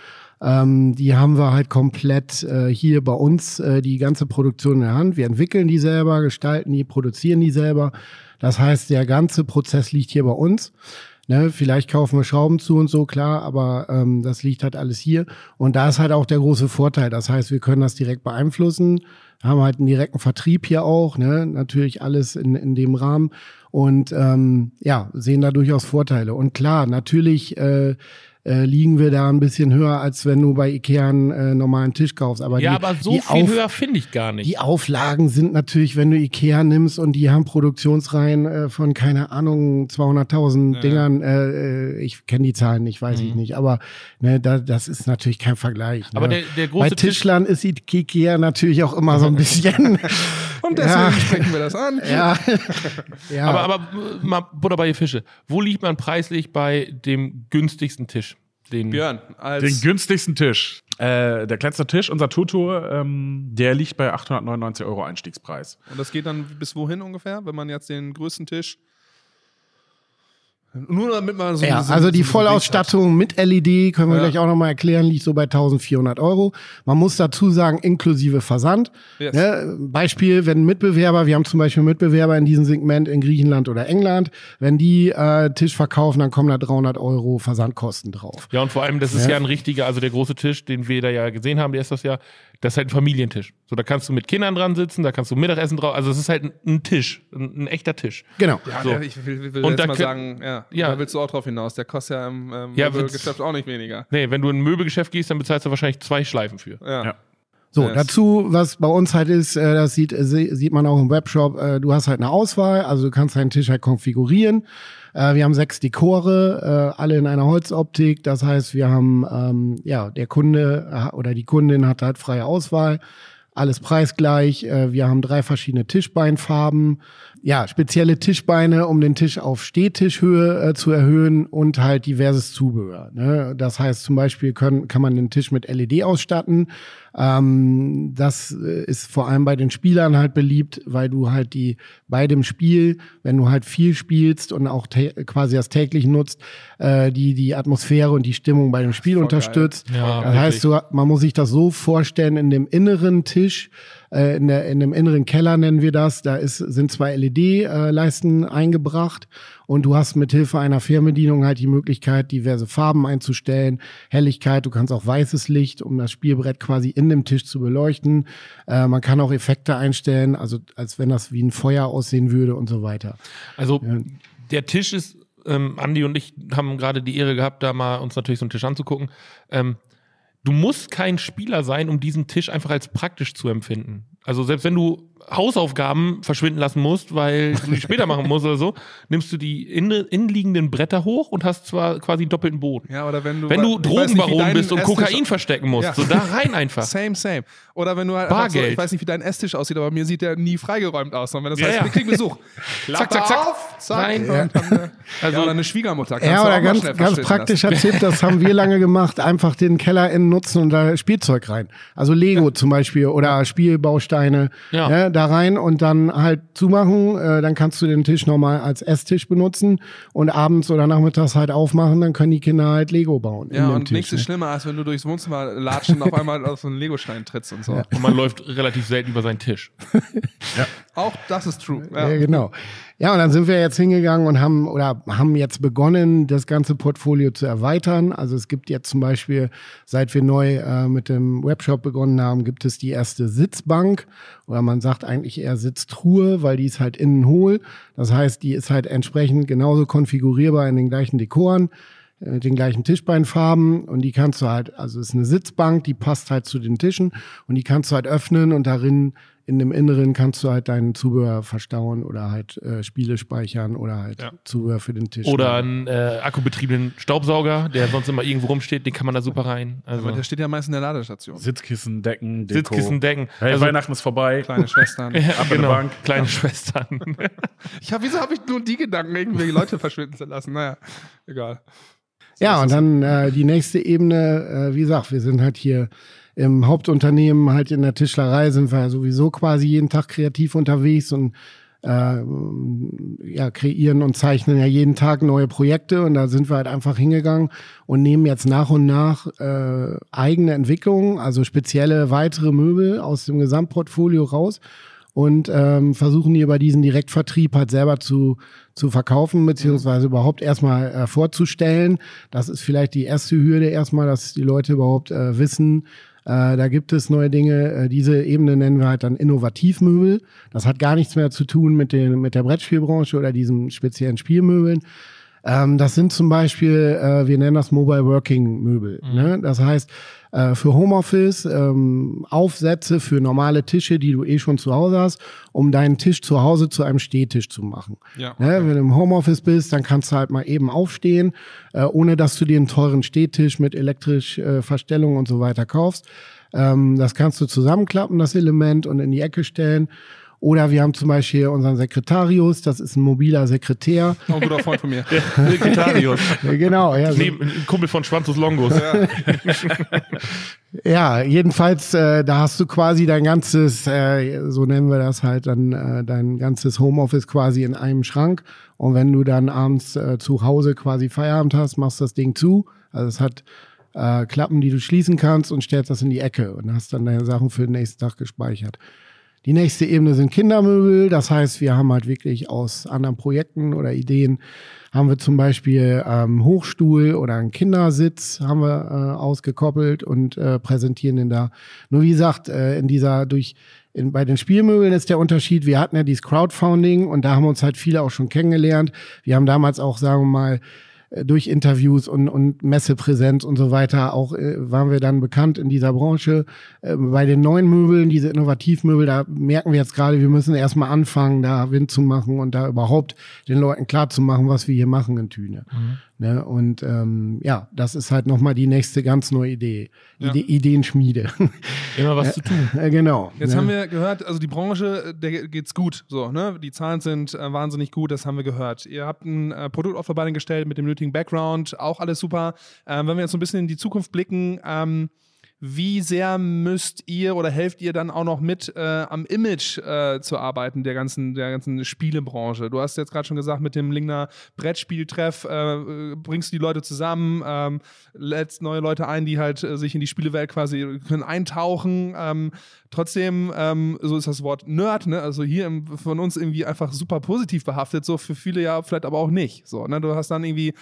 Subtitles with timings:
[0.42, 4.80] ähm, die haben wir halt komplett äh, hier bei uns äh, die ganze Produktion in
[4.80, 5.16] der Hand.
[5.16, 7.92] Wir entwickeln die selber, gestalten die, produzieren die selber.
[8.38, 10.72] Das heißt, der ganze Prozess liegt hier bei uns.
[11.28, 15.00] Ne, vielleicht kaufen wir Schrauben zu und so, klar, aber ähm, das liegt halt alles
[15.00, 15.26] hier.
[15.56, 17.10] Und da ist halt auch der große Vorteil.
[17.10, 19.00] Das heißt, wir können das direkt beeinflussen,
[19.42, 21.44] haben halt einen direkten Vertrieb hier auch, ne?
[21.44, 23.30] natürlich alles in, in dem Rahmen
[23.72, 26.32] und ähm, ja, sehen da durchaus Vorteile.
[26.32, 27.96] Und klar, natürlich äh,
[28.46, 31.94] äh, liegen wir da ein bisschen höher, als wenn du bei Ikea einen äh, normalen
[31.94, 32.42] Tisch kaufst.
[32.42, 34.46] Aber ja, die, aber so viel Auf- höher finde ich gar nicht.
[34.48, 39.30] die Auflagen sind natürlich, wenn du Ikea nimmst und die haben Produktionsreihen äh, von, keine
[39.32, 41.22] Ahnung, 200.000 Dingern.
[41.22, 41.46] Äh,
[41.96, 43.56] äh, ich kenne die Zahlen nicht, weiß ich nicht.
[43.56, 43.80] Aber
[44.20, 46.04] ne, da, das ist natürlich kein Vergleich.
[46.12, 46.16] Ne?
[46.18, 49.98] Aber der- der große Bei Tischlern ist Ikea natürlich auch immer so ein bisschen.
[50.62, 51.12] Und deswegen Ja.
[51.12, 52.00] sprechen wir das an.
[52.10, 52.36] ja.
[53.30, 53.46] ja.
[53.46, 55.22] Aber, aber äh, mal Butter bei die Fische.
[55.48, 58.35] Wo liegt man preislich bei dem günstigsten Tisch?
[58.72, 59.20] Den Björn,
[59.60, 60.82] Den günstigsten Tisch.
[60.98, 65.78] Äh, der kleinste Tisch, unser Tutu, ähm, der liegt bei 899 Euro Einstiegspreis.
[65.90, 68.78] Und das geht dann bis wohin ungefähr, wenn man jetzt den größten Tisch.
[70.88, 74.22] Nur damit man so Ja, so- also die so- Vollausstattung mit LED, können wir Ja.
[74.24, 76.52] gleich auch nochmal erklären, liegt so bei 1400 Euro.
[76.84, 78.90] Man muss dazu sagen, inklusive Versand.
[79.18, 79.34] Yes.
[79.34, 83.86] Ne, Beispiel, wenn Mitbewerber, wir haben zum Beispiel Mitbewerber in diesem Segment in Griechenland oder
[83.88, 88.48] England, wenn die äh, Tisch verkaufen, dann kommen da 300 Euro Versandkosten drauf.
[88.52, 89.30] Ja, und vor allem, das ist Ja.
[89.32, 89.36] ja.
[89.36, 92.02] ein richtiger, also der große Tisch, den wir da ja gesehen haben, der ist das
[92.02, 92.18] ja,
[92.60, 93.52] das ist halt ein Familientisch.
[93.66, 96.18] So, da kannst du mit Kindern dran sitzen, da kannst du Mittagessen drauf, also es
[96.18, 98.24] ist halt ein, ein Tisch, ein, ein echter Tisch.
[98.38, 98.60] Genau.
[98.66, 98.96] Ja, So.
[99.00, 100.88] ich will, will, will Und jetzt da mal sagen, ja, Ja.
[100.88, 101.74] da willst du auch drauf hinaus.
[101.74, 104.06] Der kostet ja im ähm, Ja, Geschäft auch nicht weniger.
[104.10, 106.78] Nee, wenn du in ein Möbelgeschäft gehst, dann bezahlst du wahrscheinlich zwei Schleifen für.
[106.84, 107.04] Ja.
[107.04, 107.14] Ja.
[107.70, 107.92] So, Yes.
[107.94, 111.60] dazu, was bei uns halt ist, äh, das sieht, äh, sieht man auch im Webshop,
[111.60, 114.66] äh, du hast halt eine Auswahl, also du kannst deinen Tisch halt konfigurieren.
[115.18, 118.22] Wir haben sechs Dekore, alle in einer Holzoptik.
[118.22, 123.00] Das heißt, wir haben, ähm, ja, der Kunde oder die Kundin hat halt freie Auswahl.
[123.54, 124.64] Alles preisgleich.
[124.64, 127.00] Wir haben drei verschiedene Tischbeinfarben.
[127.46, 133.12] Ja, spezielle Tischbeine, um den Tisch auf Stehtischhöhe äh, zu erhöhen und halt diverses Zubehör.
[133.14, 133.54] Ne?
[133.56, 136.72] Das heißt, zum Beispiel können, kann man den Tisch mit LED ausstatten.
[137.16, 141.76] Ähm, das äh, ist vor allem bei den Spielern halt beliebt, weil du halt die
[142.08, 144.88] bei dem Spiel, wenn du halt viel spielst und auch
[145.24, 146.40] quasi das täglich nutzt,
[146.78, 149.86] äh, die die Atmosphäre und die Stimmung bei dem Spiel unterstützt.
[149.94, 153.70] Ja, das heißt, du, man muss sich das so vorstellen, in dem inneren Tisch
[154.16, 156.22] äh, in, der, in dem inneren Keller nennen wir das.
[156.22, 159.28] Da ist, sind zwei LED-Leisten eingebracht
[159.66, 164.64] und du hast mit Hilfe einer Fernbedienung halt die Möglichkeit, diverse Farben einzustellen, Helligkeit.
[164.64, 168.26] Du kannst auch weißes Licht, um das Spielbrett quasi in dem Tisch zu beleuchten.
[168.66, 172.54] Äh, man kann auch Effekte einstellen, also als wenn das wie ein Feuer aussehen würde
[172.54, 173.18] und so weiter.
[173.56, 173.98] Also ja.
[174.50, 178.16] der Tisch ist ähm, Andi und ich haben gerade die Ehre gehabt, da mal uns
[178.16, 179.10] natürlich so einen Tisch anzugucken.
[179.50, 179.76] Ähm,
[180.46, 184.06] du musst kein Spieler sein, um diesen Tisch einfach als praktisch zu empfinden.
[184.24, 188.56] Also selbst wenn du Hausaufgaben verschwinden lassen musst, weil du die später machen musst oder
[188.56, 188.74] so,
[189.08, 192.92] nimmst du die innenliegenden Bretter hoch und hast zwar quasi einen doppelten Boden.
[192.92, 195.94] Ja, oder wenn du, wenn du Drogenbaron bist und Kokain verstecken musst, ja.
[195.94, 196.82] so da rein einfach.
[196.82, 197.42] Same, same.
[197.74, 198.64] Oder wenn du halt Bargeld.
[198.64, 201.34] So, ich weiß nicht, wie dein Esstisch aussieht, aber mir sieht der nie freigeräumt aus.
[201.34, 201.84] Und wenn das ja, heißt, ja.
[201.84, 202.36] wir kriegen Besuch.
[202.86, 203.38] zack, zack, zack.
[203.38, 203.98] Auf, zack.
[203.98, 204.26] Rein.
[204.26, 204.46] Ja.
[204.46, 204.90] Dann,
[205.22, 206.24] also, ja, oder eine Schwiegermutter.
[206.24, 207.90] Ja, oder ganz, ganz praktischer lassen.
[207.90, 211.68] Tipp, das haben wir lange gemacht, einfach den Keller innen nutzen und da Spielzeug rein.
[211.94, 214.50] Also Lego zum Beispiel oder Spielbausteine.
[214.70, 215.10] Ja.
[215.16, 217.16] Da rein und dann halt zumachen.
[217.16, 219.80] Äh, dann kannst du den Tisch nochmal als Esstisch benutzen
[220.12, 222.02] und abends oder nachmittags halt aufmachen.
[222.02, 223.48] Dann können die Kinder halt Lego bauen.
[223.50, 224.24] Ja, und nichts ist ne?
[224.24, 227.52] schlimmer, als wenn du durchs Wohnzimmer latschen und auf einmal auf so einen Legostein trittst
[227.54, 227.72] und so.
[227.72, 227.84] Ja.
[227.94, 229.72] Und man läuft relativ selten über seinen Tisch.
[230.56, 230.66] ja.
[230.94, 231.82] Auch das ist true.
[231.94, 232.10] Ja.
[232.10, 232.50] ja, genau.
[232.98, 236.74] Ja, und dann sind wir jetzt hingegangen und haben oder haben jetzt begonnen, das ganze
[236.74, 238.10] Portfolio zu erweitern.
[238.10, 239.50] Also es gibt jetzt zum Beispiel,
[239.84, 244.06] seit wir neu äh, mit dem Webshop begonnen haben, gibt es die erste Sitzbank
[244.46, 247.60] oder man sagt eigentlich eher Sitztruhe, weil die ist halt innen hohl.
[247.96, 251.68] Das heißt, die ist halt entsprechend genauso konfigurierbar in den gleichen Dekoren
[252.20, 255.84] äh, mit den gleichen Tischbeinfarben und die kannst du halt, also es ist eine Sitzbank,
[255.84, 257.12] die passt halt zu den Tischen
[257.46, 259.12] und die kannst du halt öffnen und darin
[259.48, 263.98] in dem Inneren kannst du halt deinen Zubehör verstauen oder halt äh, Spiele speichern oder
[263.98, 264.32] halt ja.
[264.44, 265.28] Zubehör für den Tisch.
[265.28, 269.46] Oder einen äh, akkubetriebenen Staubsauger, der sonst immer irgendwo rumsteht, den kann man da super
[269.46, 269.82] rein.
[269.86, 271.38] Also Aber der steht ja meist in der Ladestation.
[271.38, 272.58] Sitzkissen, Decken, Deko.
[272.58, 273.28] Sitzkissen, Decken.
[273.38, 274.42] Hey, also, Weihnachten ist vorbei.
[274.42, 275.14] Kleine Schwestern.
[275.14, 275.68] ja, Ab genau.
[275.68, 275.92] Bank.
[276.02, 276.28] Kleine ja.
[276.28, 277.00] Schwestern.
[277.80, 280.54] ich hab, wieso habe ich nur die Gedanken, irgendwelche Leute verschwinden zu lassen?
[280.54, 280.76] Naja,
[281.24, 281.60] egal.
[282.34, 285.88] So ja, und dann äh, die nächste Ebene, äh, wie gesagt, wir sind halt hier
[286.36, 291.32] im Hauptunternehmen, halt in der Tischlerei, sind wir sowieso quasi jeden Tag kreativ unterwegs und
[291.82, 292.22] äh,
[293.24, 296.98] ja, kreieren und zeichnen ja jeden Tag neue Projekte und da sind wir halt einfach
[296.98, 297.50] hingegangen
[297.86, 303.38] und nehmen jetzt nach und nach äh, eigene Entwicklungen, also spezielle weitere Möbel aus dem
[303.38, 304.60] Gesamtportfolio raus
[305.14, 308.36] und ähm, versuchen die über diesen Direktvertrieb halt selber zu,
[308.74, 311.98] zu verkaufen, beziehungsweise überhaupt erstmal äh, vorzustellen.
[312.30, 315.86] Das ist vielleicht die erste Hürde erstmal, dass die Leute überhaupt äh, wissen,
[316.26, 317.72] äh, da gibt es neue Dinge.
[317.72, 320.20] Äh, diese Ebene nennen wir halt dann Innovativmöbel.
[320.50, 324.16] Das hat gar nichts mehr zu tun mit, den, mit der Brettspielbranche oder diesen speziellen
[324.16, 324.80] Spielmöbeln.
[325.46, 329.00] Ähm, das sind zum Beispiel, äh, wir nennen das Mobile Working Möbel.
[329.02, 329.14] Mhm.
[329.14, 329.40] Ne?
[329.40, 329.88] Das heißt,
[330.32, 335.20] äh, für Homeoffice, ähm, Aufsätze für normale Tische, die du eh schon zu Hause hast,
[335.52, 337.96] um deinen Tisch zu Hause zu einem Stehtisch zu machen.
[338.16, 338.44] Ja, okay.
[338.44, 338.66] ne?
[338.66, 341.32] Wenn du im Homeoffice bist, dann kannst du halt mal eben aufstehen,
[341.72, 345.64] äh, ohne dass du dir einen teuren Stehtisch mit elektrisch äh, Verstellung und so weiter
[345.64, 346.06] kaufst.
[346.52, 349.88] Ähm, das kannst du zusammenklappen, das Element, und in die Ecke stellen.
[350.40, 354.16] Oder wir haben zum Beispiel unseren Sekretarius, das ist ein mobiler Sekretär.
[354.28, 355.04] Auch ein guter Freund von mir.
[355.36, 356.20] Sekretarius.
[356.42, 357.12] genau, ja.
[357.12, 357.18] So.
[357.18, 358.74] Neben, ein Kumpel von Schwanzus Longus.
[358.78, 359.08] Ja,
[361.20, 365.46] ja jedenfalls, äh, da hast du quasi dein ganzes, äh, so nennen wir das halt,
[365.46, 368.42] dann äh, dein ganzes Homeoffice quasi in einem Schrank.
[368.76, 372.66] Und wenn du dann abends äh, zu Hause quasi Feierabend hast, machst das Ding zu.
[372.92, 373.42] Also es hat
[373.94, 377.06] äh, Klappen, die du schließen kannst und stellst das in die Ecke und hast dann
[377.06, 378.78] deine Sachen für den nächsten Tag gespeichert.
[379.46, 381.08] Die nächste Ebene sind Kindermöbel.
[381.08, 384.40] Das heißt, wir haben halt wirklich aus anderen Projekten oder Ideen
[384.92, 390.58] haben wir zum Beispiel ähm, Hochstuhl oder einen Kindersitz haben wir äh, ausgekoppelt und äh,
[390.58, 391.50] präsentieren den da.
[391.90, 393.54] Nur wie gesagt, äh, in dieser durch
[393.92, 397.46] in, bei den Spielmöbeln ist der Unterschied, wir hatten ja dieses Crowdfunding und da haben
[397.46, 398.90] uns halt viele auch schon kennengelernt.
[399.22, 400.60] Wir haben damals auch, sagen wir mal,
[401.10, 405.68] durch Interviews und, und Messepräsenz und so weiter auch äh, waren wir dann bekannt in
[405.68, 406.46] dieser Branche.
[406.80, 410.90] Äh, bei den neuen Möbeln, diese Innovativmöbel, da merken wir jetzt gerade, wir müssen erstmal
[410.90, 413.14] anfangen, da Wind zu machen und da überhaupt
[413.48, 415.64] den Leuten klar zu machen, was wir hier machen in Tüne.
[415.70, 415.98] Mhm.
[416.18, 416.42] Ne?
[416.44, 419.90] Und ähm, ja, das ist halt nochmal die nächste ganz neue Idee.
[420.18, 420.30] Ja.
[420.30, 421.30] Ide Ideenschmiede.
[421.98, 422.70] Immer was zu tun.
[422.76, 423.32] Äh, genau.
[423.38, 423.56] Jetzt ne?
[423.56, 426.04] haben wir gehört, also die Branche, der geht's gut.
[426.08, 426.58] So, ne?
[426.62, 428.86] Die Zahlen sind äh, wahnsinnig gut, das haben wir gehört.
[428.86, 432.18] Ihr habt ein äh, Produkt auf der Beine gestellt mit dem nötigen Background, auch alles
[432.18, 432.54] super.
[432.86, 435.10] Ähm, wenn wir jetzt so ein bisschen in die Zukunft blicken, ähm,
[435.58, 440.20] wie sehr müsst ihr oder helft ihr dann auch noch mit äh, am Image äh,
[440.20, 442.68] zu arbeiten der ganzen, der ganzen Spielebranche?
[442.68, 446.82] Du hast jetzt gerade schon gesagt, mit dem Lingner Brettspieltreff äh, bringst du die Leute
[446.82, 447.80] zusammen, ähm,
[448.12, 452.14] lädst neue Leute ein, die halt äh, sich in die Spielewelt quasi können eintauchen.
[452.16, 452.52] Ähm,
[452.90, 455.22] trotzdem, ähm, so ist das Wort Nerd, ne?
[455.22, 459.06] also hier im, von uns irgendwie einfach super positiv behaftet, so für viele ja vielleicht
[459.06, 459.66] aber auch nicht.
[459.66, 460.02] So, ne?
[460.02, 460.74] Du hast dann irgendwie,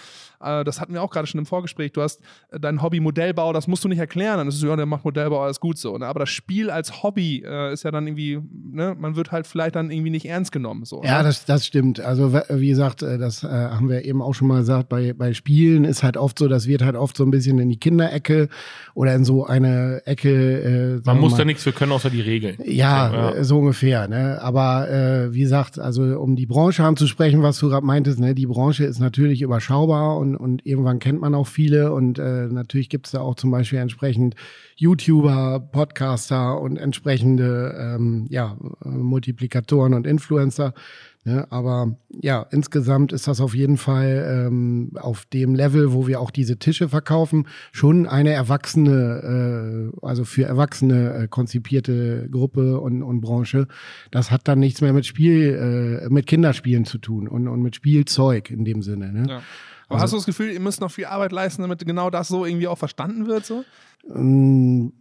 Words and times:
das 0.63 0.79
hatten 0.81 0.93
wir 0.93 1.01
auch 1.01 1.09
gerade 1.11 1.27
schon 1.27 1.39
im 1.39 1.45
Vorgespräch, 1.45 1.91
du 1.93 2.01
hast 2.01 2.21
äh, 2.51 2.59
dein 2.59 2.81
Hobby 2.81 2.99
Modellbau, 2.99 3.53
das 3.53 3.67
musst 3.67 3.83
du 3.83 3.87
nicht 3.87 3.99
erklären. 3.99 4.37
Dann 4.37 4.47
ist 4.47 4.55
es, 4.55 4.63
ja, 4.63 4.75
der 4.75 4.85
macht 4.85 5.05
Modellbau, 5.05 5.41
alles 5.43 5.59
gut 5.59 5.77
so. 5.77 5.97
Ne? 5.97 6.05
Aber 6.05 6.19
das 6.19 6.29
Spiel 6.29 6.69
als 6.69 7.03
Hobby 7.03 7.43
äh, 7.45 7.73
ist 7.73 7.83
ja 7.83 7.91
dann 7.91 8.05
irgendwie, 8.07 8.39
ne? 8.71 8.95
man 8.99 9.15
wird 9.15 9.31
halt 9.31 9.47
vielleicht 9.47 9.75
dann 9.75 9.91
irgendwie 9.91 10.09
nicht 10.11 10.25
ernst 10.25 10.51
genommen. 10.51 10.85
So, 10.85 11.01
Ja, 11.03 11.19
ne? 11.19 11.23
das, 11.25 11.45
das 11.45 11.65
stimmt. 11.65 11.99
Also 11.99 12.33
wie 12.49 12.67
gesagt, 12.69 13.01
äh, 13.03 13.17
das 13.17 13.43
äh, 13.43 13.47
haben 13.47 13.89
wir 13.89 14.05
eben 14.05 14.21
auch 14.21 14.33
schon 14.33 14.47
mal 14.47 14.59
gesagt, 14.59 14.89
bei, 14.89 15.13
bei 15.13 15.33
Spielen 15.33 15.83
ist 15.85 16.03
halt 16.03 16.17
oft 16.17 16.37
so, 16.39 16.47
das 16.47 16.67
wird 16.67 16.81
halt 16.83 16.95
oft 16.95 17.17
so 17.17 17.23
ein 17.23 17.31
bisschen 17.31 17.59
in 17.59 17.69
die 17.69 17.77
Kinderecke 17.79 18.49
oder 18.93 19.13
in 19.15 19.25
so 19.25 19.45
eine 19.45 20.01
Ecke. 20.05 20.95
Äh, 20.95 21.01
Man 21.05 21.19
muss 21.19 21.31
mal, 21.33 21.39
da 21.39 21.45
nichts 21.45 21.63
für 21.63 21.71
können, 21.71 21.91
außer 21.91 22.09
die 22.09 22.21
Regeln. 22.21 22.57
Ja, 22.65 23.11
Ja. 23.11 23.31
äh, 23.31 23.43
so 23.43 23.59
ungefähr. 23.59 24.07
Ne? 24.07 24.39
Aber 24.41 24.89
äh, 24.89 25.33
wie 25.33 25.41
gesagt, 25.41 25.79
also 25.79 26.03
um 26.19 26.35
die 26.35 26.45
Branche 26.45 26.83
anzusprechen, 26.83 27.41
was 27.43 27.59
du 27.59 27.69
gerade 27.69 27.85
meintest, 27.85 28.19
ne, 28.19 28.35
die 28.35 28.45
Branche 28.45 28.85
ist 28.85 28.99
natürlich 28.99 29.41
überschaubar 29.41 30.17
und, 30.17 30.34
und 30.35 30.65
irgendwann 30.65 30.99
kennt 30.99 31.21
man 31.21 31.35
auch 31.35 31.47
viele 31.47 31.93
und 31.93 32.19
äh, 32.19 32.47
natürlich 32.47 32.89
gibt 32.89 33.07
es 33.07 33.11
da 33.11 33.21
auch 33.21 33.35
zum 33.35 33.51
Beispiel 33.51 33.79
entsprechend 33.79 34.35
YouTuber, 34.75 35.59
Podcaster 35.71 36.59
und 36.59 36.77
entsprechende 36.77 37.75
ähm, 37.77 38.27
ja, 38.29 38.57
Multiplikatoren 38.83 39.93
und 39.93 40.05
Influencer. 40.05 40.73
Ne? 41.25 41.47
Aber 41.49 41.97
ja, 42.21 42.45
insgesamt 42.51 43.11
ist 43.11 43.27
das 43.27 43.41
auf 43.41 43.55
jeden 43.55 43.77
Fall 43.77 44.47
ähm, 44.47 44.91
auf 44.95 45.25
dem 45.25 45.55
Level, 45.55 45.91
wo 45.91 46.07
wir 46.07 46.21
auch 46.21 46.29
diese 46.29 46.57
Tische 46.57 46.87
verkaufen, 46.87 47.47
schon 47.71 48.05
eine 48.05 48.31
erwachsene, 48.31 49.91
äh, 49.91 50.05
also 50.05 50.23
für 50.23 50.43
Erwachsene 50.43 51.13
äh, 51.13 51.27
konzipierte 51.27 52.29
Gruppe 52.29 52.79
und, 52.79 53.01
und 53.01 53.21
Branche. 53.21 53.67
Das 54.11 54.29
hat 54.29 54.47
dann 54.47 54.59
nichts 54.59 54.81
mehr 54.81 54.93
mit 54.93 55.07
Spiel, 55.07 56.03
äh, 56.05 56.13
mit 56.13 56.27
Kinderspielen 56.27 56.85
zu 56.85 56.99
tun 56.99 57.27
und, 57.27 57.47
und 57.47 57.61
mit 57.63 57.75
Spielzeug 57.75 58.51
in 58.51 58.63
dem 58.63 58.83
Sinne. 58.83 59.11
Ne? 59.11 59.25
Ja. 59.27 59.41
Aber 59.87 59.99
hast 59.99 60.11
du 60.11 60.17
das 60.17 60.25
Gefühl, 60.25 60.51
ihr 60.51 60.59
müsst 60.59 60.81
noch 60.81 60.91
viel 60.91 61.05
Arbeit 61.05 61.31
leisten, 61.31 61.61
damit 61.61 61.85
genau 61.85 62.09
das 62.09 62.27
so 62.27 62.45
irgendwie 62.45 62.67
auch 62.67 62.77
verstanden 62.77 63.27
wird? 63.27 63.45
So? 63.45 63.63
Ähm, 64.15 64.91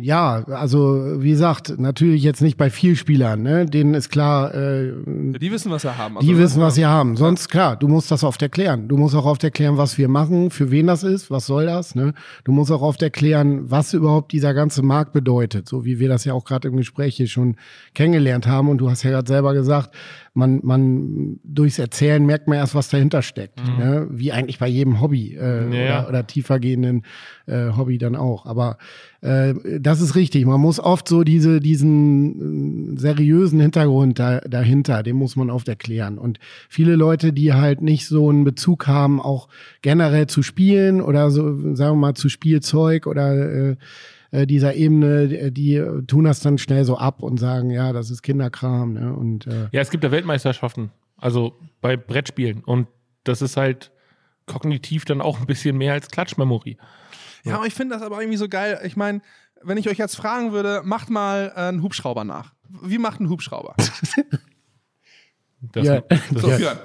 Ja, 0.00 0.44
also 0.48 1.22
wie 1.22 1.30
gesagt, 1.30 1.78
natürlich 1.78 2.22
jetzt 2.22 2.42
nicht 2.42 2.56
bei 2.56 2.68
Vielspielern, 2.70 3.42
ne? 3.42 3.64
Denen 3.66 3.94
ist 3.94 4.10
klar, 4.10 4.54
äh, 4.54 4.92
Die 5.38 5.50
wissen, 5.50 5.70
was 5.72 5.82
sie 5.82 5.96
haben. 5.96 6.16
Die 6.20 6.28
Also, 6.30 6.38
wissen, 6.42 6.60
was 6.60 6.76
ja. 6.76 6.82
sie 6.82 6.86
haben. 6.86 7.16
Sonst, 7.16 7.48
klar, 7.48 7.76
du 7.76 7.88
musst 7.88 8.10
das 8.10 8.22
oft 8.22 8.40
erklären. 8.42 8.86
Du 8.88 8.96
musst 8.96 9.14
auch 9.14 9.24
oft 9.24 9.42
erklären, 9.42 9.76
was 9.78 9.96
wir 9.98 10.08
machen, 10.08 10.50
für 10.50 10.70
wen 10.70 10.86
das 10.86 11.02
ist, 11.02 11.30
was 11.30 11.46
soll 11.46 11.66
das. 11.66 11.94
Ne? 11.94 12.12
Du 12.44 12.52
musst 12.52 12.70
auch 12.70 12.82
oft 12.82 13.02
erklären, 13.02 13.70
was 13.70 13.94
überhaupt 13.94 14.32
dieser 14.32 14.52
ganze 14.54 14.82
Markt 14.82 15.12
bedeutet, 15.12 15.68
so 15.68 15.84
wie 15.84 15.98
wir 15.98 16.08
das 16.08 16.24
ja 16.24 16.34
auch 16.34 16.44
gerade 16.44 16.68
im 16.68 16.76
Gespräch 16.76 17.16
hier 17.16 17.28
schon 17.28 17.56
kennengelernt 17.94 18.46
haben. 18.46 18.68
Und 18.68 18.78
du 18.78 18.90
hast 18.90 19.02
ja 19.04 19.10
gerade 19.10 19.28
selber 19.28 19.54
gesagt, 19.54 19.94
man, 20.34 20.60
man 20.62 21.38
durchs 21.44 21.78
Erzählen 21.78 22.24
merkt 22.24 22.48
man 22.48 22.58
erst, 22.58 22.74
was 22.74 22.88
dahinter 22.90 23.22
steckt. 23.22 23.60
Ne? 23.78 24.06
Wie 24.10 24.32
eigentlich 24.32 24.58
bei 24.58 24.68
jedem 24.68 25.00
Hobby 25.00 25.34
äh, 25.36 25.86
Ja. 25.86 26.00
oder, 26.00 26.08
oder 26.10 26.26
tiefergehenden 26.26 27.02
äh, 27.46 27.70
Hobby 27.76 27.98
dann 27.98 28.16
auch. 28.16 28.46
Aber 28.46 28.78
äh, 29.20 29.54
das 29.80 30.00
ist 30.00 30.14
richtig. 30.14 30.46
Man 30.46 30.60
muss 30.60 30.80
oft 30.80 31.08
so 31.08 31.24
diese, 31.24 31.60
diesen 31.60 32.94
äh, 32.94 32.98
seriösen 33.00 33.60
Hintergrund 33.60 34.18
da, 34.18 34.40
dahinter, 34.40 35.02
den 35.02 35.16
muss 35.16 35.36
man 35.36 35.50
oft 35.50 35.68
erklären. 35.68 36.18
Und 36.18 36.38
viele 36.68 36.96
Leute, 36.96 37.32
die 37.32 37.52
halt 37.52 37.82
nicht 37.82 38.06
so 38.06 38.28
einen 38.28 38.44
Bezug 38.44 38.86
haben, 38.86 39.20
auch 39.20 39.48
generell 39.82 40.26
zu 40.26 40.42
spielen 40.42 41.00
oder 41.00 41.30
so, 41.30 41.74
sagen 41.74 41.96
wir 41.96 42.00
mal, 42.00 42.14
zu 42.14 42.28
Spielzeug 42.28 43.06
oder 43.06 43.70
äh, 43.70 43.76
äh, 44.34 44.46
dieser 44.46 44.74
Ebene, 44.74 45.52
die, 45.52 45.82
tun 46.06 46.24
das 46.24 46.40
dann 46.40 46.58
schnell 46.58 46.84
so 46.84 46.98
ab 46.98 47.22
und 47.22 47.38
sagen, 47.38 47.70
ja, 47.70 47.92
das 47.92 48.10
ist 48.10 48.22
Kinderkram. 48.22 48.94
Ne? 48.94 49.14
Und 49.14 49.46
äh, 49.46 49.68
Ja, 49.70 49.80
es 49.80 49.90
gibt 49.90 50.02
ja 50.02 50.10
Weltmeisterschaften, 50.10 50.90
also 51.16 51.54
bei 51.80 51.96
Brettspielen. 51.96 52.64
Und 52.64 52.88
das 53.22 53.42
ist 53.42 53.56
halt 53.56 53.92
kognitiv 54.46 55.04
dann 55.04 55.20
auch 55.20 55.40
ein 55.40 55.46
bisschen 55.46 55.76
mehr 55.78 55.92
als 55.92 56.08
Klatschmemory. 56.08 56.76
Ja, 57.44 57.56
aber 57.56 57.66
ich 57.66 57.74
finde 57.74 57.94
das 57.94 58.02
aber 58.02 58.20
irgendwie 58.20 58.38
so 58.38 58.48
geil. 58.48 58.80
Ich 58.84 58.96
meine, 58.96 59.20
wenn 59.62 59.78
ich 59.78 59.88
euch 59.88 59.98
jetzt 59.98 60.16
fragen 60.16 60.52
würde, 60.52 60.82
macht 60.84 61.10
mal 61.10 61.52
äh, 61.54 61.60
einen 61.60 61.82
Hubschrauber 61.82 62.24
nach. 62.24 62.54
Wie 62.82 62.98
macht 62.98 63.20
ein 63.20 63.28
Hubschrauber? 63.28 63.74
Das, 65.72 65.86
Ja. 65.86 66.02
So, 66.34 66.50
Ja. 66.58 66.76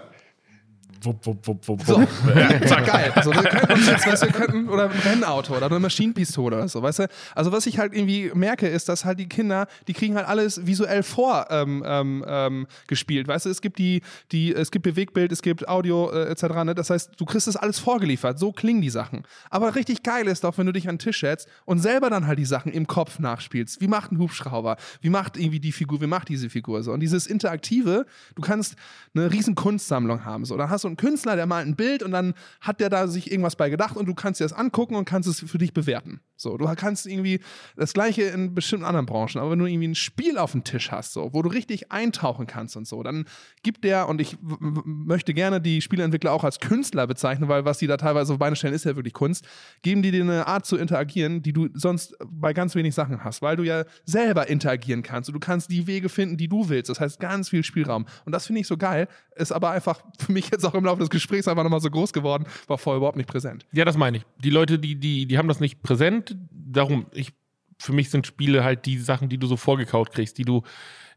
Wupp, 1.02 1.26
wupp, 1.26 1.47
wupp, 1.47 1.68
wupp, 1.68 1.82
So, 1.86 2.00
ja, 2.00 2.82
geil. 2.82 3.12
Also, 3.16 3.34
wir 3.34 3.43
könnten 3.43 3.74
uns 3.74 3.88
jetzt, 3.88 4.08
weißt 4.08 4.24
wir 4.24 4.32
könnten, 4.32 4.70
oder 4.70 4.89
ein 4.89 5.00
Rennauto 5.00 5.56
oder 5.56 5.68
eine 5.68 5.80
Maschinenpistole 5.80 6.58
oder 6.58 6.68
so, 6.68 6.82
weißt 6.82 7.00
du? 7.00 7.08
Also, 7.36 7.52
was 7.52 7.66
ich 7.66 7.80
halt 7.80 7.93
irgendwie 7.93 8.32
merke, 8.34 8.68
ist, 8.68 8.89
dass 8.89 9.06
halt 9.06 9.20
die 9.20 9.30
Kinder, 9.30 9.68
die 9.88 9.93
kriegen 9.93 10.16
halt 10.16 10.28
alles 10.28 10.66
visuell 10.66 11.04
vor 11.04 11.47
ähm, 11.50 11.84
ähm, 11.86 12.26
ähm, 12.28 12.68
gespielt, 12.88 13.28
weißt 13.28 13.45
du? 13.45 13.50
Es 13.50 13.62
gibt 13.62 13.78
die, 13.80 14.02
die, 14.32 14.54
es 14.54 14.72
gibt 14.72 14.84
Bewegbild, 14.84 15.32
es 15.32 15.41
gibt 15.41 15.68
Audio 15.68 16.12
äh, 16.12 16.30
etc. 16.30 16.43
Ne? 16.64 16.76
Das 16.76 16.89
heißt, 16.89 17.12
du 17.18 17.26
kriegst 17.26 17.47
das 17.47 17.56
alles 17.56 17.80
vorgeliefert. 17.80 18.39
So 18.39 18.52
klingen 18.52 18.82
die 18.82 18.89
Sachen. 18.89 19.24
Aber 19.50 19.76
richtig 19.76 20.04
geil 20.04 20.28
ist 20.28 20.43
doch, 20.43 20.58
wenn 20.58 20.66
du 20.66 20.74
dich 20.74 20.88
an 20.89 20.95
den 20.95 21.00
Tisch 21.00 21.22
setzt 21.22 21.47
und 21.66 21.80
selber 21.80 22.10
dann 22.10 22.28
halt 22.28 22.39
die 22.39 22.45
Sachen 22.45 22.72
im 22.72 22.88
Kopf 22.88 23.20
nachspielst. 23.20 23.82
Wie 23.82 23.88
macht 23.88 24.12
ein 24.12 24.20
Hubschrauber? 24.20 24.78
Wie 25.02 25.10
macht 25.10 25.38
irgendwie 25.38 25.60
die 25.60 25.72
Figur? 25.72 26.02
Wie 26.02 26.08
macht 26.08 26.30
diese 26.30 26.50
Figur 26.50 26.84
so? 26.84 26.91
Und 26.91 27.00
dieses 27.00 27.28
Interaktive, 27.28 28.06
du 28.36 28.41
kannst 28.41 28.76
eine 29.16 29.32
riesen 29.32 29.56
Kunstsammlung 29.56 30.26
haben. 30.26 30.45
So, 30.45 30.58
dann 30.58 30.70
hast 30.70 30.84
du 30.84 30.89
einen 30.90 30.98
Künstler, 30.98 31.36
der 31.36 31.46
malt 31.46 31.68
ein 31.68 31.76
Bild 31.76 32.04
und 32.04 32.12
dann 32.12 32.34
hat 32.62 32.80
der 32.80 32.90
da 32.90 33.08
sich 33.08 33.32
irgendwas 33.32 33.56
bei 33.56 33.70
gedacht 33.70 33.96
und 33.96 34.06
du 34.06 34.14
kannst 34.14 34.40
dir 34.40 34.46
das 34.46 34.54
angucken 34.54 34.96
und 34.96 35.06
kannst 35.06 35.30
es 35.30 35.40
für 35.40 35.58
dich 35.58 35.74
bewerten. 35.74 36.22
So, 36.42 36.58
du 36.58 36.66
kannst 36.76 37.06
irgendwie 37.06 37.42
das 37.76 37.94
Gleiche 37.94 38.24
in 38.24 38.56
bestimmten 38.56 38.86
anderen 38.86 39.06
Branchen, 39.06 39.40
aber 39.40 39.52
wenn 39.52 39.60
du 39.60 39.66
irgendwie 39.66 39.90
ein 39.90 39.96
Spiel 39.96 40.38
auf 40.38 40.54
dem 40.54 40.64
Tisch 40.64 40.92
hast, 40.92 41.14
so, 41.14 41.34
wo 41.34 41.42
du 41.42 41.50
richtig 41.50 41.92
eintauchen 41.92 42.48
kannst 42.48 42.78
und 42.78 42.88
so, 42.88 43.04
dann 43.04 43.26
gibt 43.62 43.84
der, 43.84 44.08
und 44.08 44.22
ich 44.22 44.38
möchte 44.42 45.34
gerne 45.34 45.60
die 45.60 45.82
Spieleentwickler 45.82 46.32
auch 46.32 46.44
als 46.44 46.60
Künstler 46.60 47.08
bezeichnen, 47.08 47.50
weil 47.50 47.66
was 47.66 47.80
die 47.80 47.88
da 47.88 47.98
teilweise 47.98 48.34
auf 48.34 48.40
Beine 48.40 48.56
stellen, 48.56 48.74
ist 48.74 48.86
ja 48.86 48.96
wirklich 48.96 49.14
Kunst, 49.14 49.46
geben 49.82 50.02
die 50.02 50.12
dir 50.12 50.24
eine 50.24 50.48
Art 50.48 50.66
zu 50.66 50.78
interagieren, 50.78 51.42
die 51.42 51.52
du 51.52 51.68
sonst 51.74 52.16
bei 52.26 52.54
ganz 52.54 52.74
wenig 52.74 52.96
Sachen 52.96 53.24
hast, 53.24 53.42
weil 53.42 53.58
du 53.58 53.64
ja 53.64 53.84
selber 54.06 54.48
interagieren 54.48 55.04
kannst 55.04 55.30
und 55.30 55.34
du 55.34 55.40
kannst 55.40 55.70
die 55.70 55.88
Wege 55.88 56.08
finden, 56.08 56.38
die 56.38 56.48
du 56.48 56.70
willst. 56.70 56.90
Das 56.90 57.00
heißt, 57.00 57.20
ganz 57.20 57.50
viel 57.50 57.64
Spielraum. 57.64 58.06
Und 58.26 58.32
das 58.32 58.46
finde 58.46 58.62
ich 58.62 58.68
so 58.68 58.78
geil, 58.78 59.08
ist 59.36 59.52
aber 59.52 59.72
einfach 59.72 60.02
für 60.20 60.32
mich 60.32 60.50
jetzt 60.52 60.66
auch 60.66 60.74
im 60.74 60.86
Laufe 60.86 61.00
des 61.00 61.10
Gesprächs 61.10 61.48
einfach 61.48 61.64
nochmal 61.64 61.82
so 61.82 61.90
groß 61.90 62.14
geworden, 62.14 62.46
war 62.68 62.78
vorher 62.78 62.98
überhaupt 62.98 63.18
nicht 63.18 63.30
präsent. 63.30 63.66
Ja, 63.72 63.86
das 63.86 63.98
meine 63.98 64.18
ich. 64.18 64.26
Die 64.44 64.50
Leute, 64.50 64.80
die, 64.80 64.96
die, 64.96 65.26
die 65.26 65.38
haben 65.38 65.48
das 65.48 65.60
nicht 65.60 65.82
präsent. 65.82 66.29
Darum, 66.52 67.08
ich, 67.14 67.34
für 67.78 67.94
mich 67.94 68.10
sind 68.10 68.28
Spiele 68.28 68.64
halt 68.64 68.86
die 68.86 68.98
Sachen, 68.98 69.30
die 69.30 69.38
du 69.38 69.48
so 69.48 69.58
vorgekaut 69.58 70.12
kriegst, 70.12 70.38
die 70.38 70.46
du 70.46 70.64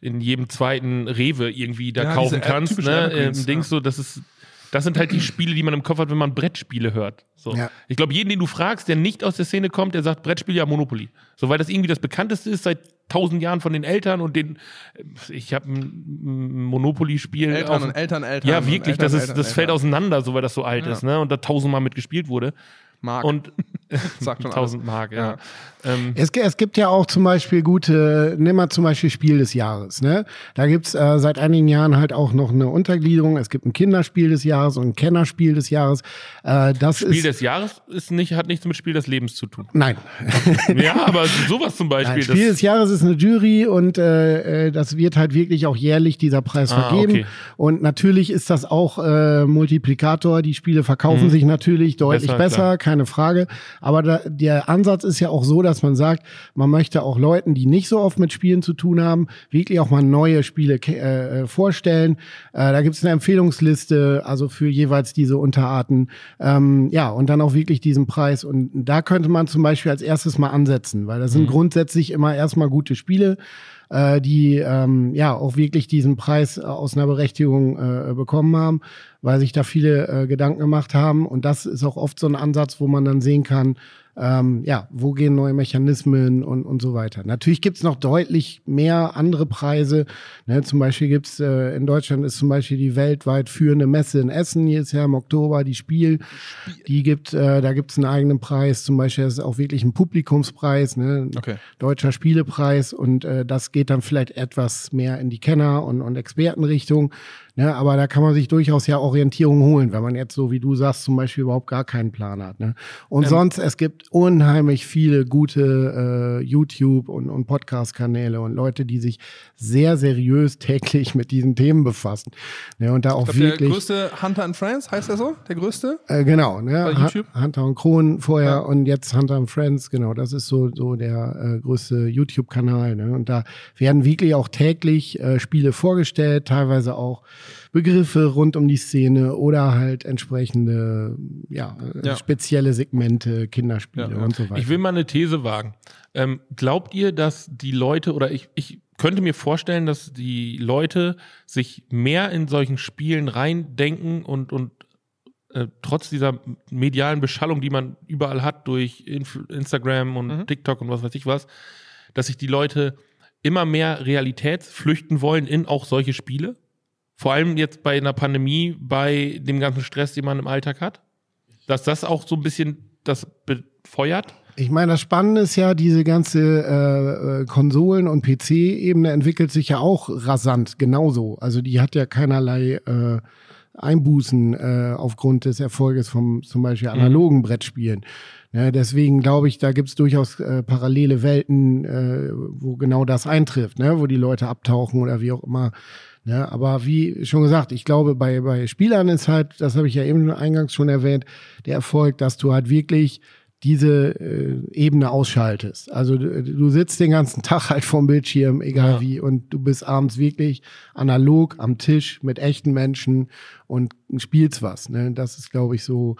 in 0.00 0.20
jedem 0.20 0.48
zweiten 0.48 1.08
Rewe 1.08 1.50
irgendwie 1.50 1.92
da 1.92 2.02
Ja, 2.04 2.14
kaufen 2.14 2.40
kannst. 2.40 2.78
Ne? 2.82 3.10
Ähm, 3.12 3.46
Dings 3.46 3.66
ja. 3.66 3.76
so, 3.76 3.80
das 3.80 3.98
ist, 3.98 4.20
das 4.72 4.84
sind 4.84 4.98
halt 4.98 5.12
die 5.12 5.20
Spiele, 5.20 5.54
die 5.54 5.62
man 5.62 5.74
im 5.74 5.82
Kopf 5.82 5.98
hat, 5.98 6.10
wenn 6.10 6.18
man 6.18 6.34
Brettspiele 6.34 6.92
hört. 6.92 7.24
So. 7.36 7.54
Ja. 7.54 7.70
Ich 7.88 7.96
glaube, 7.96 8.12
jeden, 8.12 8.28
den 8.30 8.38
du 8.40 8.46
fragst, 8.46 8.88
der 8.88 8.96
nicht 8.96 9.22
aus 9.22 9.36
der 9.36 9.44
Szene 9.44 9.68
kommt, 9.68 9.94
der 9.94 10.02
sagt 10.02 10.22
Brettspiel 10.22 10.56
ja 10.56 10.66
Monopoly. 10.66 11.08
So, 11.36 11.48
weil 11.48 11.58
das 11.58 11.68
irgendwie 11.68 11.88
das 11.88 12.00
bekannteste 12.00 12.50
ist 12.50 12.64
seit 12.64 12.80
tausend 13.08 13.42
Jahren 13.42 13.60
von 13.60 13.72
den 13.72 13.84
Eltern 13.84 14.20
und 14.20 14.34
den, 14.34 14.58
ich 15.28 15.52
habe 15.54 15.70
ein 15.70 16.64
Monopoly-Spiel. 16.64 17.50
Eltern 17.50 17.76
auf- 17.76 17.82
und 17.82 17.90
Eltern, 17.92 18.22
Eltern. 18.22 18.50
ja, 18.50 18.66
wirklich, 18.66 18.98
Eltern, 18.98 18.98
das, 18.98 19.12
ist, 19.12 19.20
Eltern, 19.22 19.36
das 19.36 19.52
fällt 19.52 19.58
Eltern. 19.68 19.74
auseinander, 19.74 20.22
so 20.22 20.34
weil 20.34 20.42
das 20.42 20.54
so 20.54 20.64
alt 20.64 20.86
ist, 20.86 21.02
ne? 21.02 21.20
Und 21.20 21.30
da 21.30 21.36
tausendmal 21.36 21.80
mitgespielt 21.80 22.28
wurde. 22.28 22.54
Mark. 23.02 23.24
Und 23.24 23.52
Sagt 24.20 24.42
schon 24.42 24.50
1000 24.52 24.84
Mark, 24.84 25.12
ja. 25.12 25.18
Ja. 25.32 25.36
Ähm, 25.84 26.12
Es, 26.14 26.30
es 26.30 26.56
gibt 26.56 26.76
ja 26.76 26.88
auch 26.88 27.06
zum 27.06 27.24
Beispiel 27.24 27.62
gute, 27.62 28.36
nimm 28.38 28.54
mal 28.56 28.68
zum 28.70 28.84
Beispiel 28.84 29.10
Spiel 29.10 29.38
des 29.38 29.52
Jahres. 29.52 30.00
Ne? 30.00 30.24
Da 30.54 30.66
gibt's 30.68 30.94
äh, 30.94 31.18
seit 31.18 31.38
einigen 31.38 31.66
Jahren 31.66 31.96
halt 31.96 32.12
auch 32.12 32.32
noch 32.32 32.52
eine 32.52 32.68
Untergliederung. 32.68 33.36
Es 33.36 33.50
gibt 33.50 33.66
ein 33.66 33.72
Kinderspiel 33.72 34.30
des 34.30 34.44
Jahres 34.44 34.76
und 34.76 34.88
ein 34.88 34.94
Kennerspiel 34.94 35.54
des 35.54 35.70
Jahres. 35.70 36.02
Äh, 36.44 36.72
das 36.74 36.98
Spiel 37.00 37.16
ist, 37.16 37.24
des 37.24 37.40
Jahres 37.40 37.82
ist 37.88 38.12
nicht, 38.12 38.34
hat 38.34 38.46
nichts 38.46 38.64
mit 38.64 38.76
Spiel 38.76 38.92
des 38.92 39.08
Lebens 39.08 39.34
zu 39.34 39.46
tun. 39.46 39.66
Nein. 39.72 39.96
ja, 40.76 41.04
aber 41.06 41.24
sowas 41.48 41.76
zum 41.76 41.88
Beispiel. 41.88 42.14
Nein, 42.14 42.22
Spiel 42.22 42.48
des 42.48 42.60
Jahres 42.60 42.90
ist 42.90 43.02
eine 43.02 43.14
Jury 43.14 43.66
und 43.66 43.98
äh, 43.98 44.66
äh, 44.66 44.70
das 44.70 44.96
wird 44.96 45.16
halt 45.16 45.34
wirklich 45.34 45.66
auch 45.66 45.76
jährlich 45.76 46.16
dieser 46.16 46.42
Preis 46.42 46.70
Ah, 46.72 46.90
vergeben. 46.90 47.12
okay. 47.12 47.26
Und 47.56 47.82
natürlich 47.82 48.30
ist 48.30 48.50
das 48.50 48.64
auch 48.64 48.98
äh, 49.04 49.46
Multiplikator. 49.46 50.42
Die 50.42 50.54
Spiele 50.54 50.84
verkaufen 50.84 51.28
sich 51.30 51.44
natürlich 51.44 51.96
deutlich 51.96 52.30
Besser, 52.30 52.38
besser, 52.38 52.78
keine 52.78 53.04
Frage. 53.06 53.46
Aber 53.82 54.02
da, 54.02 54.20
der 54.24 54.68
Ansatz 54.68 55.04
ist 55.04 55.20
ja 55.20 55.28
auch 55.28 55.44
so, 55.44 55.60
dass 55.60 55.82
man 55.82 55.94
sagt, 55.94 56.24
man 56.54 56.70
möchte 56.70 57.02
auch 57.02 57.18
Leuten, 57.18 57.54
die 57.54 57.66
nicht 57.66 57.88
so 57.88 57.98
oft 57.98 58.18
mit 58.18 58.32
Spielen 58.32 58.62
zu 58.62 58.72
tun 58.72 59.02
haben, 59.02 59.26
wirklich 59.50 59.80
auch 59.80 59.90
mal 59.90 60.02
neue 60.02 60.42
Spiele 60.42 60.76
äh, 60.86 61.42
äh, 61.42 61.46
vorstellen. 61.46 62.16
Äh, 62.52 62.72
da 62.72 62.80
gibt 62.80 62.94
es 62.94 63.04
eine 63.04 63.12
Empfehlungsliste, 63.12 64.22
also 64.24 64.48
für 64.48 64.68
jeweils 64.68 65.12
diese 65.12 65.36
Unterarten. 65.36 66.10
Ähm, 66.40 66.88
ja, 66.90 67.10
und 67.10 67.28
dann 67.28 67.40
auch 67.40 67.52
wirklich 67.52 67.80
diesen 67.80 68.06
Preis. 68.06 68.44
Und 68.44 68.70
da 68.72 69.02
könnte 69.02 69.28
man 69.28 69.46
zum 69.46 69.62
Beispiel 69.62 69.90
als 69.90 70.00
erstes 70.00 70.38
mal 70.38 70.50
ansetzen, 70.50 71.06
weil 71.06 71.20
das 71.20 71.32
sind 71.32 71.42
mhm. 71.42 71.48
grundsätzlich 71.48 72.12
immer 72.12 72.34
erstmal 72.34 72.70
gute 72.70 72.94
Spiele 72.94 73.36
äh, 73.92 74.20
die 74.20 74.56
ähm, 74.56 75.14
ja 75.14 75.34
auch 75.34 75.56
wirklich 75.56 75.86
diesen 75.86 76.16
Preis 76.16 76.56
äh, 76.56 76.62
aus 76.62 76.96
einer 76.96 77.06
Berechtigung 77.06 77.78
äh, 77.78 78.14
bekommen 78.14 78.56
haben, 78.56 78.80
weil 79.20 79.38
sich 79.38 79.52
da 79.52 79.62
viele 79.62 80.08
äh, 80.08 80.26
Gedanken 80.26 80.60
gemacht 80.60 80.94
haben. 80.94 81.26
Und 81.26 81.44
das 81.44 81.66
ist 81.66 81.84
auch 81.84 81.96
oft 81.96 82.18
so 82.18 82.26
ein 82.26 82.34
Ansatz, 82.34 82.80
wo 82.80 82.88
man 82.88 83.04
dann 83.04 83.20
sehen 83.20 83.42
kann, 83.42 83.76
ähm, 84.16 84.62
ja, 84.64 84.88
wo 84.90 85.12
gehen 85.12 85.34
neue 85.34 85.54
Mechanismen 85.54 86.42
und, 86.42 86.64
und 86.64 86.82
so 86.82 86.94
weiter. 86.94 87.22
Natürlich 87.24 87.60
gibt's 87.60 87.82
noch 87.82 87.96
deutlich 87.96 88.62
mehr 88.66 89.16
andere 89.16 89.46
Preise. 89.46 90.06
Ne, 90.46 90.62
zum 90.62 90.78
Beispiel 90.78 91.08
gibt's 91.08 91.40
äh, 91.40 91.76
in 91.76 91.86
Deutschland 91.86 92.24
ist 92.24 92.38
zum 92.38 92.48
Beispiel 92.48 92.76
die 92.76 92.96
weltweit 92.96 93.48
führende 93.48 93.86
Messe 93.86 94.20
in 94.20 94.30
Essen 94.30 94.66
jedes 94.66 94.92
Jahr 94.92 95.04
im 95.04 95.14
Oktober, 95.14 95.64
die 95.64 95.74
Spiel. 95.74 95.92
Spiel. 95.92 96.18
Die 96.86 97.02
gibt, 97.02 97.34
äh, 97.34 97.60
da 97.60 97.72
gibt's 97.72 97.98
einen 97.98 98.06
eigenen 98.06 98.40
Preis. 98.40 98.84
Zum 98.84 98.96
Beispiel 98.96 99.24
ist 99.24 99.40
auch 99.40 99.58
wirklich 99.58 99.84
ein 99.84 99.92
Publikumspreis, 99.92 100.96
ne, 100.96 101.30
okay. 101.36 101.56
deutscher 101.78 102.12
Spielepreis 102.12 102.92
und 102.92 103.24
äh, 103.24 103.44
das 103.44 103.72
geht 103.72 103.90
dann 103.90 104.00
vielleicht 104.00 104.36
etwas 104.36 104.92
mehr 104.92 105.18
in 105.18 105.28
die 105.28 105.38
Kenner- 105.38 105.84
und, 105.84 106.00
und 106.00 106.16
Expertenrichtung. 106.16 107.12
Ne, 107.54 107.74
aber 107.74 107.96
da 107.96 108.06
kann 108.06 108.22
man 108.22 108.32
sich 108.32 108.48
durchaus 108.48 108.86
ja 108.86 108.98
Orientierung 108.98 109.60
holen, 109.62 109.92
wenn 109.92 110.02
man 110.02 110.14
jetzt 110.14 110.34
so 110.34 110.50
wie 110.50 110.58
du 110.58 110.74
sagst 110.74 111.04
zum 111.04 111.16
Beispiel 111.16 111.42
überhaupt 111.42 111.66
gar 111.66 111.84
keinen 111.84 112.10
Plan 112.10 112.42
hat. 112.42 112.58
Ne? 112.58 112.74
Und 113.10 113.24
ähm, 113.24 113.28
sonst 113.28 113.58
es 113.58 113.76
gibt 113.76 114.10
unheimlich 114.10 114.86
viele 114.86 115.26
gute 115.26 116.40
äh, 116.40 116.44
YouTube 116.44 117.10
und, 117.10 117.28
und 117.28 117.44
Podcast-Kanäle 117.44 118.40
und 118.40 118.54
Leute, 118.54 118.86
die 118.86 118.98
sich 118.98 119.18
sehr 119.54 119.98
seriös 119.98 120.58
täglich 120.58 121.14
mit 121.14 121.30
diesen 121.30 121.54
Themen 121.54 121.84
befassen. 121.84 122.32
Ne? 122.78 122.90
Und 122.90 123.04
da 123.04 123.12
auch 123.12 123.24
glaub, 123.24 123.36
wirklich. 123.36 123.58
Der 123.58 123.68
größte 123.68 124.10
Hunter 124.22 124.44
and 124.44 124.56
Friends 124.56 124.90
heißt 124.90 125.10
er 125.10 125.18
so? 125.18 125.36
Der 125.46 125.56
größte? 125.56 126.00
Äh, 126.08 126.24
genau. 126.24 126.62
Ne? 126.62 126.94
YouTube? 126.98 127.26
Hunter 127.34 127.66
und 127.66 127.74
Kron 127.74 128.20
vorher 128.20 128.50
ja. 128.50 128.58
und 128.60 128.86
jetzt 128.86 129.14
Hunter 129.14 129.36
and 129.36 129.50
Friends. 129.50 129.90
Genau, 129.90 130.14
das 130.14 130.32
ist 130.32 130.46
so 130.46 130.70
so 130.74 130.96
der 130.96 131.36
äh, 131.36 131.60
größte 131.60 132.06
YouTube-Kanal. 132.06 132.96
Ne? 132.96 133.12
Und 133.12 133.28
da 133.28 133.44
werden 133.76 134.06
wirklich 134.06 134.34
auch 134.34 134.48
täglich 134.48 135.20
äh, 135.20 135.38
Spiele 135.38 135.72
vorgestellt, 135.72 136.46
teilweise 136.46 136.94
auch 136.94 137.22
Begriffe 137.72 138.26
rund 138.26 138.56
um 138.56 138.68
die 138.68 138.76
Szene 138.76 139.36
oder 139.36 139.72
halt 139.72 140.04
entsprechende, 140.04 141.16
ja, 141.48 141.76
ja. 142.02 142.16
spezielle 142.16 142.72
Segmente, 142.72 143.48
Kinderspiele 143.48 144.10
ja, 144.10 144.16
ja. 144.16 144.24
und 144.24 144.34
so 144.34 144.44
weiter. 144.44 144.60
Ich 144.60 144.68
will 144.68 144.78
mal 144.78 144.90
eine 144.90 145.06
These 145.06 145.44
wagen. 145.44 145.74
Ähm, 146.14 146.40
glaubt 146.54 146.94
ihr, 146.94 147.12
dass 147.12 147.48
die 147.50 147.72
Leute 147.72 148.14
oder 148.14 148.30
ich, 148.30 148.48
ich 148.54 148.80
könnte 148.98 149.22
mir 149.22 149.34
vorstellen, 149.34 149.86
dass 149.86 150.12
die 150.12 150.58
Leute 150.58 151.16
sich 151.46 151.84
mehr 151.90 152.30
in 152.30 152.48
solchen 152.48 152.78
Spielen 152.78 153.28
reindenken 153.28 154.24
und, 154.24 154.52
und 154.52 154.70
äh, 155.54 155.68
trotz 155.82 156.08
dieser 156.10 156.40
medialen 156.70 157.20
Beschallung, 157.20 157.60
die 157.60 157.70
man 157.70 157.96
überall 158.06 158.42
hat 158.42 158.68
durch 158.68 159.04
Inf 159.06 159.38
Instagram 159.48 160.16
und 160.16 160.26
mhm. 160.26 160.46
TikTok 160.46 160.80
und 160.80 160.88
was 160.88 161.02
weiß 161.02 161.14
ich 161.14 161.26
was, 161.26 161.46
dass 162.14 162.26
sich 162.26 162.36
die 162.36 162.46
Leute 162.46 162.96
immer 163.42 163.64
mehr 163.64 164.06
Realität 164.06 164.62
flüchten 164.62 165.20
wollen 165.20 165.46
in 165.46 165.66
auch 165.66 165.84
solche 165.84 166.12
Spiele? 166.12 166.56
Vor 167.22 167.34
allem 167.34 167.56
jetzt 167.56 167.84
bei 167.84 167.96
einer 167.96 168.12
Pandemie, 168.12 168.76
bei 168.80 169.40
dem 169.40 169.60
ganzen 169.60 169.82
Stress, 169.82 170.12
den 170.12 170.24
man 170.24 170.40
im 170.40 170.48
Alltag 170.48 170.80
hat? 170.80 171.02
Dass 171.68 171.84
das 171.84 172.02
auch 172.02 172.26
so 172.26 172.34
ein 172.34 172.42
bisschen 172.42 172.90
das 173.04 173.28
befeuert? 173.46 174.34
Ich 174.56 174.72
meine, 174.72 174.90
das 174.90 175.02
Spannende 175.02 175.42
ist 175.42 175.54
ja, 175.54 175.74
diese 175.74 176.02
ganze 176.02 176.40
äh, 176.40 177.42
äh 177.42 177.46
Konsolen- 177.46 178.08
und 178.08 178.26
PC-Ebene 178.26 179.12
entwickelt 179.12 179.52
sich 179.52 179.68
ja 179.68 179.78
auch 179.78 180.08
rasant, 180.10 180.80
genauso. 180.80 181.36
Also 181.36 181.62
die 181.62 181.80
hat 181.80 181.94
ja 181.94 182.06
keinerlei 182.06 182.80
äh, 182.86 183.20
Einbußen 183.74 184.54
äh, 184.54 184.94
aufgrund 184.96 185.44
des 185.44 185.60
Erfolges 185.60 186.08
vom 186.08 186.42
zum 186.42 186.62
Beispiel 186.62 186.88
mhm. 186.88 186.94
analogen 186.94 187.36
mhm. 187.36 187.42
Brettspielen. 187.42 188.04
Ja, 188.52 188.72
deswegen 188.72 189.20
glaube 189.20 189.46
ich, 189.46 189.58
da 189.58 189.70
gibt 189.70 189.90
es 189.90 189.94
durchaus 189.94 190.40
äh, 190.40 190.64
parallele 190.64 191.22
Welten, 191.22 191.84
äh, 191.84 192.30
wo 192.32 192.76
genau 192.76 193.04
das 193.04 193.28
eintrifft, 193.28 193.78
ne? 193.78 194.00
wo 194.00 194.08
die 194.08 194.16
Leute 194.16 194.48
abtauchen 194.48 195.00
oder 195.00 195.20
wie 195.20 195.30
auch 195.30 195.44
immer 195.44 195.70
ja, 196.24 196.50
aber 196.50 196.84
wie 196.84 197.24
schon 197.26 197.42
gesagt, 197.42 197.72
ich 197.72 197.84
glaube, 197.84 198.14
bei, 198.14 198.40
bei 198.40 198.66
Spielern 198.66 199.08
ist 199.08 199.26
halt, 199.26 199.60
das 199.60 199.76
habe 199.76 199.88
ich 199.88 199.94
ja 199.94 200.04
eben 200.04 200.30
eingangs 200.30 200.72
schon 200.72 200.88
erwähnt, 200.88 201.24
der 201.66 201.74
Erfolg, 201.74 202.18
dass 202.18 202.36
du 202.36 202.52
halt 202.52 202.68
wirklich 202.68 203.20
diese 203.64 204.20
äh, 204.20 204.60
Ebene 204.72 205.10
ausschaltest. 205.10 205.92
Also 205.92 206.16
du, 206.16 206.42
du, 206.42 206.68
sitzt 206.70 206.98
den 206.98 207.12
ganzen 207.12 207.42
Tag 207.42 207.70
halt 207.70 207.84
vorm 207.84 208.06
Bildschirm, 208.06 208.60
egal 208.60 208.94
ja. 208.94 209.00
wie, 209.00 209.20
und 209.20 209.50
du 209.50 209.58
bist 209.58 209.86
abends 209.86 210.18
wirklich 210.18 210.62
analog 210.94 211.56
am 211.58 211.78
Tisch 211.78 212.22
mit 212.22 212.38
echten 212.38 212.72
Menschen 212.72 213.30
und 213.66 213.94
spielst 214.16 214.62
was. 214.62 214.88
Ne? 214.88 215.12
Das 215.12 215.38
ist, 215.38 215.50
glaube 215.50 215.76
ich, 215.76 215.84
so 215.84 216.16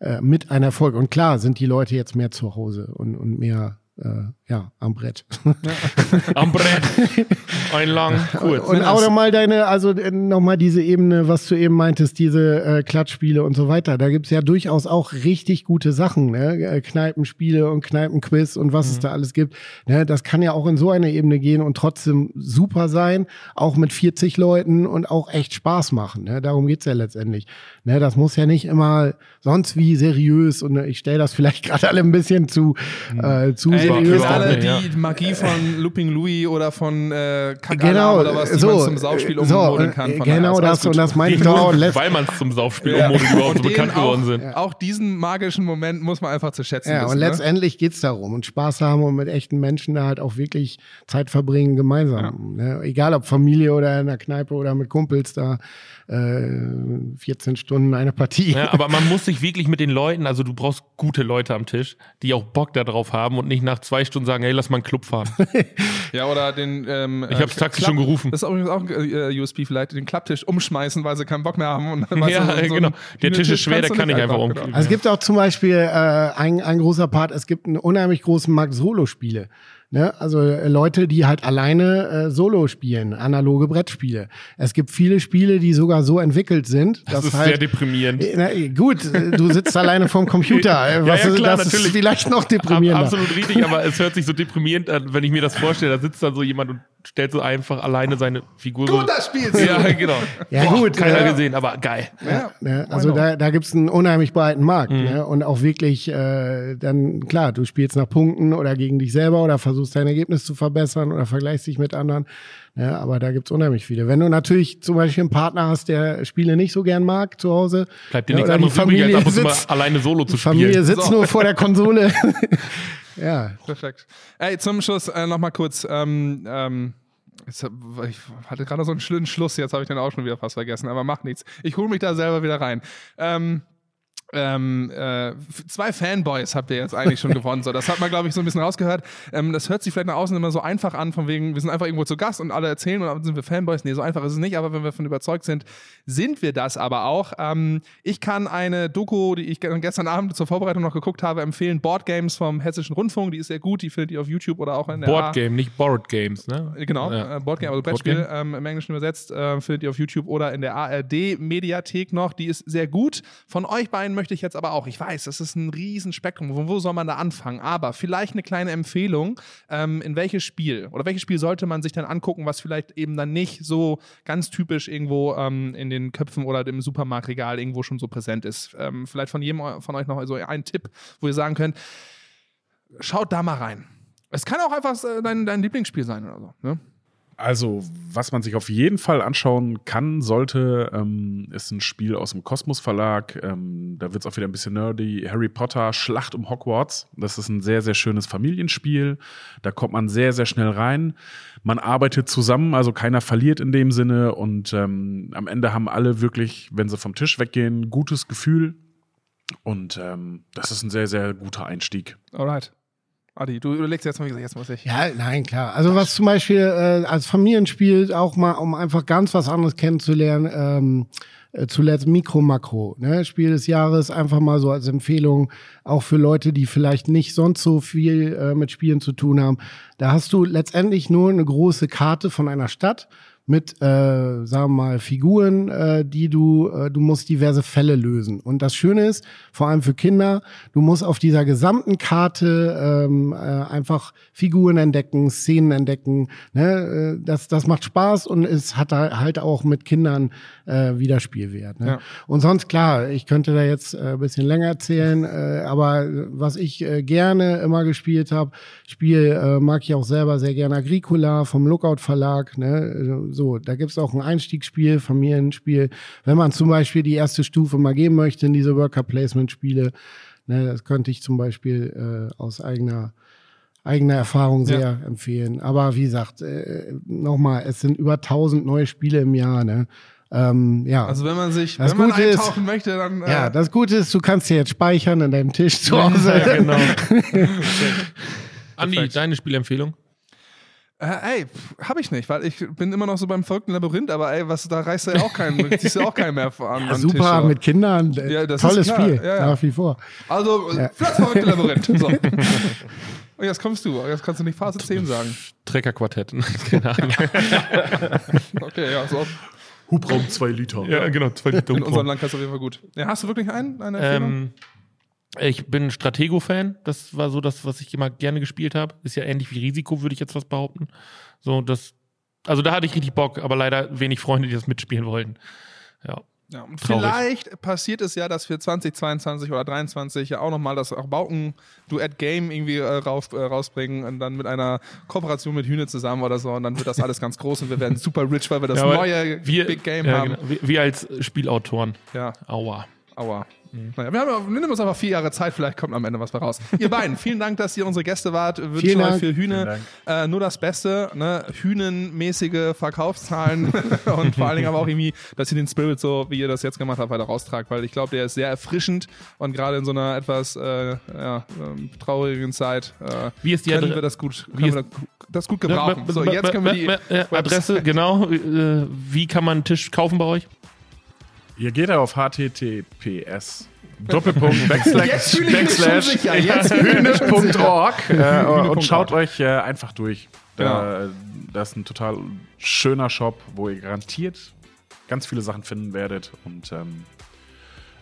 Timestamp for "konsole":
121.54-122.12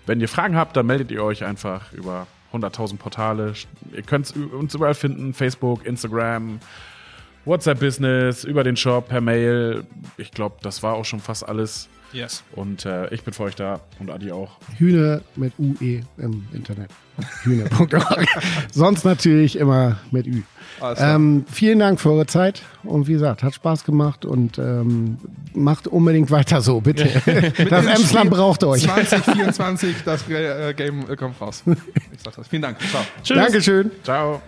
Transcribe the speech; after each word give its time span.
wenn 0.07 0.21
ihr 0.21 0.29
Fragen 0.29 0.57
habt, 0.57 0.77
dann 0.77 0.87
meldet 0.87 1.11
ihr 1.11 1.23
euch 1.23 1.45
einfach 1.45 1.93
über 1.93 2.27
100.000 2.53 2.97
Portale. 2.97 3.55
Ihr 3.95 4.03
könnt 4.03 4.35
uns 4.37 4.75
überall 4.75 4.95
finden: 4.95 5.35
Facebook, 5.35 5.85
Instagram, 5.87 6.61
WhatsApp-Business, 7.45 8.45
über 8.45 8.65
den 8.65 8.77
Shop, 8.77 9.09
per 9.09 9.21
Mail. 9.21 9.85
Ich 10.17 10.31
glaube, 10.31 10.57
das 10.63 10.83
war 10.83 10.95
auch 10.95 11.05
schon 11.05 11.21
fast 11.21 11.47
alles. 11.49 11.89
Yes. 12.15 12.45
Und 12.53 12.87
äh, 12.87 13.13
ich 13.13 13.25
bin 13.25 13.35
für 13.35 13.43
euch 13.43 13.57
da 13.57 13.81
und 13.99 14.11
Adi 14.11 14.31
auch. 14.31 14.53
Hühne 14.79 15.23
mit 15.35 15.53
UE 15.59 16.03
im 16.17 16.47
Internet. 16.53 16.91
Hühne.org. 17.43 18.27
Sonst 18.73 19.05
natürlich 19.05 19.57
immer 19.57 19.99
mit 20.11 20.27
Ü. 20.27 20.43
Ähm, 20.97 21.45
vielen 21.51 21.79
Dank 21.79 22.01
für 22.01 22.11
eure 22.11 22.27
Zeit 22.27 22.63
und 22.83 23.07
wie 23.09 23.13
gesagt, 23.13 23.43
hat 23.43 23.55
Spaß 23.55 23.85
gemacht 23.85 24.25
und 24.25 24.59
ähm, 24.59 25.19
macht 25.55 25.87
unbedingt 25.87 26.31
weiter 26.31 26.61
so, 26.61 26.81
bitte. 26.81 27.05
das 27.71 27.87
Emsland 27.87 28.31
braucht 28.31 28.65
euch. 28.65 28.83
2024, 28.83 29.97
das 30.05 30.29
äh, 30.29 30.75
Game 30.75 31.09
äh, 31.09 31.17
kommt 31.17 31.41
raus. 31.41 31.63
Ich 32.13 32.21
sag 32.23 32.35
das. 32.37 32.49
Vielen 32.49 32.63
Dank. 32.63 32.79
Ciao. 32.91 33.03
Tschüss. 33.23 33.37
Dankeschön. 33.37 33.91
Ciao. 34.03 34.41